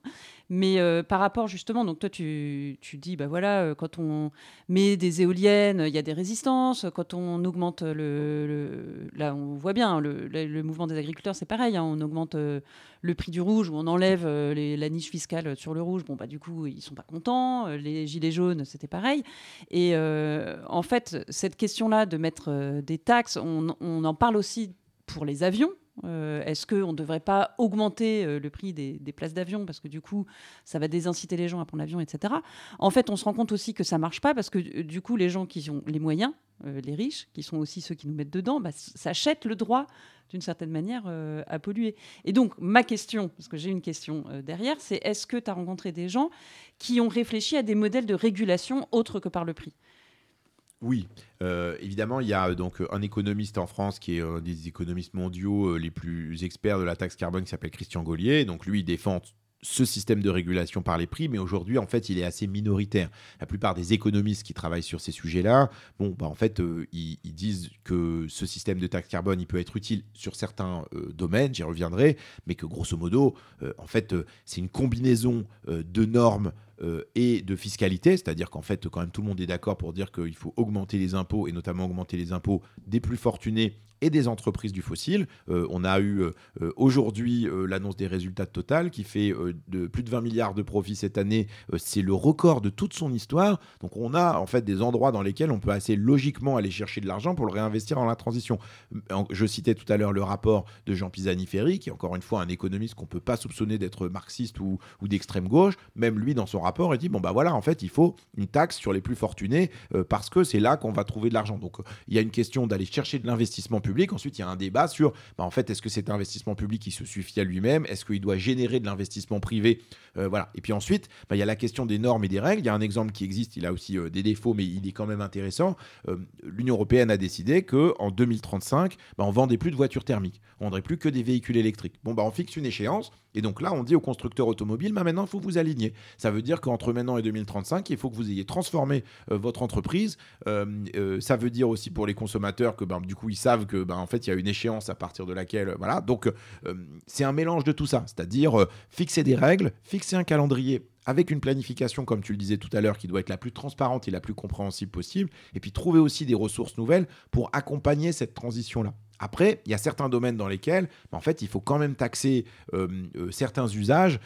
Mais 0.49 0.79
euh, 0.79 1.03
par 1.03 1.19
rapport 1.19 1.47
justement, 1.47 1.83
donc 1.85 1.99
toi, 1.99 2.09
tu, 2.09 2.77
tu 2.81 2.97
dis, 2.97 3.15
bah 3.15 3.27
voilà, 3.27 3.75
quand 3.75 3.99
on 3.99 4.31
met 4.69 4.97
des 4.97 5.21
éoliennes, 5.21 5.83
il 5.87 5.93
y 5.93 5.97
a 5.97 6.01
des 6.01 6.13
résistances. 6.13 6.85
Quand 6.93 7.13
on 7.13 7.43
augmente 7.45 7.81
le, 7.81 9.09
là, 9.13 9.35
on 9.35 9.55
voit 9.55 9.73
bien 9.73 9.99
le, 9.99 10.27
le, 10.27 10.63
mouvement 10.63 10.87
des 10.87 10.97
agriculteurs, 10.97 11.35
c'est 11.35 11.45
pareil. 11.45 11.77
Hein, 11.77 11.83
on 11.83 11.99
augmente 12.01 12.35
le 12.35 13.15
prix 13.15 13.31
du 13.31 13.41
rouge 13.41 13.69
ou 13.69 13.75
on 13.75 13.87
enlève 13.87 14.25
la 14.25 14.89
niche 14.89 15.09
fiscale 15.09 15.55
sur 15.55 15.73
le 15.73 15.81
rouge. 15.81 16.05
Bon, 16.05 16.15
bah 16.15 16.27
du 16.27 16.39
coup, 16.39 16.65
ils 16.67 16.81
sont 16.81 16.95
pas 16.95 17.03
contents. 17.03 17.67
Les 17.67 18.07
gilets 18.07 18.31
jaunes, 18.31 18.65
c'était 18.65 18.87
pareil. 18.87 19.23
Et 19.69 19.95
en 19.97 20.81
fait, 20.81 21.17
cette 21.29 21.55
question-là 21.55 22.05
de 22.05 22.17
mettre 22.17 22.81
des 22.81 22.97
taxes 22.97 23.37
on, 23.37 24.03
en 24.03 24.13
parle 24.13 24.37
aussi 24.37 24.73
pour 25.05 25.25
les 25.25 25.43
avions. 25.43 25.71
Euh, 26.03 26.43
est-ce 26.45 26.65
qu'on 26.65 26.91
ne 26.91 26.97
devrait 26.97 27.19
pas 27.19 27.55
augmenter 27.57 28.23
euh, 28.23 28.39
le 28.39 28.49
prix 28.49 28.73
des, 28.73 29.13
places 29.15 29.33
d'avion? 29.33 29.65
Parce 29.65 29.79
que 29.79 29.87
du 29.87 30.01
coup, 30.01 30.25
ça 30.63 30.79
va 30.79 30.87
désinciter 30.87 31.37
les 31.37 31.47
gens 31.47 31.59
à 31.59 31.65
prendre 31.65 31.81
l'avion, 31.81 31.99
etc. 31.99 32.33
En 32.79 32.89
fait, 32.89 33.09
on 33.09 33.15
se 33.15 33.25
rend 33.25 33.33
compte 33.33 33.51
aussi 33.51 33.73
que 33.73 33.83
ça 33.83 33.97
marche 33.97 34.21
pas 34.21 34.33
parce 34.33 34.49
que 34.49 34.59
euh, 34.59 34.83
du 34.83 35.01
coup, 35.01 35.15
les 35.15 35.29
gens 35.29 35.45
qui 35.45 35.69
ont 35.69 35.83
les 35.87 35.99
moyens, 35.99 36.33
les 36.63 36.95
riches, 36.95 37.27
qui 37.33 37.43
sont 37.43 37.57
aussi 37.57 37.81
ceux 37.81 37.93
qui 37.93 38.07
nous 38.07 38.15
mettent 38.15 38.33
dedans, 38.33 38.59
bah, 38.59 38.71
s'achètent 38.73 39.45
le 39.45 39.55
droit 39.55 39.85
d'une 40.31 40.41
certaine 40.41 40.71
manière 40.71 41.03
à 41.45 41.59
polluer. 41.59 41.95
Et 42.25 42.33
donc, 42.33 42.55
ma 42.57 42.81
question, 42.83 43.29
parce 43.29 43.47
que 43.47 43.57
j'ai 43.57 43.69
une 43.69 43.79
question 43.79 44.25
derrière, 44.43 44.75
c'est 44.79 44.99
est-ce 45.03 45.27
que 45.27 45.37
tu 45.37 45.51
as 45.51 45.53
rencontré 45.53 45.91
des 45.91 46.09
gens 46.09 46.31
qui 46.79 46.99
ont 46.99 47.09
réfléchi 47.09 47.57
à 47.57 47.61
des 47.61 47.75
modèles 47.75 48.07
de 48.07 48.15
régulation 48.15 48.87
autres 48.91 49.19
que 49.19 49.29
par 49.29 49.45
le 49.45 49.53
prix? 49.53 49.73
Oui, 50.81 51.07
euh, 51.41 51.75
évidemment, 51.81 52.19
il 52.19 52.27
y 52.27 52.33
a 52.33 52.49
euh, 52.49 52.55
donc 52.55 52.83
un 52.91 53.01
économiste 53.01 53.57
en 53.57 53.65
France 53.65 53.97
qui 53.97 54.17
est 54.17 54.21
un 54.21 54.39
des 54.39 54.67
économistes 54.67 55.15
mondiaux 55.15 55.69
euh, 55.69 55.77
les 55.77 55.89
plus 55.89 56.43
experts 56.43 56.77
de 56.77 56.83
la 56.83 56.95
taxe 56.95 57.15
carbone 57.15 57.43
qui 57.43 57.49
s'appelle 57.49 57.71
Christian 57.71 58.03
Gaulier. 58.03 58.45
Donc 58.45 58.67
lui, 58.67 58.81
il 58.81 58.83
défend 58.83 59.19
ce 59.63 59.85
système 59.85 60.21
de 60.21 60.29
régulation 60.29 60.83
par 60.83 60.99
les 60.99 61.07
prix, 61.07 61.29
mais 61.29 61.39
aujourd'hui, 61.39 61.79
en 61.79 61.87
fait, 61.87 62.09
il 62.09 62.19
est 62.19 62.23
assez 62.23 62.45
minoritaire. 62.45 63.09
La 63.39 63.47
plupart 63.47 63.73
des 63.73 63.93
économistes 63.93 64.43
qui 64.43 64.53
travaillent 64.53 64.83
sur 64.83 65.01
ces 65.01 65.11
sujets-là, 65.11 65.71
bon, 65.97 66.15
bah, 66.15 66.27
en 66.27 66.35
fait, 66.35 66.61
ils, 66.91 67.17
disent 67.23 67.71
que 67.83 68.27
ce 68.29 68.45
système 68.45 68.77
de 68.77 68.85
taxe 68.85 69.07
carbone, 69.07 69.41
il 69.41 69.47
peut 69.47 69.57
être 69.57 69.75
utile 69.75 70.03
sur 70.13 70.35
certains 70.35 70.85
domaines, 71.11 71.55
j'y 71.55 71.63
reviendrai, 71.63 72.17
mais 72.45 72.53
que 72.53 72.67
grosso 72.67 72.95
modo, 72.97 73.33
en 73.79 73.87
fait, 73.87 74.13
c'est 74.45 74.61
une 74.61 74.69
combinaison 74.69 75.47
de 75.67 76.05
normes 76.05 76.51
euh, 76.81 77.03
et 77.15 77.41
de 77.41 77.55
fiscalité, 77.55 78.11
c'est-à-dire 78.11 78.49
qu'en 78.49 78.61
fait, 78.61 78.87
quand 78.87 78.99
même, 78.99 79.11
tout 79.11 79.21
le 79.21 79.27
monde 79.27 79.41
est 79.41 79.47
d'accord 79.47 79.77
pour 79.77 79.93
dire 79.93 80.11
qu'il 80.11 80.35
faut 80.35 80.53
augmenter 80.57 80.97
les 80.97 81.15
impôts, 81.15 81.47
et 81.47 81.51
notamment 81.51 81.85
augmenter 81.85 82.17
les 82.17 82.31
impôts 82.31 82.61
des 82.85 82.99
plus 82.99 83.17
fortunés 83.17 83.77
et 84.01 84.09
des 84.09 84.27
entreprises 84.27 84.73
du 84.73 84.81
fossile. 84.81 85.27
Euh, 85.49 85.67
on 85.69 85.83
a 85.83 85.99
eu 85.99 86.21
euh, 86.21 86.71
aujourd'hui 86.75 87.47
euh, 87.47 87.65
l'annonce 87.65 87.95
des 87.95 88.07
résultats 88.07 88.45
de 88.45 88.51
Total 88.51 88.91
qui 88.91 89.03
fait 89.03 89.33
de 89.67 89.87
plus 89.87 90.03
de 90.03 90.09
20 90.09 90.21
milliards 90.21 90.53
de 90.53 90.61
profits 90.61 90.95
cette 90.95 91.17
année. 91.17 91.47
c'est 91.77 92.01
le 92.01 92.13
record 92.13 92.61
de 92.61 92.69
toute 92.69 92.93
son 92.93 93.11
histoire. 93.13 93.59
Donc 93.81 93.95
on 93.97 94.13
a 94.13 94.37
en 94.37 94.45
fait 94.45 94.63
des 94.63 94.81
endroits 94.81 95.11
dans 95.11 95.21
lesquels 95.21 95.51
on 95.51 95.59
peut 95.59 95.71
assez 95.71 95.95
logiquement 95.95 96.57
aller 96.57 96.71
chercher 96.71 97.01
de 97.01 97.07
l'argent 97.07 97.35
pour 97.35 97.45
le 97.45 97.51
réinvestir 97.51 97.97
dans 97.97 98.05
la 98.05 98.15
transition. 98.15 98.57
Je 99.29 99.45
citais 99.45 99.75
tout 99.75 99.91
à 99.91 99.97
l'heure 99.97 100.13
le 100.13 100.23
rapport 100.23 100.65
de 100.85 100.93
Jean 100.93 101.09
Pisani-Ferry, 101.09 101.79
qui 101.79 101.89
est 101.89 101.91
encore 101.91 102.15
une 102.15 102.21
fois 102.21 102.41
un 102.41 102.47
économiste 102.47 102.95
qu'on 102.95 103.03
ne 103.03 103.09
peut 103.09 103.19
pas 103.19 103.37
soupçonner 103.37 103.77
d'être 103.77 104.07
marxiste 104.07 104.59
ou, 104.59 104.79
ou 105.01 105.07
d'extrême 105.07 105.47
gauche. 105.47 105.75
Même 105.95 106.19
lui, 106.19 106.33
dans 106.33 106.45
son 106.45 106.61
rapport, 106.61 106.93
il 106.95 106.97
dit 106.97 107.09
bon 107.09 107.19
bah 107.19 107.31
voilà, 107.31 107.53
en 107.53 107.61
fait, 107.61 107.83
il 107.83 107.89
faut 107.89 108.15
une 108.37 108.47
taxe 108.47 108.77
sur 108.77 108.93
les 108.93 109.01
plus 109.01 109.15
fortunés 109.15 109.69
parce 110.09 110.29
que 110.29 110.43
c'est 110.43 110.59
là 110.59 110.77
qu'on 110.77 110.91
va 110.91 111.03
trouver 111.03 111.29
de 111.29 111.33
l'argent. 111.33 111.57
Donc 111.57 111.77
il 112.07 112.15
y 112.15 112.17
a 112.17 112.21
une 112.21 112.31
question 112.31 112.67
d'aller 112.67 112.85
chercher 112.85 113.19
de 113.19 113.27
l'investissement 113.27 113.81
Ensuite, 114.11 114.37
il 114.37 114.41
y 114.41 114.43
a 114.43 114.47
un 114.47 114.55
débat 114.55 114.87
sur, 114.87 115.13
bah, 115.37 115.43
en 115.43 115.51
fait, 115.51 115.69
est-ce 115.69 115.81
que 115.81 115.89
cet 115.89 116.09
investissement 116.09 116.55
public 116.55 116.81
qui 116.81 116.91
se 116.91 117.05
suffit 117.05 117.39
à 117.39 117.43
lui-même? 117.43 117.85
Est-ce 117.87 118.05
qu'il 118.05 118.21
doit 118.21 118.37
générer 118.37 118.79
de 118.79 118.85
l'investissement 118.85 119.39
privé? 119.39 119.81
Euh, 120.17 120.27
Voilà. 120.27 120.49
Et 120.55 120.61
puis 120.61 120.73
ensuite, 120.73 121.09
bah, 121.29 121.35
il 121.35 121.39
y 121.39 121.41
a 121.41 121.45
la 121.45 121.55
question 121.55 121.85
des 121.85 121.99
normes 121.99 122.23
et 122.23 122.27
des 122.27 122.39
règles. 122.39 122.61
Il 122.61 122.65
y 122.65 122.69
a 122.69 122.73
un 122.73 122.81
exemple 122.81 123.11
qui 123.11 123.23
existe. 123.23 123.57
Il 123.57 123.65
a 123.65 123.73
aussi 123.73 123.97
euh, 123.97 124.09
des 124.09 124.23
défauts, 124.23 124.53
mais 124.53 124.65
il 124.65 124.87
est 124.87 124.91
quand 124.91 125.05
même 125.05 125.21
intéressant. 125.21 125.77
Euh, 126.07 126.17
L'Union 126.43 126.75
européenne 126.75 127.11
a 127.11 127.17
décidé 127.17 127.63
que 127.63 127.93
en 127.99 128.11
2035, 128.11 128.97
bah, 129.17 129.25
on 129.25 129.31
vendait 129.31 129.57
plus 129.57 129.71
de 129.71 129.75
voitures 129.75 130.03
thermiques. 130.03 130.41
On 130.59 130.65
vendrait 130.65 130.81
plus 130.81 130.97
que 130.97 131.09
des 131.09 131.23
véhicules 131.23 131.57
électriques. 131.57 131.95
Bon, 132.03 132.13
bah, 132.13 132.23
on 132.23 132.31
fixe 132.31 132.55
une 132.55 132.65
échéance. 132.65 133.11
Et 133.37 133.41
donc 133.41 133.61
là, 133.61 133.71
on 133.73 133.83
dit 133.83 133.95
aux 133.95 134.01
constructeurs 134.01 134.47
automobiles, 134.47 134.93
bah, 134.93 135.03
maintenant, 135.03 135.23
il 135.23 135.29
faut 135.29 135.39
vous 135.39 135.57
aligner. 135.57 135.93
Ça 136.17 136.31
veut 136.31 136.41
dire 136.41 136.59
qu'entre 136.59 136.91
maintenant 136.91 137.17
et 137.17 137.21
2035, 137.21 137.89
il 137.89 137.97
faut 137.97 138.09
que 138.09 138.15
vous 138.15 138.29
ayez 138.29 138.45
transformé 138.45 139.03
votre 139.29 139.61
entreprise. 139.61 140.17
ça 140.45 141.37
veut 141.37 141.49
dire 141.49 141.69
aussi 141.69 141.89
pour 141.89 142.07
les 142.07 142.13
consommateurs 142.13 142.75
que 142.75 142.85
du 143.05 143.15
coup, 143.15 143.29
ils 143.29 143.35
savent 143.35 143.65
que 143.65 143.83
ben, 143.83 143.95
en 143.95 144.07
fait, 144.07 144.25
il 144.25 144.29
y 144.29 144.33
a 144.33 144.35
une 144.35 144.47
échéance 144.47 144.89
à 144.89 144.95
partir 144.95 145.25
de 145.25 145.33
laquelle. 145.33 145.75
Voilà. 145.77 146.01
Donc, 146.01 146.27
euh, 146.27 146.73
c'est 147.05 147.23
un 147.23 147.31
mélange 147.31 147.63
de 147.63 147.71
tout 147.71 147.85
ça. 147.85 148.03
C'est-à-dire 148.07 148.59
euh, 148.59 148.69
fixer 148.89 149.23
des 149.23 149.35
règles, 149.35 149.71
fixer 149.83 150.15
un 150.15 150.23
calendrier 150.23 150.87
avec 151.05 151.31
une 151.31 151.39
planification, 151.39 152.03
comme 152.03 152.21
tu 152.21 152.33
le 152.33 152.37
disais 152.37 152.57
tout 152.57 152.69
à 152.73 152.81
l'heure, 152.81 152.97
qui 152.97 153.07
doit 153.07 153.21
être 153.21 153.29
la 153.29 153.37
plus 153.37 153.53
transparente 153.53 154.07
et 154.07 154.11
la 154.11 154.19
plus 154.19 154.33
compréhensible 154.33 154.91
possible, 154.91 155.29
et 155.53 155.59
puis 155.61 155.71
trouver 155.71 155.99
aussi 155.99 156.25
des 156.25 156.35
ressources 156.35 156.77
nouvelles 156.77 157.07
pour 157.31 157.49
accompagner 157.53 158.11
cette 158.11 158.33
transition-là. 158.33 158.93
Après, 159.19 159.61
il 159.65 159.71
y 159.71 159.75
a 159.75 159.77
certains 159.77 160.09
domaines 160.09 160.37
dans 160.37 160.47
lesquels, 160.47 160.89
en 161.11 161.19
fait, 161.19 161.41
il 161.41 161.47
faut 161.47 161.59
quand 161.59 161.77
même 161.77 161.95
taxer 161.95 162.45
euh, 162.73 162.87
certains 163.31 163.67
usages 163.67 164.19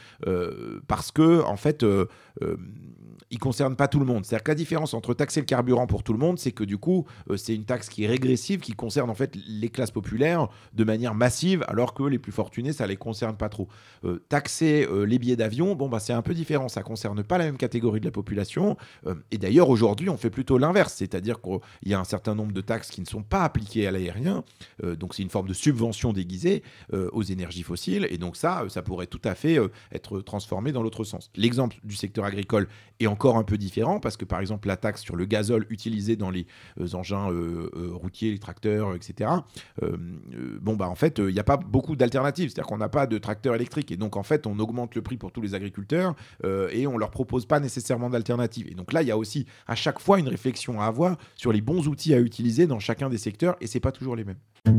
parce 0.87 1.11
que, 1.11 1.41
en 1.43 1.57
fait, 1.57 1.85
il 3.31 3.39
concerne 3.39 3.75
pas 3.75 3.87
tout 3.87 3.99
le 3.99 4.05
monde. 4.05 4.25
C'est-à-dire 4.25 4.43
que 4.43 4.51
la 4.51 4.55
différence 4.55 4.93
entre 4.93 5.13
taxer 5.13 5.39
le 5.39 5.45
carburant 5.45 5.87
pour 5.87 6.03
tout 6.03 6.13
le 6.13 6.19
monde, 6.19 6.37
c'est 6.37 6.51
que 6.51 6.65
du 6.65 6.77
coup, 6.77 7.05
euh, 7.29 7.37
c'est 7.37 7.55
une 7.55 7.63
taxe 7.63 7.89
qui 7.89 8.03
est 8.03 8.07
régressive, 8.07 8.59
qui 8.59 8.73
concerne 8.73 9.09
en 9.09 9.15
fait 9.15 9.35
les 9.47 9.69
classes 9.69 9.91
populaires 9.91 10.49
de 10.73 10.83
manière 10.83 11.15
massive, 11.15 11.63
alors 11.67 11.93
que 11.93 12.03
les 12.03 12.19
plus 12.19 12.33
fortunés, 12.33 12.73
ça 12.73 12.85
les 12.85 12.97
concerne 12.97 13.37
pas 13.37 13.49
trop. 13.49 13.69
Euh, 14.03 14.21
taxer 14.27 14.85
euh, 14.91 15.05
les 15.05 15.17
billets 15.17 15.37
d'avion, 15.37 15.75
bon 15.75 15.87
bah 15.87 15.99
c'est 15.99 16.13
un 16.13 16.21
peu 16.21 16.33
différent. 16.33 16.67
Ça 16.67 16.83
concerne 16.83 17.23
pas 17.23 17.37
la 17.37 17.45
même 17.45 17.57
catégorie 17.57 18.01
de 18.01 18.05
la 18.05 18.11
population. 18.11 18.77
et 19.31 19.37
d'ailleurs, 19.37 19.69
aujourd'hui, 19.69 20.09
on 20.09 20.17
fait 20.17 20.29
plutôt 20.29 20.57
l'inverse, 20.57 20.93
c'est-à-dire 20.93 21.41
qu'il 21.41 21.59
y 21.85 21.93
a 21.93 21.99
un 21.99 22.03
certain 22.03 22.35
nombre 22.35 22.51
de 22.51 22.61
taxes 22.61 22.89
qui 22.89 23.01
ne 23.01 23.05
sont 23.05 23.23
pas 23.23 23.43
appliquées 23.43 23.87
à 23.87 23.91
l'aérien. 23.91 24.43
Donc 24.97 25.13
c'est 25.13 25.23
une 25.23 25.29
forme 25.29 25.47
de 25.47 25.53
subvention 25.53 26.13
déguisée 26.13 26.63
aux 26.91 27.23
énergies 27.23 27.63
fossiles. 27.63 28.07
Et 28.09 28.17
donc 28.17 28.35
ça, 28.35 28.65
ça 28.69 28.81
pourrait 28.81 29.07
tout 29.07 29.21
à 29.23 29.35
fait 29.35 29.57
être 29.91 30.21
transformé 30.21 30.71
dans 30.71 30.83
l'autre 30.83 31.03
sens. 31.03 31.29
L'exemple 31.35 31.77
du 31.83 31.95
secteur 31.95 32.25
agricole 32.25 32.67
est 32.99 33.07
encore 33.07 33.37
un 33.37 33.43
peu 33.43 33.57
différent 33.57 33.99
parce 33.99 34.17
que 34.17 34.25
par 34.25 34.39
exemple 34.39 34.67
la 34.67 34.77
taxe 34.77 35.01
sur 35.01 35.15
le 35.15 35.25
gazole 35.25 35.65
utilisé 35.69 36.15
dans 36.15 36.29
les 36.29 36.45
euh, 36.79 36.93
engins 36.93 37.31
euh, 37.31 37.69
euh, 37.75 37.89
routiers, 37.93 38.31
les 38.31 38.39
tracteurs, 38.39 38.95
etc. 38.95 39.29
bon 40.61 40.75
bah 40.75 40.87
en 40.87 40.95
fait 40.95 41.19
il 41.19 41.33
n'y 41.33 41.39
a 41.39 41.43
pas 41.43 41.57
beaucoup 41.57 41.95
d'alternatives, 41.95 42.49
c'est-à-dire 42.49 42.67
qu'on 42.67 42.77
n'a 42.77 42.89
pas 42.89 43.07
de 43.07 43.17
tracteurs 43.17 43.55
électriques 43.55 43.91
et 43.91 43.97
donc 43.97 44.17
en 44.17 44.23
fait 44.23 44.47
on 44.47 44.59
augmente 44.59 44.95
le 44.95 45.01
prix 45.01 45.17
pour 45.17 45.31
tous 45.31 45.41
les 45.41 45.55
agriculteurs 45.55 46.15
et 46.43 46.87
on 46.87 46.97
leur 46.97 47.11
propose 47.11 47.45
pas 47.45 47.59
nécessairement 47.59 48.09
d'alternatives. 48.09 48.67
Et 48.69 48.75
donc 48.75 48.93
là 48.93 49.01
il 49.01 49.07
y 49.07 49.11
a 49.11 49.17
aussi 49.17 49.45
à 49.67 49.75
chaque 49.75 49.99
fois 49.99 50.19
une 50.19 50.27
réflexion 50.27 50.79
à 50.81 50.85
avoir 50.85 51.17
sur 51.35 51.51
les 51.51 51.61
bons 51.61 51.87
outils 51.87 52.13
à 52.13 52.19
utiliser 52.19 52.67
dans 52.67 52.79
chacun 52.79 53.09
des 53.09 53.17
secteurs 53.17 53.55
et 53.61 53.67
c'est 53.67 53.79
pas 53.79 53.91
toujours 53.91 54.15
les 54.15 54.23
mêmes. 54.23 54.70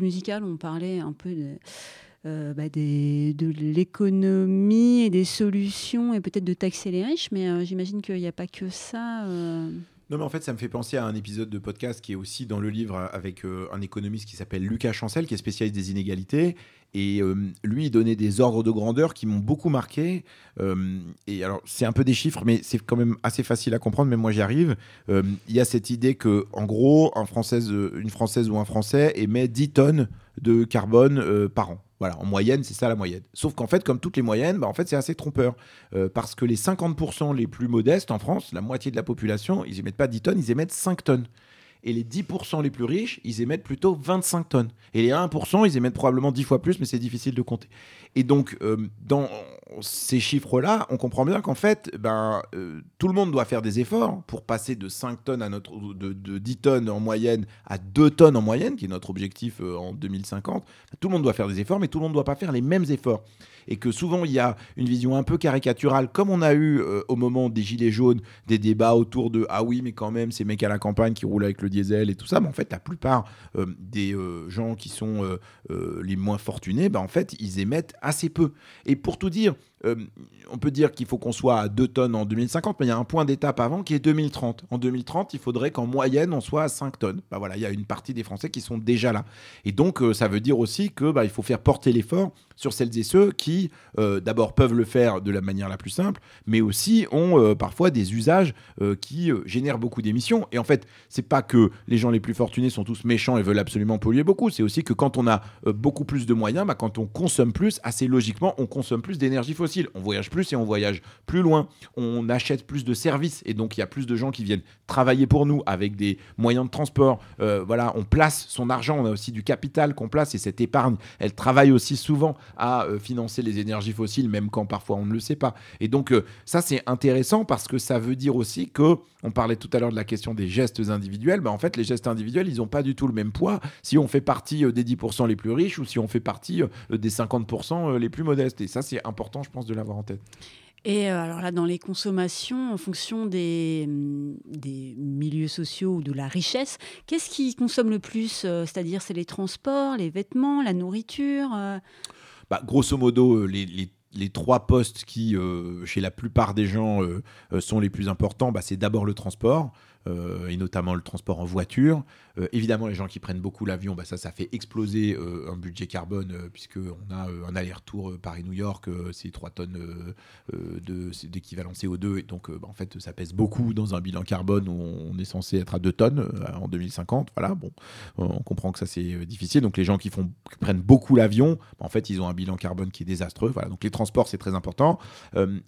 Musicale, 0.00 0.44
on 0.44 0.56
parlait 0.56 1.00
un 1.00 1.12
peu 1.12 1.30
de, 1.30 1.58
euh, 2.26 2.54
bah, 2.54 2.68
de 2.68 3.72
l'économie 3.72 5.02
et 5.02 5.10
des 5.10 5.24
solutions 5.24 6.14
et 6.14 6.20
peut-être 6.20 6.44
de 6.44 6.54
taxer 6.54 6.90
les 6.90 7.04
riches, 7.04 7.30
mais 7.32 7.48
euh, 7.48 7.64
j'imagine 7.64 8.02
qu'il 8.02 8.16
n'y 8.16 8.26
a 8.26 8.32
pas 8.32 8.46
que 8.46 8.68
ça. 8.68 9.24
Euh. 9.24 9.70
Non, 10.12 10.18
mais 10.18 10.24
en 10.24 10.28
fait, 10.28 10.44
ça 10.44 10.52
me 10.52 10.58
fait 10.58 10.68
penser 10.68 10.98
à 10.98 11.06
un 11.06 11.14
épisode 11.14 11.48
de 11.48 11.58
podcast 11.58 12.02
qui 12.02 12.12
est 12.12 12.16
aussi 12.16 12.44
dans 12.44 12.60
le 12.60 12.68
livre 12.68 13.08
avec 13.14 13.46
euh, 13.46 13.66
un 13.72 13.80
économiste 13.80 14.28
qui 14.28 14.36
s'appelle 14.36 14.62
Lucas 14.62 14.92
Chancel, 14.92 15.24
qui 15.26 15.32
est 15.32 15.38
spécialiste 15.38 15.74
des 15.74 15.90
inégalités. 15.90 16.54
Et 16.92 17.22
euh, 17.22 17.34
lui, 17.64 17.86
il 17.86 17.90
donnait 17.90 18.14
des 18.14 18.42
ordres 18.42 18.62
de 18.62 18.70
grandeur 18.70 19.14
qui 19.14 19.24
m'ont 19.24 19.38
beaucoup 19.38 19.70
marqué. 19.70 20.26
Euh, 20.60 21.00
et 21.26 21.42
alors, 21.44 21.62
c'est 21.64 21.86
un 21.86 21.92
peu 21.92 22.04
des 22.04 22.12
chiffres, 22.12 22.42
mais 22.44 22.60
c'est 22.62 22.78
quand 22.78 22.96
même 22.96 23.16
assez 23.22 23.42
facile 23.42 23.72
à 23.72 23.78
comprendre, 23.78 24.10
même 24.10 24.20
moi 24.20 24.32
j'y 24.32 24.42
arrive. 24.42 24.76
Il 25.08 25.24
y 25.48 25.60
a 25.60 25.64
cette 25.64 25.88
idée 25.88 26.14
que, 26.14 26.44
en 26.52 26.66
gros, 26.66 27.10
une 27.16 28.10
Française 28.10 28.50
ou 28.50 28.58
un 28.58 28.66
Français 28.66 29.14
émet 29.16 29.48
10 29.48 29.70
tonnes 29.70 30.08
de 30.42 30.64
carbone 30.64 31.48
par 31.48 31.70
an. 31.70 31.82
Voilà, 32.02 32.18
en 32.18 32.24
moyenne, 32.24 32.64
c'est 32.64 32.74
ça 32.74 32.88
la 32.88 32.96
moyenne. 32.96 33.22
Sauf 33.32 33.54
qu'en 33.54 33.68
fait, 33.68 33.84
comme 33.84 34.00
toutes 34.00 34.16
les 34.16 34.24
moyennes, 34.24 34.58
bah, 34.58 34.66
en 34.66 34.72
fait, 34.72 34.88
c'est 34.88 34.96
assez 34.96 35.14
trompeur. 35.14 35.54
Euh, 35.94 36.08
parce 36.12 36.34
que 36.34 36.44
les 36.44 36.56
50% 36.56 37.32
les 37.32 37.46
plus 37.46 37.68
modestes 37.68 38.10
en 38.10 38.18
France, 38.18 38.52
la 38.52 38.60
moitié 38.60 38.90
de 38.90 38.96
la 38.96 39.04
population, 39.04 39.64
ils 39.64 39.78
émettent 39.78 39.94
pas 39.94 40.08
10 40.08 40.20
tonnes, 40.20 40.38
ils 40.40 40.50
émettent 40.50 40.72
5 40.72 41.04
tonnes. 41.04 41.26
Et 41.84 41.92
les 41.92 42.02
10% 42.02 42.60
les 42.60 42.70
plus 42.70 42.82
riches, 42.82 43.20
ils 43.22 43.40
émettent 43.40 43.62
plutôt 43.62 43.94
25 43.94 44.48
tonnes. 44.48 44.70
Et 44.94 45.02
les 45.02 45.10
1%, 45.10 45.64
ils 45.64 45.76
émettent 45.76 45.94
probablement 45.94 46.32
10 46.32 46.42
fois 46.42 46.60
plus, 46.60 46.80
mais 46.80 46.86
c'est 46.86 46.98
difficile 46.98 47.36
de 47.36 47.42
compter. 47.42 47.68
Et 48.14 48.24
donc, 48.24 48.56
euh, 48.62 48.76
dans 49.06 49.28
ces 49.80 50.20
chiffres-là, 50.20 50.86
on 50.90 50.98
comprend 50.98 51.24
bien 51.24 51.40
qu'en 51.40 51.54
fait, 51.54 51.90
ben, 51.98 52.42
euh, 52.54 52.80
tout 52.98 53.08
le 53.08 53.14
monde 53.14 53.32
doit 53.32 53.46
faire 53.46 53.62
des 53.62 53.80
efforts 53.80 54.22
pour 54.24 54.42
passer 54.42 54.76
de 54.76 54.88
5 54.88 55.24
tonnes 55.24 55.40
à 55.40 55.48
notre, 55.48 55.72
de, 55.94 56.38
10 56.38 56.56
tonnes 56.58 56.90
en 56.90 57.00
moyenne 57.00 57.46
à 57.66 57.78
2 57.78 58.10
tonnes 58.10 58.36
en 58.36 58.42
moyenne, 58.42 58.76
qui 58.76 58.84
est 58.84 58.88
notre 58.88 59.08
objectif 59.08 59.60
euh, 59.60 59.76
en 59.76 59.94
2050. 59.94 60.64
Tout 61.00 61.08
le 61.08 61.12
monde 61.12 61.22
doit 61.22 61.32
faire 61.32 61.48
des 61.48 61.60
efforts, 61.60 61.80
mais 61.80 61.88
tout 61.88 61.98
le 61.98 62.02
monde 62.02 62.12
ne 62.12 62.16
doit 62.16 62.24
pas 62.24 62.34
faire 62.34 62.52
les 62.52 62.60
mêmes 62.60 62.84
efforts 62.90 63.24
et 63.68 63.76
que 63.76 63.92
souvent 63.92 64.24
il 64.24 64.32
y 64.32 64.40
a 64.40 64.56
une 64.76 64.88
vision 64.88 65.14
un 65.16 65.22
peu 65.22 65.38
caricaturale, 65.38 66.08
comme 66.08 66.30
on 66.30 66.42
a 66.42 66.52
eu 66.52 66.82
au 67.06 67.14
moment 67.14 67.48
des 67.48 67.62
Gilets 67.62 67.92
jaunes, 67.92 68.20
des 68.48 68.58
débats 68.58 68.94
autour 68.94 69.30
de 69.30 69.46
Ah 69.48 69.62
oui, 69.62 69.82
mais 69.84 69.92
quand 69.92 70.10
même, 70.10 70.32
ces 70.32 70.44
mecs 70.44 70.64
à 70.64 70.68
la 70.68 70.80
campagne 70.80 71.12
qui 71.12 71.26
roulent 71.26 71.44
avec 71.44 71.62
le 71.62 71.70
diesel 71.70 72.10
et 72.10 72.16
tout 72.16 72.26
ça. 72.26 72.40
Mais 72.40 72.48
en 72.48 72.52
fait, 72.52 72.72
la 72.72 72.80
plupart 72.80 73.24
des 73.78 74.16
gens 74.48 74.74
qui 74.74 74.88
sont 74.88 75.38
les 75.70 76.16
moins 76.16 76.38
fortunés, 76.38 76.88
bah, 76.88 76.98
en 76.98 77.06
fait, 77.06 77.36
ils 77.38 77.60
émettent 77.60 77.94
assez 78.02 78.28
peu. 78.28 78.52
Et 78.84 78.96
pour 78.96 79.18
tout 79.18 79.30
dire, 79.30 79.54
on 79.84 80.58
peut 80.58 80.70
dire 80.70 80.92
qu'il 80.92 81.06
faut 81.06 81.18
qu'on 81.18 81.32
soit 81.32 81.60
à 81.60 81.68
2 81.68 81.88
tonnes 81.88 82.14
en 82.14 82.24
2050, 82.24 82.78
mais 82.80 82.86
il 82.86 82.88
y 82.90 82.92
a 82.92 82.96
un 82.96 83.04
point 83.04 83.24
d'étape 83.24 83.60
avant 83.60 83.82
qui 83.82 83.94
est 83.94 83.98
2030. 83.98 84.64
En 84.70 84.78
2030, 84.78 85.34
il 85.34 85.40
faudrait 85.40 85.70
qu'en 85.70 85.86
moyenne, 85.86 86.32
on 86.32 86.40
soit 86.40 86.64
à 86.64 86.68
5 86.68 86.98
tonnes. 86.98 87.20
Bah 87.30 87.38
voilà, 87.38 87.56
il 87.56 87.62
y 87.62 87.66
a 87.66 87.70
une 87.70 87.84
partie 87.84 88.14
des 88.14 88.22
Français 88.22 88.50
qui 88.50 88.60
sont 88.60 88.78
déjà 88.78 89.12
là. 89.12 89.24
Et 89.64 89.72
donc, 89.72 90.00
ça 90.14 90.28
veut 90.28 90.40
dire 90.40 90.58
aussi 90.58 90.90
que 90.90 91.10
bah, 91.10 91.24
il 91.24 91.30
faut 91.30 91.42
faire 91.42 91.60
porter 91.60 91.92
l'effort 91.92 92.32
sur 92.56 92.72
celles 92.72 92.96
et 92.96 93.02
ceux 93.02 93.32
qui, 93.32 93.70
euh, 93.98 94.20
d'abord, 94.20 94.54
peuvent 94.54 94.74
le 94.74 94.84
faire 94.84 95.20
de 95.20 95.30
la 95.30 95.40
manière 95.40 95.68
la 95.68 95.76
plus 95.76 95.90
simple, 95.90 96.20
mais 96.46 96.60
aussi 96.60 97.06
ont 97.10 97.38
euh, 97.40 97.54
parfois 97.54 97.90
des 97.90 98.14
usages 98.14 98.54
euh, 98.80 98.94
qui 98.94 99.30
génèrent 99.46 99.78
beaucoup 99.78 100.02
d'émissions. 100.02 100.46
Et 100.52 100.58
en 100.58 100.64
fait, 100.64 100.86
c'est 101.08 101.22
pas 101.22 101.42
que 101.42 101.70
les 101.88 101.98
gens 101.98 102.10
les 102.10 102.20
plus 102.20 102.34
fortunés 102.34 102.70
sont 102.70 102.84
tous 102.84 103.04
méchants 103.04 103.36
et 103.36 103.42
veulent 103.42 103.58
absolument 103.58 103.98
polluer 103.98 104.22
beaucoup, 104.22 104.50
c'est 104.50 104.62
aussi 104.62 104.84
que 104.84 104.92
quand 104.92 105.16
on 105.16 105.26
a 105.26 105.42
beaucoup 105.66 106.04
plus 106.04 106.26
de 106.26 106.34
moyens, 106.34 106.66
bah, 106.66 106.74
quand 106.74 106.98
on 106.98 107.06
consomme 107.06 107.52
plus, 107.52 107.80
assez 107.82 108.06
logiquement, 108.06 108.54
on 108.58 108.66
consomme 108.66 109.02
plus 109.02 109.18
d'énergie 109.18 109.54
fossile. 109.54 109.71
On 109.94 110.00
voyage 110.00 110.30
plus 110.30 110.52
et 110.52 110.56
on 110.56 110.64
voyage 110.64 111.02
plus 111.26 111.42
loin. 111.42 111.68
On 111.96 112.28
achète 112.28 112.66
plus 112.66 112.84
de 112.84 112.94
services 112.94 113.42
et 113.46 113.54
donc 113.54 113.76
il 113.76 113.80
y 113.80 113.82
a 113.82 113.86
plus 113.86 114.06
de 114.06 114.16
gens 114.16 114.30
qui 114.30 114.44
viennent 114.44 114.62
travailler 114.86 115.26
pour 115.26 115.46
nous 115.46 115.62
avec 115.66 115.96
des 115.96 116.18
moyens 116.36 116.66
de 116.66 116.70
transport. 116.70 117.20
voilà, 117.38 117.92
on 117.96 118.04
place 118.04 118.46
son 118.48 118.70
argent, 118.70 118.98
on 118.98 119.06
a 119.06 119.10
aussi 119.10 119.32
du 119.32 119.42
capital 119.42 119.94
qu'on 119.94 120.08
place 120.08 120.34
et 120.34 120.38
cette 120.38 120.60
épargne, 120.60 120.96
elle 121.18 121.34
travaille 121.34 121.72
aussi 121.72 121.96
souvent 121.96 122.36
à 122.56 122.84
euh, 122.84 122.98
financer 122.98 123.42
les 123.42 123.58
énergies 123.58 123.92
fossiles, 123.92 124.28
même 124.28 124.50
quand 124.50 124.66
parfois 124.66 124.96
on 124.96 125.06
ne 125.06 125.12
le 125.12 125.20
sait 125.20 125.36
pas. 125.36 125.54
Et 125.80 125.88
donc 125.88 126.12
euh, 126.12 126.24
ça 126.44 126.60
c'est 126.60 126.82
intéressant 126.86 127.44
parce 127.44 127.66
que 127.66 127.78
ça 127.78 127.98
veut 127.98 128.16
dire 128.16 128.36
aussi 128.36 128.68
que, 128.68 128.96
on 129.24 129.30
parlait 129.30 129.56
tout 129.56 129.70
à 129.72 129.78
l'heure 129.78 129.90
de 129.90 129.96
la 129.96 130.04
question 130.04 130.34
des 130.34 130.48
gestes 130.48 130.80
individuels, 130.88 131.40
ben 131.40 131.50
en 131.50 131.58
fait 131.58 131.76
les 131.76 131.84
gestes 131.84 132.06
individuels 132.06 132.48
ils 132.48 132.56
n'ont 132.56 132.66
pas 132.66 132.82
du 132.82 132.94
tout 132.94 133.06
le 133.06 133.12
même 133.12 133.32
poids 133.32 133.60
si 133.82 133.98
on 133.98 134.08
fait 134.08 134.20
partie 134.20 134.64
euh, 134.64 134.72
des 134.72 134.84
10% 134.84 135.26
les 135.26 135.36
plus 135.36 135.52
riches 135.52 135.78
ou 135.78 135.84
si 135.84 135.98
on 135.98 136.08
fait 136.08 136.20
partie 136.20 136.62
des 136.90 137.10
50% 137.10 137.96
les 137.96 138.08
plus 138.08 138.24
modestes. 138.24 138.60
Et 138.60 138.66
ça 138.66 138.82
c'est 138.82 139.04
important 139.06 139.42
je 139.42 139.50
pense 139.50 139.61
de 139.66 139.74
l'avoir 139.74 139.96
en 139.98 140.02
tête. 140.02 140.20
Et 140.84 141.06
alors 141.06 141.40
là, 141.40 141.52
dans 141.52 141.64
les 141.64 141.78
consommations, 141.78 142.72
en 142.72 142.76
fonction 142.76 143.26
des, 143.26 143.86
mm, 143.88 144.34
des 144.46 144.94
milieux 144.98 145.48
sociaux 145.48 145.96
ou 145.96 146.02
de 146.02 146.12
la 146.12 146.26
richesse, 146.26 146.78
qu'est-ce 147.06 147.30
qui 147.30 147.54
consomme 147.54 147.90
le 147.90 148.00
plus 148.00 148.46
C'est-à-dire, 148.66 149.00
c'est 149.00 149.14
les 149.14 149.24
transports, 149.24 149.96
les 149.96 150.10
vêtements, 150.10 150.62
la 150.62 150.72
nourriture 150.72 151.50
bah, 152.52 152.60
grosso 152.62 152.98
modo, 152.98 153.36
euh, 153.36 153.46
les, 153.46 154.28
trois 154.28 154.66
postes 154.66 155.06
qui, 155.06 155.34
euh, 155.34 155.86
chez 155.86 156.02
la 156.02 156.10
plupart 156.10 156.52
des 156.52 156.66
gens, 156.66 157.02
euh, 157.02 157.22
sont 157.60 157.80
les 157.80 157.88
plus 157.88 158.10
importants, 158.10 158.52
bah, 158.52 158.60
c'est 158.60 158.76
d'abord 158.76 159.06
le 159.06 159.14
transport. 159.14 159.72
Euh, 160.08 160.48
et 160.48 160.56
notamment 160.56 160.94
le 160.94 161.02
transport 161.02 161.38
en 161.38 161.44
voiture. 161.44 162.04
Euh, 162.38 162.48
évidemment, 162.52 162.88
les 162.88 162.94
gens 162.94 163.06
qui 163.06 163.20
prennent 163.20 163.40
beaucoup 163.40 163.64
l'avion, 163.64 163.94
bah 163.94 164.04
ça, 164.04 164.16
ça 164.16 164.32
fait 164.32 164.48
exploser 164.52 165.14
euh, 165.14 165.50
un 165.52 165.56
budget 165.56 165.86
carbone, 165.86 166.48
puisqu'on 166.52 167.14
a 167.14 167.28
un 167.48 167.54
aller-retour 167.54 168.18
Paris-New 168.20 168.52
York, 168.52 168.88
c'est 169.12 169.30
3 169.30 169.50
tonnes 169.50 170.14
d'équivalent 171.24 171.72
CO2, 171.72 172.18
et 172.18 172.22
donc 172.22 172.50
bah, 172.50 172.68
en 172.68 172.72
fait, 172.72 172.98
ça 173.00 173.12
pèse 173.12 173.32
beaucoup 173.32 173.74
dans 173.74 173.94
un 173.94 174.00
bilan 174.00 174.22
carbone 174.22 174.68
où 174.68 174.72
on 174.72 175.16
est 175.18 175.24
censé 175.24 175.58
être 175.58 175.74
à 175.74 175.78
2 175.78 175.92
tonnes 175.92 176.28
en 176.60 176.68
2050. 176.68 177.28
Voilà, 177.36 177.54
bon, 177.54 177.70
on 178.16 178.42
comprend 178.42 178.72
que 178.72 178.78
ça 178.78 178.86
c'est 178.86 179.24
difficile. 179.26 179.60
Donc 179.60 179.76
les 179.76 179.84
gens 179.84 179.98
qui, 179.98 180.10
font, 180.10 180.30
prennent 180.60 180.80
beaucoup 180.80 181.14
l'avion, 181.14 181.58
bah, 181.78 181.86
en 181.86 181.88
fait, 181.88 182.10
ils 182.10 182.20
ont 182.20 182.28
un 182.28 182.34
bilan 182.34 182.56
carbone 182.56 182.90
qui 182.90 183.04
est 183.04 183.06
désastreux. 183.06 183.50
Voilà, 183.50 183.68
donc 183.68 183.84
les 183.84 183.90
transports, 183.90 184.26
c'est 184.26 184.38
très 184.38 184.54
important. 184.54 184.98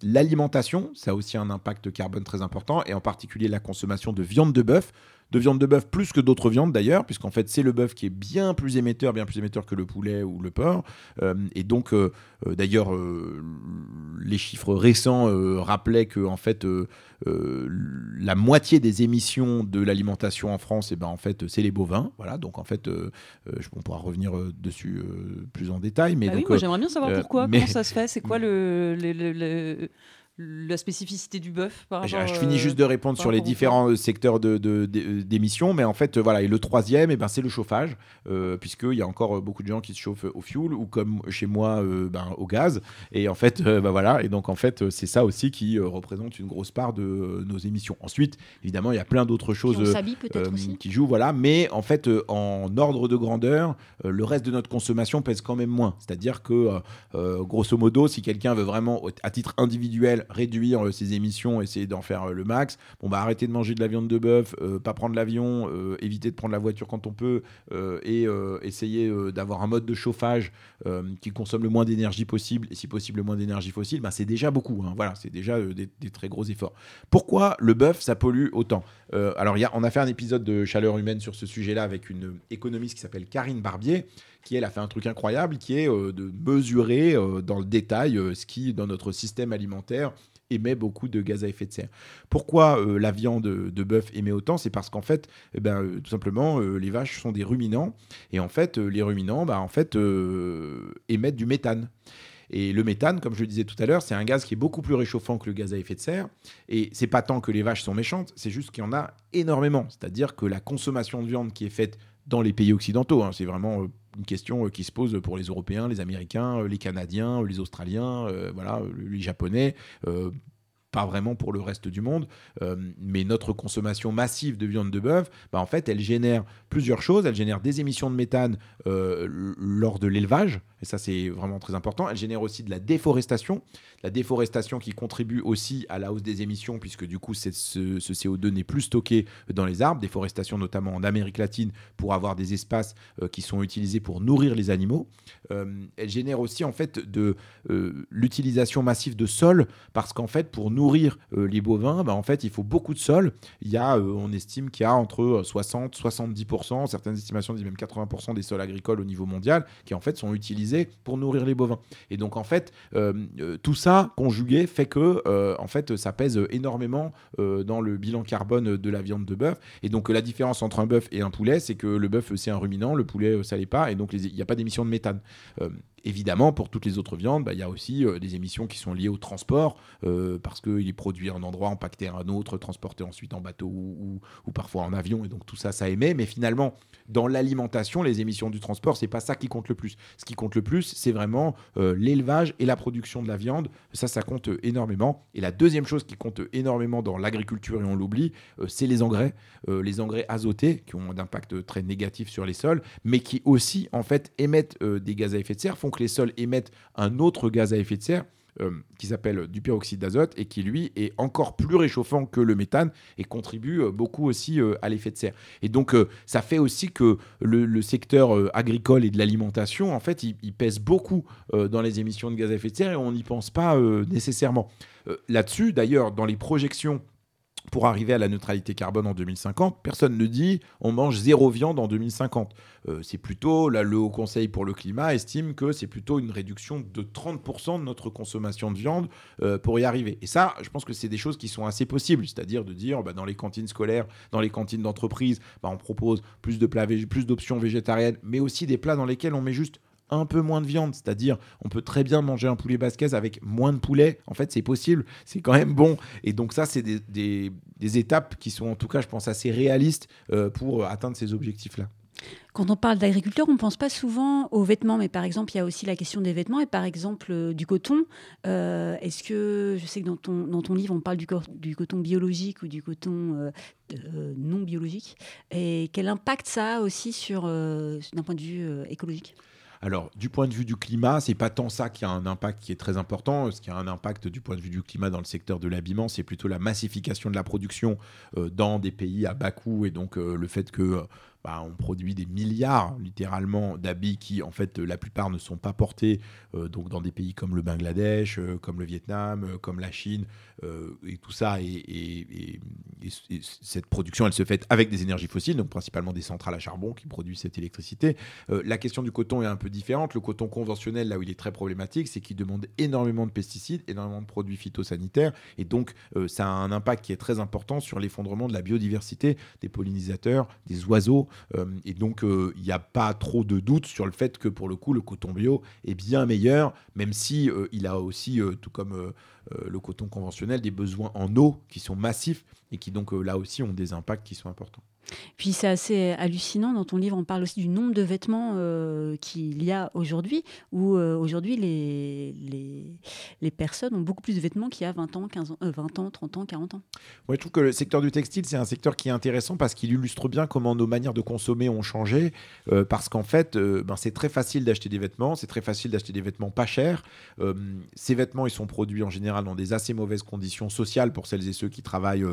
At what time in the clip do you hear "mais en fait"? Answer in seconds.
35.77-36.17, 51.31-52.09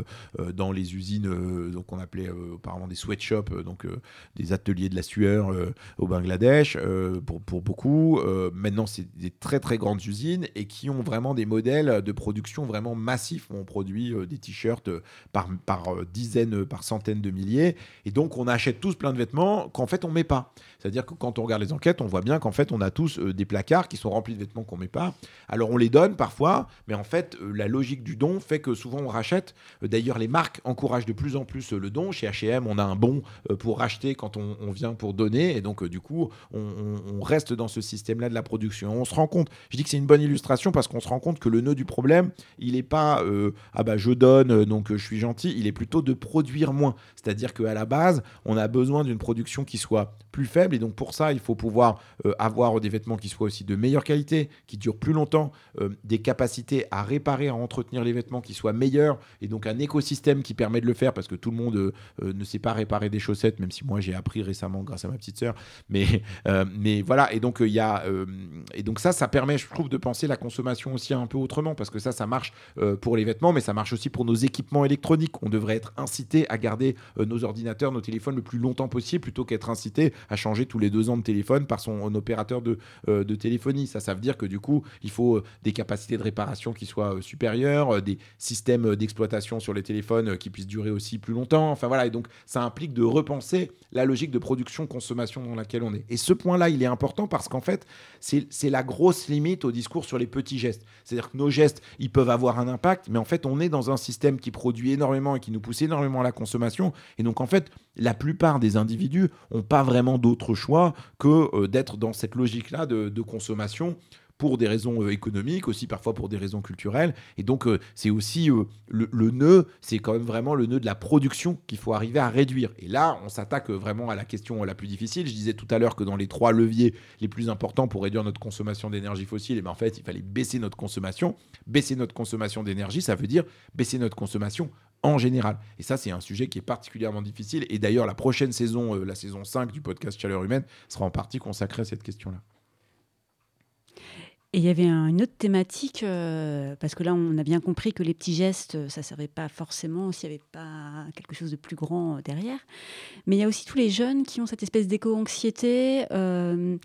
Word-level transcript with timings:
dans 0.54 0.72
les 0.72 0.94
usines 0.94 1.70
donc 1.70 1.92
on 1.92 1.98
appelait 1.98 2.30
apparemment 2.62 2.86
des 2.86 2.94
sweatshops, 2.94 3.50
euh, 3.52 3.62
donc 3.62 3.84
euh, 3.84 4.00
des 4.36 4.52
ateliers 4.52 4.88
de 4.88 4.94
la 4.94 5.02
sueur 5.02 5.52
euh, 5.52 5.74
au 5.98 6.06
Bangladesh, 6.06 6.78
pour, 7.26 7.40
pour, 7.40 7.62
beaucoup. 7.62 8.20
maintenant, 8.54 8.86
c'est 8.86 9.06
des 9.16 9.30
très 9.30 9.60
très 9.60 9.78
grandes 9.78 10.04
usines 10.04 10.46
et 10.54 10.66
qui 10.66 10.90
ont 10.90 11.02
vraiment 11.02 11.34
des 11.34 11.46
modèles 11.46 12.02
de 12.02 12.12
production 12.12 12.64
vraiment 12.64 12.94
massifs. 12.94 13.48
On 13.50 13.64
produit 13.64 14.14
des 14.28 14.38
t-shirts 14.38 14.90
par, 15.32 15.48
par 15.66 16.04
dizaines, 16.12 16.64
par 16.64 16.84
centaines 16.84 17.20
de 17.20 17.30
milliers. 17.30 17.76
Et 18.04 18.10
donc, 18.10 18.36
on 18.36 18.46
achète 18.46 18.80
tous 18.80 18.94
plein 18.94 19.12
de 19.12 19.18
vêtements 19.18 19.68
qu'en 19.68 19.86
fait, 19.86 20.04
on 20.04 20.10
met 20.10 20.24
pas. 20.24 20.52
C'est-à-dire 20.78 21.06
que 21.06 21.14
quand 21.14 21.38
on 21.38 21.42
regarde 21.42 21.62
les 21.62 21.72
enquêtes, 21.72 22.00
on 22.00 22.06
voit 22.06 22.22
bien 22.22 22.38
qu'en 22.38 22.52
fait, 22.52 22.72
on 22.72 22.80
a 22.80 22.90
tous 22.90 23.18
des 23.18 23.44
placards 23.44 23.88
qui 23.88 23.96
sont 23.96 24.10
remplis 24.10 24.34
de 24.34 24.40
vêtements 24.40 24.64
qu'on 24.64 24.76
met 24.76 24.88
pas. 24.88 25.14
Alors, 25.48 25.70
on 25.70 25.76
les 25.76 25.88
donne 25.88 26.16
parfois, 26.16 26.68
mais 26.88 26.94
en 26.94 27.04
fait, 27.04 27.36
la 27.40 27.68
logique 27.68 28.02
du 28.02 28.16
don 28.16 28.40
fait 28.40 28.60
que 28.60 28.74
souvent 28.74 29.00
on 29.00 29.08
rachète. 29.08 29.54
D'ailleurs, 29.82 30.18
les 30.18 30.28
marques 30.28 30.60
encouragent 30.64 31.06
de 31.06 31.12
plus 31.12 31.36
en 31.36 31.44
plus 31.44 31.72
le 31.72 31.90
don. 31.90 32.12
Chez 32.12 32.28
H&M, 32.28 32.51
On 32.66 32.78
a 32.78 32.84
un 32.84 32.96
bon 32.96 33.22
pour 33.58 33.78
racheter 33.78 34.14
quand 34.14 34.36
on, 34.36 34.70
vient 34.72 34.94
pour 34.94 35.14
donner, 35.14 35.56
et 35.56 35.60
donc 35.60 35.84
du 35.84 36.00
coup, 36.00 36.30
on, 36.52 37.20
reste 37.22 37.52
dans 37.52 37.68
ce 37.68 37.80
système-là 37.80 38.28
de 38.28 38.34
la 38.34 38.42
production. 38.42 38.92
On 38.92 39.04
se 39.04 39.14
rend 39.14 39.26
compte, 39.26 39.48
je 39.70 39.76
dis 39.76 39.84
que 39.84 39.90
c'est 39.90 39.96
une 39.96 40.06
bonne 40.06 40.22
illustration 40.22 40.72
parce 40.72 40.88
qu'on 40.88 41.00
se 41.00 41.08
rend 41.08 41.20
compte 41.20 41.38
que 41.38 41.48
le 41.48 41.60
nœud 41.60 41.74
du 41.74 41.84
problème, 41.84 42.30
il 42.58 42.72
n'est 42.72 42.82
pas 42.82 43.22
ah 43.72 43.82
bah 43.82 43.96
je 43.96 44.12
donne 44.12 44.64
donc 44.64 44.92
je 44.92 44.96
suis 44.96 45.18
gentil, 45.18 45.54
il 45.56 45.66
est 45.66 45.72
plutôt 45.72 46.02
de 46.02 46.12
produire 46.12 46.72
moins. 46.72 46.94
C'est-à-dire 47.16 47.54
qu'à 47.54 47.74
la 47.74 47.84
base, 47.84 48.22
on 48.44 48.56
a 48.56 48.68
besoin 48.68 49.04
d'une 49.04 49.18
production 49.18 49.64
qui 49.64 49.78
soit 49.78 50.16
plus 50.32 50.46
faible, 50.46 50.74
et 50.74 50.78
donc 50.78 50.94
pour 50.94 51.14
ça, 51.14 51.32
il 51.32 51.38
faut 51.38 51.54
pouvoir 51.54 52.00
avoir 52.38 52.80
des 52.80 52.88
vêtements 52.88 53.16
qui 53.16 53.28
soient 53.28 53.46
aussi 53.46 53.64
de 53.64 53.76
meilleure 53.76 54.04
qualité, 54.04 54.48
qui 54.66 54.76
durent 54.76 54.98
plus 54.98 55.12
longtemps, 55.12 55.52
des 56.04 56.18
capacités 56.18 56.86
à 56.90 57.02
réparer, 57.02 57.48
à 57.48 57.54
entretenir 57.54 58.04
les 58.04 58.12
vêtements 58.12 58.40
qui 58.40 58.54
soient 58.54 58.72
meilleurs, 58.72 59.18
et 59.40 59.48
donc 59.48 59.66
un 59.66 59.78
écosystème 59.78 60.42
qui 60.42 60.54
permet 60.54 60.80
de 60.80 60.86
le 60.86 60.94
faire 60.94 61.12
parce 61.12 61.28
que 61.28 61.34
tout 61.34 61.50
le 61.50 61.56
monde 61.56 61.76
euh, 61.76 61.92
euh, 62.22 62.32
ne 62.42 62.46
sait 62.46 62.58
pas 62.58 62.72
réparer 62.72 63.08
des 63.08 63.18
chaussettes, 63.18 63.60
même 63.60 63.70
si 63.70 63.84
moi 63.84 64.00
j'ai 64.00 64.14
appris 64.14 64.42
récemment 64.42 64.82
grâce 64.82 65.04
à 65.04 65.08
ma 65.08 65.16
petite 65.16 65.38
sœur. 65.38 65.54
Mais, 65.88 66.22
euh, 66.46 66.64
mais 66.76 67.02
voilà, 67.02 67.32
et 67.32 67.40
donc 67.40 67.58
il 67.60 67.68
y 67.68 67.80
a 67.80 68.04
et 68.74 68.82
donc 68.82 69.00
ça, 69.00 69.12
ça 69.12 69.28
permet, 69.28 69.58
je 69.58 69.68
trouve, 69.68 69.88
de 69.88 69.96
penser 69.96 70.26
la 70.26 70.36
consommation 70.36 70.94
aussi 70.94 71.14
un 71.14 71.26
peu 71.26 71.38
autrement 71.38 71.74
parce 71.74 71.90
que 71.90 71.98
ça, 71.98 72.12
ça 72.12 72.26
marche 72.26 72.52
pour 73.00 73.16
les 73.16 73.24
vêtements, 73.24 73.52
mais 73.52 73.60
ça 73.60 73.72
marche 73.72 73.92
aussi 73.92 74.10
pour 74.10 74.24
nos 74.24 74.34
équipements 74.34 74.84
électroniques. 74.84 75.42
On 75.42 75.48
devrait 75.48 75.76
être 75.76 75.92
incité 75.96 76.48
à 76.48 76.58
garder 76.58 76.96
nos 77.18 77.44
ordinateurs, 77.44 77.92
nos 77.92 78.00
téléphones 78.00 78.36
le 78.36 78.42
plus 78.42 78.58
longtemps 78.58 78.88
possible 78.88 79.22
plutôt 79.22 79.44
qu'être 79.44 79.70
incité 79.70 80.12
à 80.28 80.36
changer 80.36 80.66
tous 80.66 80.78
les 80.78 80.90
deux 80.90 81.10
ans 81.10 81.16
de 81.16 81.22
téléphone 81.22 81.66
par 81.66 81.80
son 81.80 82.14
opérateur 82.14 82.62
de, 82.62 82.78
de 83.06 83.34
téléphonie. 83.34 83.86
Ça, 83.86 84.00
ça 84.00 84.14
veut 84.14 84.20
dire 84.20 84.36
que 84.36 84.46
du 84.46 84.60
coup, 84.60 84.84
il 85.02 85.10
faut 85.10 85.42
des 85.62 85.72
capacités 85.72 86.16
de 86.16 86.22
réparation 86.22 86.72
qui 86.72 86.86
soient 86.86 87.20
supérieures, 87.20 88.02
des 88.02 88.18
systèmes 88.38 88.96
d'exploitation 88.96 89.60
sur 89.60 89.74
les 89.74 89.82
téléphones 89.82 90.36
qui 90.38 90.50
puissent 90.50 90.66
durer 90.66 90.90
aussi 90.90 91.18
plus 91.18 91.34
longtemps. 91.34 91.70
Enfin 91.70 91.88
voilà, 91.88 92.06
et 92.06 92.10
donc 92.10 92.26
ça 92.46 92.62
implique 92.62 92.92
de 92.92 93.02
repenser 93.02 93.70
la 93.92 94.04
logique 94.04 94.30
de 94.30 94.38
production-consommation 94.38 95.42
dans 95.44 95.54
laquelle 95.54 95.82
on 95.82 95.94
est. 95.94 96.04
Et 96.08 96.16
ce 96.16 96.32
point-là, 96.32 96.68
il 96.68 96.82
est 96.82 96.86
important 96.86 97.26
parce 97.26 97.48
qu'en 97.48 97.60
fait, 97.60 97.86
c'est 98.20 98.70
la 98.70 98.82
grosse 98.82 99.28
limite 99.28 99.64
au 99.64 99.72
discours 99.72 100.04
sur 100.04 100.18
les 100.18 100.26
petits 100.26 100.58
gestes. 100.58 100.84
C'est-à-dire 101.04 101.30
que 101.30 101.36
nos 101.36 101.50
gestes, 101.50 101.82
ils 101.98 102.10
peuvent 102.10 102.30
avoir 102.30 102.58
un 102.58 102.68
impact, 102.68 103.08
mais 103.10 103.18
en 103.18 103.24
fait, 103.24 103.46
on 103.46 103.60
est 103.60 103.68
dans 103.68 103.90
un 103.90 103.96
système 103.96 104.38
qui 104.38 104.50
produit 104.50 104.92
énormément 104.92 105.36
et 105.36 105.40
qui 105.40 105.50
nous 105.50 105.60
pousse 105.60 105.82
énormément 105.82 106.20
à 106.20 106.24
la 106.24 106.32
consommation. 106.32 106.92
Et 107.18 107.22
donc, 107.22 107.40
en 107.40 107.46
fait, 107.46 107.70
la 107.96 108.14
plupart 108.14 108.60
des 108.60 108.76
individus 108.76 109.28
n'ont 109.52 109.62
pas 109.62 109.82
vraiment 109.82 110.18
d'autre 110.18 110.54
choix 110.54 110.94
que 111.18 111.54
euh, 111.54 111.68
d'être 111.68 111.96
dans 111.96 112.12
cette 112.12 112.34
logique-là 112.34 112.86
de, 112.86 113.08
de 113.08 113.22
consommation 113.22 113.96
pour 114.42 114.58
des 114.58 114.66
raisons 114.66 115.00
euh, 115.04 115.12
économiques, 115.12 115.68
aussi 115.68 115.86
parfois 115.86 116.14
pour 116.14 116.28
des 116.28 116.36
raisons 116.36 116.62
culturelles. 116.62 117.14
Et 117.36 117.44
donc, 117.44 117.68
euh, 117.68 117.78
c'est 117.94 118.10
aussi 118.10 118.50
euh, 118.50 118.64
le, 118.88 119.30
nœud, 119.30 119.68
c'est 119.80 120.00
quand 120.00 120.14
même 120.14 120.24
vraiment 120.24 120.56
le 120.56 120.66
nœud 120.66 120.80
de 120.80 120.84
la 120.84 120.96
production 120.96 121.60
qu'il 121.68 121.78
faut 121.78 121.94
arriver 121.94 122.18
à 122.18 122.28
réduire. 122.28 122.72
Et 122.80 122.88
là, 122.88 123.20
on 123.24 123.28
s'attaque 123.28 123.70
vraiment 123.70 124.10
à 124.10 124.16
la 124.16 124.24
question 124.24 124.64
la 124.64 124.74
plus 124.74 124.88
difficile. 124.88 125.28
Je 125.28 125.32
disais 125.32 125.52
tout 125.52 125.68
à 125.70 125.78
l'heure 125.78 125.94
que 125.94 126.02
dans 126.02 126.16
les 126.16 126.26
trois 126.26 126.50
leviers 126.50 126.92
les 127.20 127.28
plus 127.28 127.50
importants 127.50 127.86
pour 127.86 128.02
réduire 128.02 128.24
notre 128.24 128.40
consommation 128.40 128.90
d'énergie 128.90 129.26
fossile, 129.26 129.54
et 129.54 129.58
eh 129.60 129.62
ben, 129.62 129.70
en 129.70 129.76
fait, 129.76 129.96
il 129.96 130.02
fallait 130.02 130.22
baisser 130.22 130.58
notre 130.58 130.76
consommation. 130.76 131.36
Baisser 131.68 131.94
notre 131.94 132.12
consommation 132.12 132.64
d'énergie, 132.64 133.00
ça 133.00 133.14
veut 133.14 133.28
dire 133.28 133.44
baisser 133.76 134.00
notre 134.00 134.16
consommation 134.16 134.70
en 135.04 135.18
général. 135.18 135.60
Et 135.78 135.84
ça, 135.84 135.96
c'est 135.96 136.10
un 136.10 136.20
sujet 136.20 136.48
qui 136.48 136.58
est 136.58 136.62
particulièrement 136.62 137.22
difficile. 137.22 137.64
Et 137.70 137.78
d'ailleurs, 137.78 138.06
la 138.06 138.14
prochaine 138.16 138.50
saison, 138.50 138.96
la 139.04 139.14
saison 139.14 139.44
5 139.44 139.70
du 139.70 139.80
podcast 139.80 140.18
Chaleur 140.18 140.42
Humaine, 140.42 140.64
sera 140.88 141.04
en 141.04 141.10
partie 141.12 141.38
consacrée 141.38 141.82
à 141.82 141.84
cette 141.84 142.02
question-là. 142.02 142.42
Et 144.54 144.58
il 144.58 144.64
y 144.64 144.68
avait 144.68 144.84
une 144.84 145.22
autre 145.22 145.32
thématique, 145.38 146.02
euh, 146.02 146.76
parce 146.78 146.94
que 146.94 147.02
là, 147.02 147.14
on 147.14 147.38
a 147.38 147.42
bien 147.42 147.58
compris 147.58 147.94
que 147.94 148.02
les 148.02 148.12
petits 148.12 148.34
gestes, 148.34 148.76
ça 148.90 149.00
ne 149.00 149.04
servait 149.04 149.28
pas 149.28 149.48
forcément 149.48 150.12
s'il 150.12 150.28
n'y 150.28 150.34
avait 150.34 150.44
pas 150.52 151.06
quelque 151.16 151.34
chose 151.34 151.50
de 151.50 151.56
plus 151.56 151.74
grand 151.74 152.18
euh, 152.18 152.20
derrière. 152.22 152.58
Mais 153.26 153.36
il 153.36 153.38
y 153.38 153.44
a 153.44 153.48
aussi 153.48 153.64
tous 153.64 153.78
les 153.78 153.88
jeunes 153.88 154.24
qui 154.24 154.42
ont 154.42 154.46
cette 154.46 154.62
espèce 154.62 154.86
d'éco-anxiété. 154.86 156.04
Euh, 156.10 156.76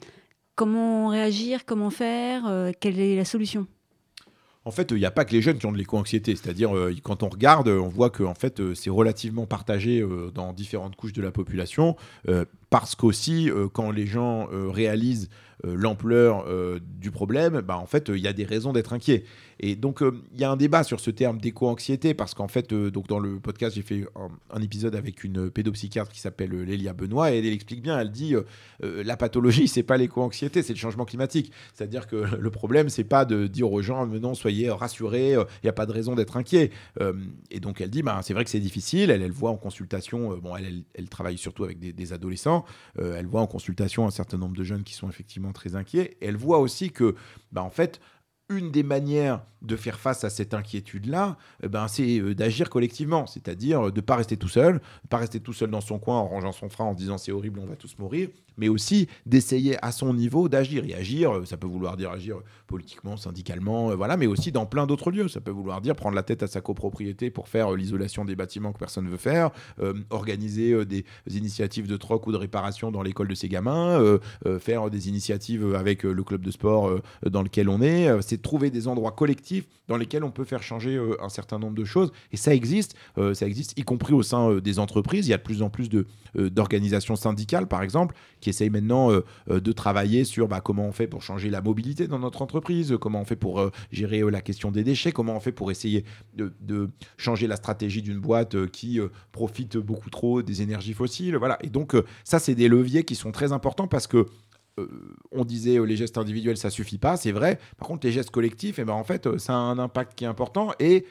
comment 0.56 1.10
réagir 1.10 1.66
Comment 1.66 1.90
faire 1.90 2.72
Quelle 2.80 3.02
est 3.02 3.18
la 3.18 3.26
solution? 3.26 3.68
En 4.64 4.72
fait, 4.72 4.92
il 4.92 4.98
n'y 4.98 5.06
a 5.06 5.12
pas 5.12 5.26
que 5.26 5.34
les 5.34 5.42
jeunes 5.42 5.60
qui 5.60 5.66
ont 5.66 5.74
de 5.74 5.78
l'éco-anxiété. 5.78 6.38
C'est-à-dire, 6.38 6.72
quand 7.04 7.22
on 7.24 7.30
regarde, 7.30 7.68
on 7.68 7.90
voit 7.90 8.10
que 8.10 8.24
en 8.24 8.34
fait, 8.34 8.74
c'est 8.76 8.90
relativement 8.90 9.46
partagé 9.46 10.06
dans 10.34 10.54
différentes 10.54 10.96
couches 10.96 11.14
de 11.14 11.22
la 11.22 11.32
population. 11.32 11.96
parce 12.70 12.96
qu'aussi, 12.96 13.50
quand 13.74 13.92
les 13.92 14.08
gens 14.08 14.48
réalisent 14.52 15.30
euh, 15.30 15.47
l'ampleur 15.64 16.46
euh, 16.48 16.80
du 17.00 17.12
problème, 17.12 17.62
bah, 17.62 17.78
en 17.78 17.86
fait, 17.86 18.10
il 18.10 18.20
y 18.20 18.28
a 18.28 18.34
des 18.34 18.44
raisons 18.44 18.74
d'être 18.74 18.94
inquiet. 18.94 19.24
Et 19.60 19.76
donc, 19.76 20.04
euh, 20.04 20.22
il 20.34 20.40
y 20.40 20.44
a 20.44 20.52
un 20.52 20.56
débat 20.56 20.84
sur 20.84 21.00
ce 21.00 21.10
terme 21.10 21.40
d'éco-anxiété, 21.40 22.14
parce 22.14 22.36
qu'en 22.36 22.48
fait, 22.48 22.74
donc 22.74 23.08
dans 23.08 23.20
le 23.20 23.40
podcast, 23.40 23.76
j'ai 23.76 23.82
fait 23.82 24.06
un, 24.52 24.62
épisode 24.62 24.96
avec 24.96 25.24
une 25.24 25.50
pédopsychiatre 25.50 26.12
qui 26.12 26.20
s'appelle 26.20 26.52
Lélia 26.52 26.94
Benoît, 26.94 27.32
et 27.32 27.40
elle, 27.40 27.46
explique 27.48 27.82
bien, 27.82 28.00
elle 28.00 28.12
dit, 28.12 28.36
la 28.82 29.18
pathologie, 29.18 29.68
c'est 29.68 29.84
pas 29.84 29.98
l'éco-anxiété, 29.98 30.62
c'est 30.62 30.74
le 30.74 30.80
changement 30.80 31.06
climatique. 31.06 31.52
C'est-à-dire 31.74 32.06
que 32.06 32.16
le 32.40 32.50
problème, 32.52 32.90
c'est 32.90 33.04
pas 33.04 33.26
de 33.26 33.48
dire 33.48 33.72
aux 33.72 33.82
gens, 33.82 34.06
non, 34.06 34.36
soyez 34.36 34.70
rassurés, 34.70 35.32
il 35.32 35.64
n'y 35.64 35.70
a 35.70 35.74
pas 35.74 35.86
de 35.86 35.92
raison 35.92 36.14
d'être 36.14 36.38
inquiet. 36.38 36.72
et 37.50 37.60
donc, 37.60 37.82
elle 37.82 37.90
dit, 37.90 38.04
bah, 38.04 38.20
c'est 38.22 38.34
vrai 38.34 38.44
que 38.44 38.52
c'est 38.52 38.60
difficile, 38.60 39.10
elle, 39.10 39.24
elle 39.24 39.32
voit 39.32 39.52
en 39.52 39.58
consultation, 39.58 40.38
bon, 40.38 40.56
elle, 40.56 40.84
elle, 40.94 41.10
travaille 41.10 41.38
surtout 41.38 41.64
avec 41.64 41.80
des 41.80 42.14
adolescents, 42.14 42.66
elle 43.00 43.26
voit 43.26 43.42
en 43.42 43.48
consultation 43.48 44.06
un 44.06 44.12
certain 44.12 44.38
nombre 44.38 44.56
de 44.56 44.64
jeunes 44.64 44.84
qui 44.84 44.94
sont 44.94 45.10
effectivement 45.10 45.47
très 45.54 45.76
inquiet. 45.76 46.18
elle 46.22 46.38
voit 46.38 46.60
aussi 46.60 46.92
que, 46.92 47.16
bah, 47.52 47.64
en 47.64 47.70
fait, 47.70 48.00
une 48.50 48.72
des 48.72 48.84
manières 48.84 49.46
de 49.62 49.76
faire 49.76 50.00
face 50.00 50.24
à 50.24 50.30
cette 50.30 50.54
inquiétude-là, 50.54 51.38
eh 51.64 51.68
ben, 51.68 51.88
c'est 51.88 52.20
euh, 52.20 52.36
d'agir 52.36 52.70
collectivement, 52.70 53.26
c'est-à-dire 53.26 53.92
de 53.92 53.96
ne 53.96 54.02
pas 54.02 54.16
rester 54.16 54.38
tout 54.38 54.48
seul, 54.48 54.80
pas 55.10 55.18
rester 55.18 55.40
tout 55.40 55.54
seul 55.54 55.72
dans 55.72 55.82
son 55.82 55.98
coin 56.00 56.20
en 56.20 56.28
rangeant 56.28 56.52
son 56.52 56.70
frein 56.70 56.86
en 56.86 56.94
disant 56.94 57.18
c'est 57.18 57.32
horrible, 57.32 57.60
on 57.60 57.66
va 57.66 57.76
tous 57.76 57.98
mourir, 57.98 58.30
mais 58.58 58.70
aussi 58.70 59.08
d'essayer 59.26 59.84
à 59.84 59.92
son 59.92 60.14
niveau 60.14 60.48
d'agir. 60.48 60.84
Et 60.86 60.94
agir, 60.94 61.36
euh, 61.36 61.46
ça 61.46 61.58
peut 61.58 61.68
vouloir 61.68 61.98
dire 61.98 62.12
agir 62.12 62.38
politiquement, 62.68 63.18
syndicalement, 63.18 63.92
euh, 63.92 63.96
voilà, 63.96 64.16
mais 64.16 64.28
aussi 64.28 64.52
dans 64.52 64.66
plein 64.66 64.86
d'autres 64.86 65.12
lieux. 65.12 65.28
Ça 65.28 65.42
peut 65.42 65.52
vouloir 65.52 65.82
dire 65.82 65.96
prendre 65.96 66.16
la 66.16 66.24
tête 66.24 66.44
à 66.44 66.48
sa 66.48 66.62
copropriété 66.62 67.32
pour 67.32 67.48
faire 67.48 67.72
l'isolation 67.72 68.26
des 68.26 68.36
bâtiments 68.36 68.74
que 68.74 68.80
personne 68.80 69.06
ne 69.06 69.10
veut 69.10 69.18
faire, 69.18 69.52
organiser 70.10 70.86
des 70.86 71.06
initiatives 71.28 71.88
de 71.88 71.98
troc 71.98 72.28
ou 72.28 72.32
de 72.32 72.38
réparation 72.38 72.92
dans 72.92 73.02
l'école 73.02 73.28
de 73.28 73.36
ses 73.36 73.50
gamins, 73.50 74.20
faire 74.60 74.90
des 74.90 75.10
initiatives 75.10 75.76
avec 75.76 76.04
le 76.04 76.24
club 76.24 76.42
de 76.42 76.52
sport 76.52 77.00
dans 77.26 77.42
lequel 77.42 77.70
on 77.70 77.82
est. 77.82 78.10
c'est 78.22 78.42
trouver 78.42 78.70
des 78.70 78.88
endroits 78.88 79.12
collectifs 79.12 79.47
dans 79.88 79.98
lesquels 79.98 80.24
on 80.24 80.32
peut 80.32 80.44
faire 80.44 80.64
changer 80.64 80.96
euh, 80.96 81.22
un 81.22 81.30
certain 81.30 81.60
nombre 81.60 81.76
de 81.76 81.86
choses. 81.86 82.12
Et 82.32 82.38
ça 82.38 82.54
existe, 82.54 82.96
euh, 83.18 83.34
ça 83.34 83.48
existe 83.48 83.78
y 83.78 83.84
compris 83.84 84.14
au 84.14 84.24
sein 84.24 84.52
euh, 84.52 84.62
des 84.62 84.80
entreprises. 84.80 85.28
Il 85.28 85.32
y 85.32 85.34
a 85.34 85.38
de 85.38 85.44
plus 85.44 85.62
en 85.62 85.70
plus 85.70 85.90
d'organisations 86.36 87.16
syndicales, 87.16 87.68
par 87.68 87.82
exemple, 87.82 88.16
qui 88.42 88.50
essayent 88.50 88.70
maintenant 88.70 89.10
de 89.48 89.72
travailler 89.72 90.24
sur 90.24 90.48
bah, 90.48 90.62
comment 90.62 90.86
on 90.86 90.92
fait 90.92 91.08
pour 91.08 91.24
changer 91.24 91.50
la 91.50 91.62
mobilité 91.62 92.08
dans 92.08 92.20
notre 92.20 92.42
entreprise, 92.42 92.96
comment 93.00 93.22
on 93.22 93.26
fait 93.26 93.36
pour 93.36 93.72
gérer 93.92 94.22
la 94.30 94.42
question 94.42 94.72
des 94.72 94.84
déchets, 94.84 95.12
comment 95.12 95.36
on 95.36 95.40
fait 95.40 95.52
pour 95.52 95.72
essayer 95.72 96.04
de, 96.36 96.54
de 96.62 96.90
changer 97.18 97.48
la 97.48 97.56
stratégie 97.56 98.02
d'une 98.02 98.20
boîte 98.20 98.68
qui 98.68 99.00
profite 99.32 99.78
beaucoup 99.78 100.10
trop 100.10 100.42
des 100.42 100.62
énergies 100.62 100.94
fossiles. 100.94 101.38
Voilà. 101.38 101.58
Et 101.62 101.70
donc, 101.70 101.96
ça, 102.24 102.40
c'est 102.40 102.56
des 102.56 102.68
leviers 102.68 103.04
qui 103.04 103.16
sont 103.16 103.32
très 103.32 103.52
importants 103.52 103.88
parce 103.88 104.08
que 104.08 104.28
euh, 104.80 104.88
on 105.32 105.44
disait 105.44 105.80
euh, 105.80 105.84
les 105.84 105.96
gestes 105.96 106.18
individuels 106.18 106.58
ça 106.58 106.70
suffit 106.70 106.98
pas, 106.98 107.18
c'est 107.18 107.32
vrai. 107.32 107.60
Par 107.78 107.88
contre 107.88 108.06
les 108.06 108.14
gestes 108.14 108.30
collectifs, 108.30 108.78
et 108.78 108.84
eh 108.84 108.86
ben 108.86 108.94
en 108.94 109.04
fait 109.04 109.26
euh, 109.26 109.38
ça 109.38 109.54
a 109.54 109.58
un 109.58 109.80
impact 109.80 110.14
qui 110.16 110.24
est 110.24 110.28
important 110.28 110.72
et 110.80 111.06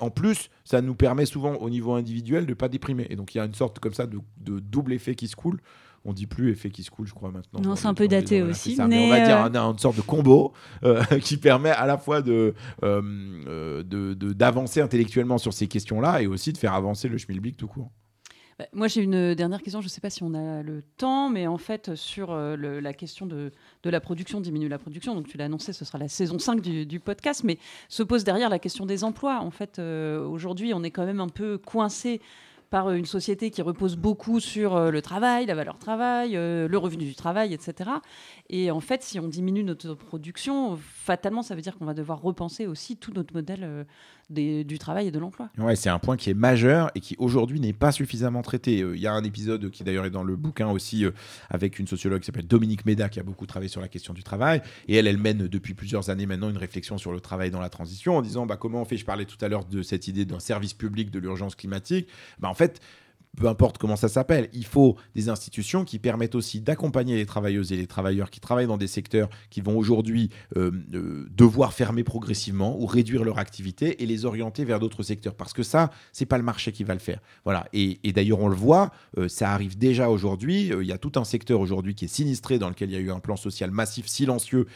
en 0.00 0.10
plus 0.10 0.50
ça 0.64 0.80
nous 0.80 0.94
permet 0.94 1.26
souvent 1.26 1.54
au 1.54 1.70
niveau 1.70 1.94
individuel 1.94 2.46
de 2.46 2.54
pas 2.54 2.68
déprimer. 2.68 3.06
Et 3.10 3.16
donc 3.16 3.34
il 3.34 3.38
y 3.38 3.40
a 3.40 3.44
une 3.44 3.54
sorte 3.54 3.78
comme 3.78 3.94
ça 3.94 4.06
de, 4.06 4.20
double 4.38 4.92
effet 4.92 5.14
qui 5.14 5.28
se 5.28 5.36
coule. 5.36 5.60
On 6.04 6.14
dit 6.14 6.26
plus 6.26 6.50
effet 6.50 6.70
qui 6.70 6.82
se 6.82 6.90
coule, 6.90 7.06
je 7.06 7.12
crois 7.12 7.30
maintenant. 7.30 7.60
Non, 7.60 7.76
c'est 7.76 7.86
un 7.86 7.92
peu 7.92 8.08
daté 8.08 8.42
aussi. 8.42 8.78
mais... 8.88 9.04
on 9.04 9.10
va 9.10 9.50
dire 9.50 9.62
une 9.62 9.78
sorte 9.78 9.96
de 9.96 10.02
combo 10.02 10.52
qui 11.20 11.36
permet 11.36 11.70
à 11.70 11.86
la 11.86 11.98
fois 11.98 12.22
de 12.22 12.54
d'avancer 14.32 14.80
intellectuellement 14.80 15.38
sur 15.38 15.52
ces 15.52 15.68
questions-là 15.68 16.22
et 16.22 16.26
aussi 16.26 16.52
de 16.52 16.58
faire 16.58 16.74
avancer 16.74 17.08
le 17.08 17.18
schmilblick 17.18 17.56
tout 17.56 17.68
court. 17.68 17.90
Bah, 18.60 18.66
moi, 18.74 18.88
j'ai 18.88 19.00
une 19.00 19.34
dernière 19.34 19.62
question. 19.62 19.80
Je 19.80 19.86
ne 19.86 19.90
sais 19.90 20.02
pas 20.02 20.10
si 20.10 20.22
on 20.22 20.34
a 20.34 20.62
le 20.62 20.82
temps, 20.98 21.30
mais 21.30 21.46
en 21.46 21.56
fait, 21.56 21.94
sur 21.94 22.30
euh, 22.30 22.56
la 22.58 22.92
question 22.92 23.24
de, 23.24 23.52
la 23.84 24.00
production, 24.00 24.38
diminuer 24.38 24.68
la 24.68 24.78
production. 24.78 25.14
Donc, 25.14 25.28
tu 25.28 25.38
l'as 25.38 25.46
annoncé, 25.46 25.72
ce 25.72 25.86
sera 25.86 25.96
la 25.96 26.08
saison 26.08 26.38
5 26.38 26.60
du, 26.60 27.00
podcast, 27.00 27.42
mais 27.42 27.56
se 27.88 28.02
pose 28.02 28.22
derrière 28.22 28.50
la 28.50 28.58
question 28.58 28.84
des 28.84 29.02
emplois. 29.02 29.40
En 29.40 29.50
fait, 29.50 29.78
euh, 29.78 30.22
aujourd'hui, 30.26 30.74
on 30.74 30.82
est 30.82 30.90
quand 30.90 31.06
même 31.06 31.20
un 31.20 31.30
peu 31.30 31.56
coincé 31.56 32.20
par 32.68 32.90
une 32.90 33.06
société 33.06 33.50
qui 33.50 33.62
repose 33.62 33.96
beaucoup 33.96 34.40
sur 34.40 34.76
euh, 34.76 34.90
le 34.90 35.00
travail, 35.00 35.46
la 35.46 35.54
valeur 35.54 35.78
travail, 35.78 36.32
le 36.32 36.76
revenu 36.76 37.04
du 37.04 37.14
travail, 37.14 37.54
etc. 37.54 37.88
Et 38.52 38.72
en 38.72 38.80
fait, 38.80 39.04
si 39.04 39.20
on 39.20 39.28
diminue 39.28 39.62
notre 39.62 39.94
production, 39.94 40.76
fatalement, 40.76 41.42
ça 41.42 41.54
veut 41.54 41.62
dire 41.62 41.78
qu'on 41.78 41.84
va 41.84 41.94
devoir 41.94 42.20
repenser 42.20 42.66
aussi 42.66 42.96
tout 42.96 43.12
notre 43.14 43.32
modèle 43.32 43.86
du 44.28 44.78
travail 44.78 45.06
et 45.06 45.10
de 45.12 45.20
l'emploi. 45.20 45.50
Ouais, 45.56 45.76
c'est 45.76 45.88
un 45.88 46.00
point 46.00 46.16
qui 46.16 46.30
est 46.30 46.34
majeur 46.34 46.90
et 46.96 47.00
qui 47.00 47.14
aujourd'hui 47.18 47.60
n'est 47.60 47.72
pas 47.72 47.92
suffisamment 47.92 48.42
traité. 48.42 48.78
Il 48.78 48.98
y 48.98 49.06
a 49.06 49.12
un 49.12 49.22
épisode 49.22 49.70
qui 49.70 49.84
d'ailleurs 49.84 50.04
est 50.04 50.10
dans 50.10 50.24
le 50.24 50.34
bouquin 50.34 50.68
aussi 50.68 51.04
avec 51.48 51.78
une 51.78 51.86
sociologue 51.86 52.20
qui 52.20 52.26
s'appelle 52.26 52.48
Dominique 52.48 52.86
Méda 52.86 53.08
qui 53.08 53.20
a 53.20 53.22
beaucoup 53.22 53.46
travaillé 53.46 53.68
sur 53.68 53.80
la 53.80 53.88
question 53.88 54.14
du 54.14 54.24
travail 54.24 54.62
et 54.88 54.96
elle, 54.96 55.06
elle 55.06 55.18
mène 55.18 55.46
depuis 55.46 55.74
plusieurs 55.74 56.10
années 56.10 56.26
maintenant 56.26 56.50
une 56.50 56.58
réflexion 56.58 56.98
sur 56.98 57.12
le 57.12 57.20
travail 57.20 57.52
dans 57.52 57.60
la 57.60 57.70
transition 57.70 58.16
en 58.16 58.22
disant 58.22 58.46
bah, 58.46 58.56
comment 58.56 58.82
on 58.82 58.84
fait? 58.84 58.96
Je 58.96 59.04
parlais 59.04 59.26
tout 59.26 59.38
à 59.44 59.48
l'heure 59.48 59.64
de 59.64 59.82
cette 59.82 60.08
idée 60.08 60.24
d'un 60.24 60.40
service 60.40 60.74
public 60.74 61.12
de 61.12 61.20
l'urgence 61.20 61.54
climatique. 61.54 62.08
Bah, 62.40 62.48
en 62.48 62.54
fait, 62.54 62.80
peu 63.36 63.46
importe 63.46 63.78
comment 63.78 63.96
ça 63.96 64.08
s'appelle, 64.08 64.48
il 64.52 64.64
faut 64.64 64.96
des 65.14 65.28
institutions 65.28 65.84
qui 65.84 65.98
permettent 65.98 66.34
aussi 66.34 66.60
d'accompagner 66.60 67.16
les 67.16 67.26
travailleuses 67.26 67.72
et 67.72 67.76
les 67.76 67.86
travailleurs 67.86 68.30
qui 68.30 68.40
travaillent 68.40 68.66
dans 68.66 68.76
des 68.76 68.88
secteurs 68.88 69.30
qui 69.50 69.60
vont 69.60 69.78
aujourd'hui 69.78 70.30
euh, 70.56 70.72
euh, 70.94 71.28
devoir 71.30 71.72
fermer 71.72 72.02
progressivement 72.02 72.78
ou 72.78 72.86
réduire 72.86 73.24
leur 73.24 73.38
activité 73.38 74.02
et 74.02 74.06
les 74.06 74.24
orienter 74.24 74.64
vers 74.64 74.80
d'autres 74.80 75.02
secteurs. 75.02 75.34
Parce 75.34 75.52
que 75.52 75.62
ça, 75.62 75.90
c'est 76.12 76.26
pas 76.26 76.38
le 76.38 76.44
marché 76.44 76.72
qui 76.72 76.82
va 76.82 76.94
le 76.94 77.00
faire. 77.00 77.20
Voilà. 77.44 77.66
Et, 77.72 77.98
d'ailleurs, 78.12 78.40
on 78.40 78.48
le 78.48 78.56
voit, 78.56 78.90
euh, 79.16 79.28
ça 79.28 79.52
arrive 79.52 79.78
déjà 79.78 80.10
aujourd'hui. 80.10 80.72
Il 80.80 80.86
y 80.86 80.92
a 80.92 80.98
tout 80.98 81.12
un 81.16 81.24
secteur 81.24 81.60
aujourd'hui 81.60 81.94
qui 81.94 82.06
est 82.06 82.08
sinistré 82.08 82.58
dans 82.58 82.68
lequel 82.68 82.90
il 82.90 82.94
y 82.94 82.96
a 82.96 83.00
eu 83.00 83.10
un 83.12 83.20
plan 83.20 83.36
social 83.36 83.70
massif, 83.70 84.06
silencieux. 84.06 84.66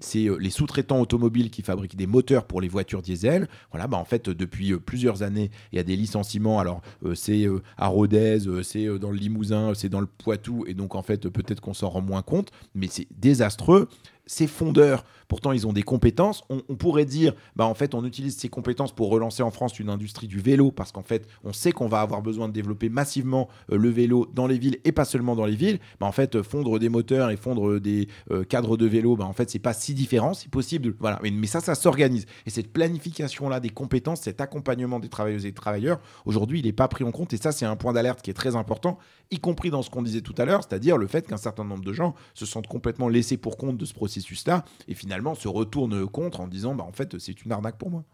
c'est 0.00 0.28
les 0.38 0.50
sous-traitants 0.50 1.00
automobiles 1.00 1.50
qui 1.50 1.62
fabriquent 1.62 1.96
des 1.96 2.06
moteurs 2.06 2.46
pour 2.46 2.60
les 2.60 2.68
voitures 2.68 3.02
diesel. 3.02 3.48
Voilà. 3.70 3.86
Bah, 3.86 3.96
en 3.96 4.04
fait, 4.04 4.28
depuis 4.28 4.76
plusieurs 4.78 5.22
années, 5.22 5.50
il 5.72 5.76
y 5.76 5.78
a 5.78 5.82
des 5.82 5.96
licenciements. 5.96 6.60
Alors, 6.60 6.82
c'est 7.14 7.46
à 7.78 7.93
Rodez, 7.94 8.46
euh, 8.46 8.62
c'est 8.62 8.86
euh, 8.86 8.98
dans 8.98 9.10
le 9.10 9.16
Limousin, 9.16 9.72
c'est 9.74 9.88
dans 9.88 10.00
le 10.00 10.06
Poitou, 10.06 10.64
et 10.66 10.74
donc 10.74 10.94
en 10.94 11.02
fait 11.02 11.28
peut-être 11.28 11.60
qu'on 11.60 11.74
s'en 11.74 11.88
rend 11.88 12.02
moins 12.02 12.22
compte, 12.22 12.50
mais 12.74 12.88
c'est 12.90 13.06
désastreux. 13.16 13.88
Ces 14.26 14.46
fondeurs 14.46 15.04
Pourtant, 15.28 15.52
ils 15.52 15.66
ont 15.66 15.72
des 15.72 15.82
compétences. 15.82 16.44
On, 16.48 16.60
pourrait 16.76 17.04
dire, 17.04 17.34
bah, 17.56 17.66
en 17.66 17.74
fait, 17.74 17.94
on 17.94 18.04
utilise 18.04 18.36
ces 18.36 18.48
compétences 18.48 18.92
pour 18.92 19.10
relancer 19.10 19.42
en 19.42 19.50
France 19.50 19.78
une 19.78 19.88
industrie 19.88 20.28
du 20.28 20.38
vélo, 20.38 20.70
parce 20.70 20.92
qu'en 20.92 21.02
fait, 21.02 21.26
on 21.44 21.52
sait 21.52 21.72
qu'on 21.72 21.88
va 21.88 22.00
avoir 22.00 22.22
besoin 22.22 22.48
de 22.48 22.52
développer 22.52 22.88
massivement 22.88 23.48
euh, 23.72 23.78
le 23.78 23.88
vélo 23.88 24.26
dans 24.32 24.46
les 24.46 24.58
villes 24.58 24.78
et 24.84 24.92
pas 24.92 25.04
seulement 25.04 25.34
dans 25.34 25.46
les 25.46 25.56
villes. 25.56 25.78
Bah, 26.00 26.06
en 26.06 26.12
fait, 26.12 26.42
fondre 26.42 26.78
des 26.78 26.88
moteurs 26.88 27.30
et 27.30 27.36
fondre 27.36 27.80
des 27.80 28.08
euh, 28.30 28.44
cadres 28.44 28.76
de 28.76 28.86
vélo, 28.86 29.16
bah, 29.16 29.24
en 29.24 29.32
fait, 29.32 29.50
c'est 29.50 29.58
pas 29.58 29.72
si 29.72 29.94
différent, 29.94 30.34
c'est 30.34 30.50
possible. 30.50 30.94
Voilà. 31.00 31.18
Mais, 31.22 31.30
mais 31.30 31.46
ça, 31.46 31.60
ça 31.60 31.74
s'organise. 31.74 32.26
Et 32.46 32.50
cette 32.50 32.72
planification-là 32.72 33.60
des 33.60 33.70
compétences, 33.70 34.22
cet 34.22 34.40
accompagnement 34.40 35.00
des 35.00 35.08
travailleuses 35.08 35.46
et 35.46 35.50
des 35.50 35.54
travailleurs, 35.54 36.00
aujourd'hui, 36.26 36.60
il 36.60 36.66
n'est 36.66 36.72
pas 36.72 36.88
pris 36.88 37.04
en 37.04 37.12
compte. 37.12 37.32
Et 37.32 37.38
ça, 37.38 37.52
c'est 37.52 37.66
un 37.66 37.76
point 37.76 37.92
d'alerte 37.92 38.22
qui 38.22 38.30
est 38.30 38.34
très 38.34 38.56
important, 38.56 38.98
y 39.30 39.38
compris 39.38 39.70
dans 39.70 39.82
ce 39.82 39.90
qu'on 39.90 40.02
disait 40.02 40.20
tout 40.20 40.34
à 40.38 40.44
l'heure, 40.44 40.62
c'est-à-dire 40.62 40.96
le 40.96 41.06
fait 41.06 41.26
qu'un 41.26 41.36
certain 41.36 41.64
nombre 41.64 41.84
de 41.84 41.92
gens 41.92 42.14
se 42.34 42.46
sentent 42.46 42.66
complètement 42.66 43.08
laissés 43.08 43.36
pour 43.36 43.56
compte 43.56 43.76
de 43.76 43.84
ce 43.84 43.94
Et 44.88 44.94
finalement, 44.94 45.34
se 45.34 45.48
retourne 45.48 46.06
contre 46.06 46.40
en 46.40 46.48
disant 46.48 46.74
bah, 46.74 46.84
en 46.84 46.92
fait, 46.92 47.18
c'est 47.18 47.44
une 47.44 47.52
arnaque 47.52 47.78
pour 47.78 47.90
moi. 47.90 48.04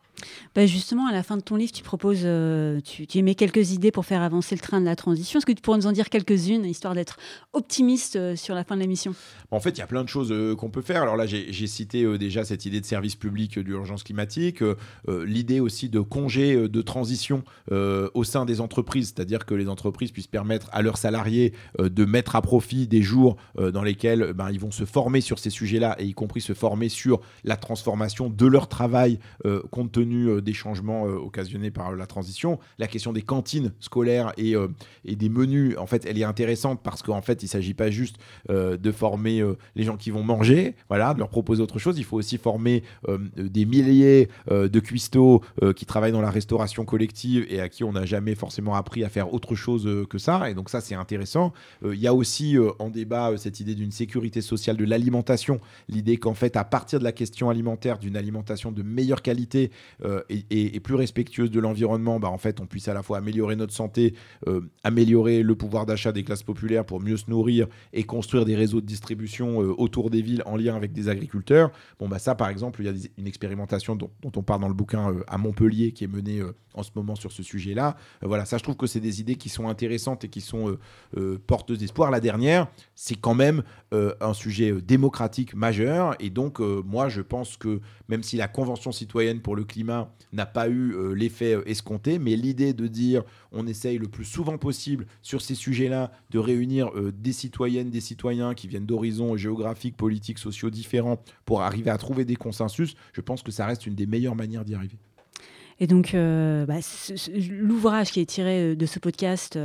Bah 0.54 0.66
justement, 0.66 1.06
à 1.06 1.12
la 1.12 1.22
fin 1.22 1.36
de 1.36 1.42
ton 1.42 1.56
livre, 1.56 1.72
tu 1.72 1.82
proposes, 1.82 2.22
euh, 2.24 2.80
tu, 2.80 3.06
tu, 3.06 3.18
émets 3.18 3.34
quelques 3.34 3.72
idées 3.72 3.92
pour 3.92 4.04
faire 4.04 4.22
avancer 4.22 4.54
le 4.54 4.60
train 4.60 4.80
de 4.80 4.84
la 4.84 4.96
transition. 4.96 5.38
Est-ce 5.38 5.46
que 5.46 5.52
tu 5.52 5.62
pourrais 5.62 5.78
nous 5.78 5.86
en 5.86 5.92
dire 5.92 6.08
quelques-unes, 6.08 6.64
histoire 6.64 6.94
d'être 6.94 7.18
optimiste 7.52 8.16
euh, 8.16 8.36
sur 8.36 8.54
la 8.54 8.64
fin 8.64 8.74
de 8.74 8.80
l'émission? 8.80 9.14
En 9.50 9.60
fait, 9.60 9.70
il 9.70 9.78
y 9.78 9.82
a 9.82 9.86
plein 9.86 10.02
de 10.02 10.08
choses 10.08 10.32
euh, 10.32 10.56
qu'on 10.56 10.70
peut 10.70 10.82
faire. 10.82 11.02
Alors 11.02 11.16
là, 11.16 11.26
j'ai 11.26 11.66
cité 11.66 12.18
déjà 12.18 12.44
cette 12.44 12.66
idée 12.66 12.80
de 12.80 12.86
service 12.86 13.16
public 13.16 13.58
d'urgence 13.58 14.02
climatique, 14.02 14.62
l'idée 15.08 15.60
aussi 15.60 15.88
de 15.88 16.00
congé 16.00 16.68
de 16.68 16.82
transition 16.82 17.44
au 17.70 18.24
sein 18.24 18.44
des 18.44 18.60
entreprises, 18.60 19.12
c'est-à-dire 19.14 19.46
que 19.46 19.54
les 19.54 19.68
entreprises 19.68 20.10
puissent 20.12 20.26
permettre 20.26 20.68
à 20.72 20.82
leurs 20.82 20.98
salariés 20.98 21.52
de 21.78 22.04
mettre 22.04 22.36
à 22.36 22.42
profit 22.42 22.86
des 22.86 23.02
jours 23.02 23.36
dans 23.56 23.82
lesquels 23.82 24.32
ben, 24.34 24.50
ils 24.50 24.60
vont 24.60 24.70
se 24.70 24.84
former 24.84 25.20
sur 25.20 25.38
ces 25.38 25.50
sujets-là, 25.50 25.96
et 25.98 26.06
y 26.06 26.14
compris 26.14 26.40
se 26.40 26.54
former 26.54 26.88
sur 26.88 27.20
la 27.44 27.56
transformation 27.56 28.28
de 28.28 28.46
leur 28.46 28.68
travail 28.68 29.18
compte 29.70 29.92
tenu 29.92 30.09
euh, 30.12 30.40
des 30.40 30.52
changements 30.52 31.06
euh, 31.06 31.16
occasionnés 31.16 31.70
par 31.70 31.92
la 31.92 32.06
transition. 32.06 32.58
La 32.78 32.86
question 32.86 33.12
des 33.12 33.22
cantines 33.22 33.72
scolaires 33.80 34.32
et, 34.36 34.54
euh, 34.54 34.68
et 35.04 35.16
des 35.16 35.28
menus, 35.28 35.76
en 35.78 35.86
fait, 35.86 36.04
elle 36.06 36.18
est 36.18 36.24
intéressante 36.24 36.80
parce 36.82 37.02
qu'en 37.02 37.22
fait, 37.22 37.42
il 37.42 37.46
ne 37.46 37.50
s'agit 37.50 37.74
pas 37.74 37.90
juste 37.90 38.16
de 38.48 38.92
former 38.92 39.42
les 39.74 39.84
gens 39.84 39.96
qui 39.96 40.10
vont 40.10 40.22
manger, 40.22 40.74
voilà, 40.88 41.14
de 41.14 41.18
leur 41.18 41.28
proposer 41.28 41.62
autre 41.62 41.78
chose. 41.78 41.98
Il 41.98 42.04
faut 42.04 42.16
aussi 42.16 42.38
former 42.38 42.82
des 43.36 43.64
milliers 43.64 44.28
de 44.48 44.80
cuistots 44.80 45.42
qui 45.76 45.86
travaillent 45.86 46.12
dans 46.12 46.20
la 46.20 46.30
restauration 46.30 46.84
collective 46.84 47.46
et 47.48 47.60
à 47.60 47.68
qui 47.68 47.84
on 47.84 47.92
n'a 47.92 48.04
jamais 48.04 48.34
forcément 48.34 48.74
appris 48.74 49.04
à 49.04 49.08
faire 49.08 49.32
autre 49.32 49.54
chose 49.54 50.06
que 50.08 50.18
ça. 50.18 50.50
Et 50.50 50.54
donc 50.54 50.70
ça, 50.70 50.80
c'est 50.80 50.94
intéressant. 50.94 51.52
Il 51.84 51.98
y 51.98 52.06
a 52.06 52.14
aussi 52.14 52.56
en 52.78 52.88
débat 52.88 53.32
cette 53.36 53.60
idée 53.60 53.74
d'une 53.74 53.92
sécurité 53.92 54.40
sociale 54.40 54.76
de 54.76 54.84
l'alimentation, 54.84 55.60
l'idée 55.88 56.16
qu'en 56.16 56.34
fait, 56.34 56.56
à 56.56 56.64
partir 56.64 56.98
de 56.98 57.04
la 57.04 57.12
question 57.12 57.50
alimentaire, 57.50 57.98
d'une 57.98 58.16
alimentation 58.16 58.72
de 58.72 58.82
meilleure 58.82 59.22
qualité, 59.22 59.70
euh, 60.04 60.22
et, 60.28 60.80
plus 60.80 60.94
respectueuse 60.94 61.50
de 61.50 61.60
l'environnement, 61.60 62.18
bah, 62.18 62.28
en 62.28 62.38
fait, 62.38 62.60
on 62.60 62.66
puisse 62.66 62.88
à 62.88 62.94
la 62.94 63.02
fois 63.02 63.18
améliorer 63.18 63.56
notre 63.56 63.72
santé, 63.72 64.14
euh, 64.46 64.62
améliorer 64.82 65.42
le 65.42 65.54
pouvoir 65.54 65.86
d'achat 65.86 66.12
des 66.12 66.24
classes 66.24 66.42
populaires 66.42 66.84
pour 66.84 67.00
mieux 67.00 67.16
se 67.16 67.28
nourrir 67.28 67.66
et 67.92 68.04
construire 68.04 68.44
des 68.44 68.56
réseaux 68.56 68.80
de 68.80 68.86
distribution 68.86 69.62
euh, 69.62 69.74
autour 69.76 70.10
des 70.10 70.22
villes 70.22 70.42
en 70.46 70.56
lien 70.56 70.74
avec 70.74 70.92
des 70.92 71.08
agriculteurs. 71.08 71.70
Bon, 71.98 72.08
bah 72.08 72.18
ça, 72.18 72.34
par 72.34 72.48
exemple, 72.48 72.82
il 72.82 72.86
y 72.86 72.88
a 72.88 73.08
une 73.18 73.26
expérimentation 73.26 73.96
dont, 73.96 74.10
on 74.24 74.42
parle 74.42 74.60
dans 74.60 74.68
le 74.68 74.74
bouquin 74.74 75.14
à 75.26 75.38
Montpellier 75.38 75.92
qui 75.92 76.04
est 76.04 76.08
menée 76.08 76.42
en 76.74 76.82
ce 76.82 76.90
moment 76.94 77.16
sur 77.16 77.32
ce 77.32 77.42
sujet-là. 77.42 77.96
voilà, 78.22 78.44
ça, 78.44 78.58
je 78.58 78.62
trouve 78.62 78.76
que 78.76 78.86
c'est 78.86 79.00
des 79.00 79.20
idées 79.20 79.34
qui 79.34 79.48
sont 79.48 79.68
intéressantes 79.68 80.24
et 80.24 80.28
qui 80.28 80.40
sont 80.40 80.76
porteuses 81.46 81.78
d'espoir. 81.78 82.10
La 82.10 82.20
dernière, 82.20 82.68
c'est 82.94 83.16
quand 83.16 83.34
même 83.34 83.62
un 83.92 84.34
sujet 84.34 84.72
démocratique 84.80 85.54
majeur. 85.54 86.14
Et 86.20 86.30
donc, 86.30 86.60
moi, 86.60 87.08
je 87.08 87.20
pense 87.20 87.56
que 87.56 87.80
même 88.08 88.22
si 88.22 88.36
la 88.36 88.48
Convention 88.48 88.92
citoyenne 88.92 89.40
pour 89.40 89.56
le 89.56 89.64
climat 89.64 89.79
n'a 90.32 90.46
pas 90.46 90.68
eu 90.68 90.92
euh, 90.92 91.12
l'effet 91.12 91.54
euh, 91.54 91.68
escompté, 91.68 92.18
mais 92.18 92.36
l'idée 92.36 92.72
de 92.72 92.86
dire 92.86 93.22
on 93.52 93.66
essaye 93.66 93.98
le 93.98 94.08
plus 94.08 94.24
souvent 94.24 94.58
possible 94.58 95.06
sur 95.22 95.40
ces 95.40 95.54
sujets-là 95.54 96.12
de 96.30 96.38
réunir 96.38 96.90
euh, 96.94 97.12
des 97.12 97.32
citoyennes, 97.32 97.90
des 97.90 98.00
citoyens 98.00 98.54
qui 98.54 98.68
viennent 98.68 98.86
d'horizons 98.86 99.36
géographiques, 99.36 99.96
politiques, 99.96 100.38
sociaux 100.38 100.70
différents 100.70 101.22
pour 101.44 101.62
arriver 101.62 101.90
à 101.90 101.98
trouver 101.98 102.24
des 102.24 102.36
consensus, 102.36 102.94
je 103.12 103.20
pense 103.20 103.42
que 103.42 103.50
ça 103.50 103.66
reste 103.66 103.86
une 103.86 103.94
des 103.94 104.06
meilleures 104.06 104.36
manières 104.36 104.64
d'y 104.64 104.74
arriver. 104.74 104.96
Et 105.82 105.86
donc, 105.86 106.12
bah, 106.12 106.74
l'ouvrage 107.48 108.10
qui 108.10 108.20
est 108.20 108.26
tiré 108.26 108.76
de 108.76 108.84
ce 108.84 108.98
podcast 108.98 109.58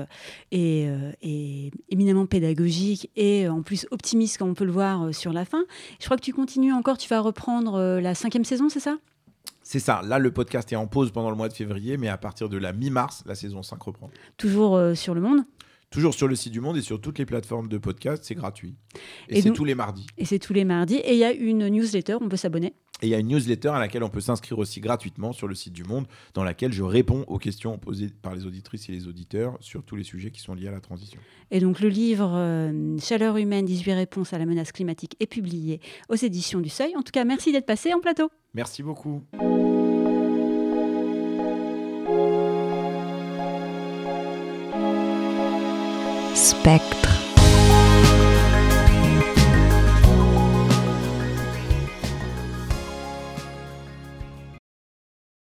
est, 0.49 0.89
est, 1.21 1.71
éminemment 1.89 2.25
pédagogique 2.25 3.09
et 3.17 3.49
en 3.49 3.61
plus 3.61 3.85
optimiste, 3.91 4.37
comme 4.37 4.47
on 4.47 4.53
peut 4.53 4.63
le 4.63 4.71
voir 4.71 5.13
sur 5.13 5.33
la 5.33 5.43
fin. 5.43 5.65
Je 5.99 6.05
crois 6.05 6.15
que 6.15 6.21
tu 6.23 6.31
continues 6.31 6.71
encore, 6.71 6.97
tu 6.97 7.09
vas 7.09 7.19
reprendre 7.19 7.99
la 7.99 8.15
cinquième 8.15 8.45
saison, 8.45 8.69
c'est 8.69 8.79
ça? 8.79 8.97
C'est 9.67 9.79
ça. 9.79 10.01
Là, 10.03 10.19
le 10.19 10.29
podcast 10.31 10.71
est 10.71 10.75
en 10.75 10.85
pause 10.85 11.11
pendant 11.11 11.31
le 11.31 11.35
mois 11.35 11.49
de 11.49 11.53
février, 11.53 11.97
mais 11.97 12.07
à 12.07 12.17
partir 12.17 12.49
de 12.49 12.57
la 12.57 12.71
mi-mars, 12.71 13.23
la 13.25 13.33
saison 13.33 13.63
5 13.63 13.81
reprend. 13.81 14.11
Toujours 14.37 14.75
euh, 14.75 14.93
sur 14.93 15.15
le 15.15 15.21
monde? 15.21 15.39
Toujours 15.89 16.13
sur 16.13 16.27
le 16.27 16.35
site 16.35 16.53
du 16.53 16.61
Monde 16.61 16.77
et 16.77 16.81
sur 16.81 17.01
toutes 17.01 17.17
les 17.17 17.25
plateformes 17.25 17.67
de 17.67 17.79
podcast, 17.79 18.23
c'est 18.25 18.35
gratuit. 18.35 18.75
Et, 19.27 19.41
c'est 19.41 19.51
tous 19.51 19.65
les 19.65 19.73
mardis. 19.73 20.05
Et 20.19 20.25
c'est 20.25 20.37
tous 20.37 20.53
les 20.53 20.65
mardis. 20.65 20.97
Et 20.97 21.13
il 21.13 21.17
y 21.17 21.23
a 21.23 21.31
une 21.31 21.67
newsletter, 21.67 22.17
on 22.21 22.29
peut 22.29 22.37
s'abonner? 22.37 22.75
Et 23.01 23.07
il 23.07 23.09
y 23.09 23.15
a 23.15 23.19
une 23.19 23.27
newsletter 23.27 23.69
à 23.69 23.79
laquelle 23.79 24.03
on 24.03 24.09
peut 24.09 24.21
s'inscrire 24.21 24.57
aussi 24.57 24.79
gratuitement 24.79 25.33
sur 25.33 25.47
le 25.47 25.55
site 25.55 25.73
du 25.73 25.83
Monde, 25.83 26.05
dans 26.33 26.43
laquelle 26.43 26.71
je 26.71 26.83
réponds 26.83 27.25
aux 27.27 27.37
questions 27.37 27.77
posées 27.77 28.09
par 28.21 28.33
les 28.33 28.45
auditrices 28.45 28.87
et 28.87 28.93
les 28.93 29.07
auditeurs 29.07 29.57
sur 29.59 29.83
tous 29.83 29.97
les 29.97 30.03
sujets 30.03 30.31
qui 30.31 30.39
sont 30.39 30.53
liés 30.53 30.69
à 30.69 30.71
la 30.71 30.79
transition. 30.79 31.19
Et 31.51 31.59
donc 31.59 31.81
le 31.81 31.89
livre 31.89 32.31
euh, 32.33 32.97
Chaleur 32.99 33.35
humaine, 33.35 33.65
18 33.65 33.93
réponses 33.93 34.31
à 34.31 34.37
la 34.37 34.45
menace 34.45 34.71
climatique 34.71 35.17
est 35.19 35.27
publié 35.27 35.81
aux 36.09 36.15
éditions 36.15 36.61
du 36.61 36.69
Seuil. 36.69 36.95
En 36.95 37.01
tout 37.01 37.11
cas, 37.11 37.25
merci 37.25 37.51
d'être 37.51 37.65
passé 37.65 37.93
en 37.93 37.99
plateau. 37.99 38.29
Merci 38.53 38.81
beaucoup. 38.81 39.21
Spectre. 46.33 47.14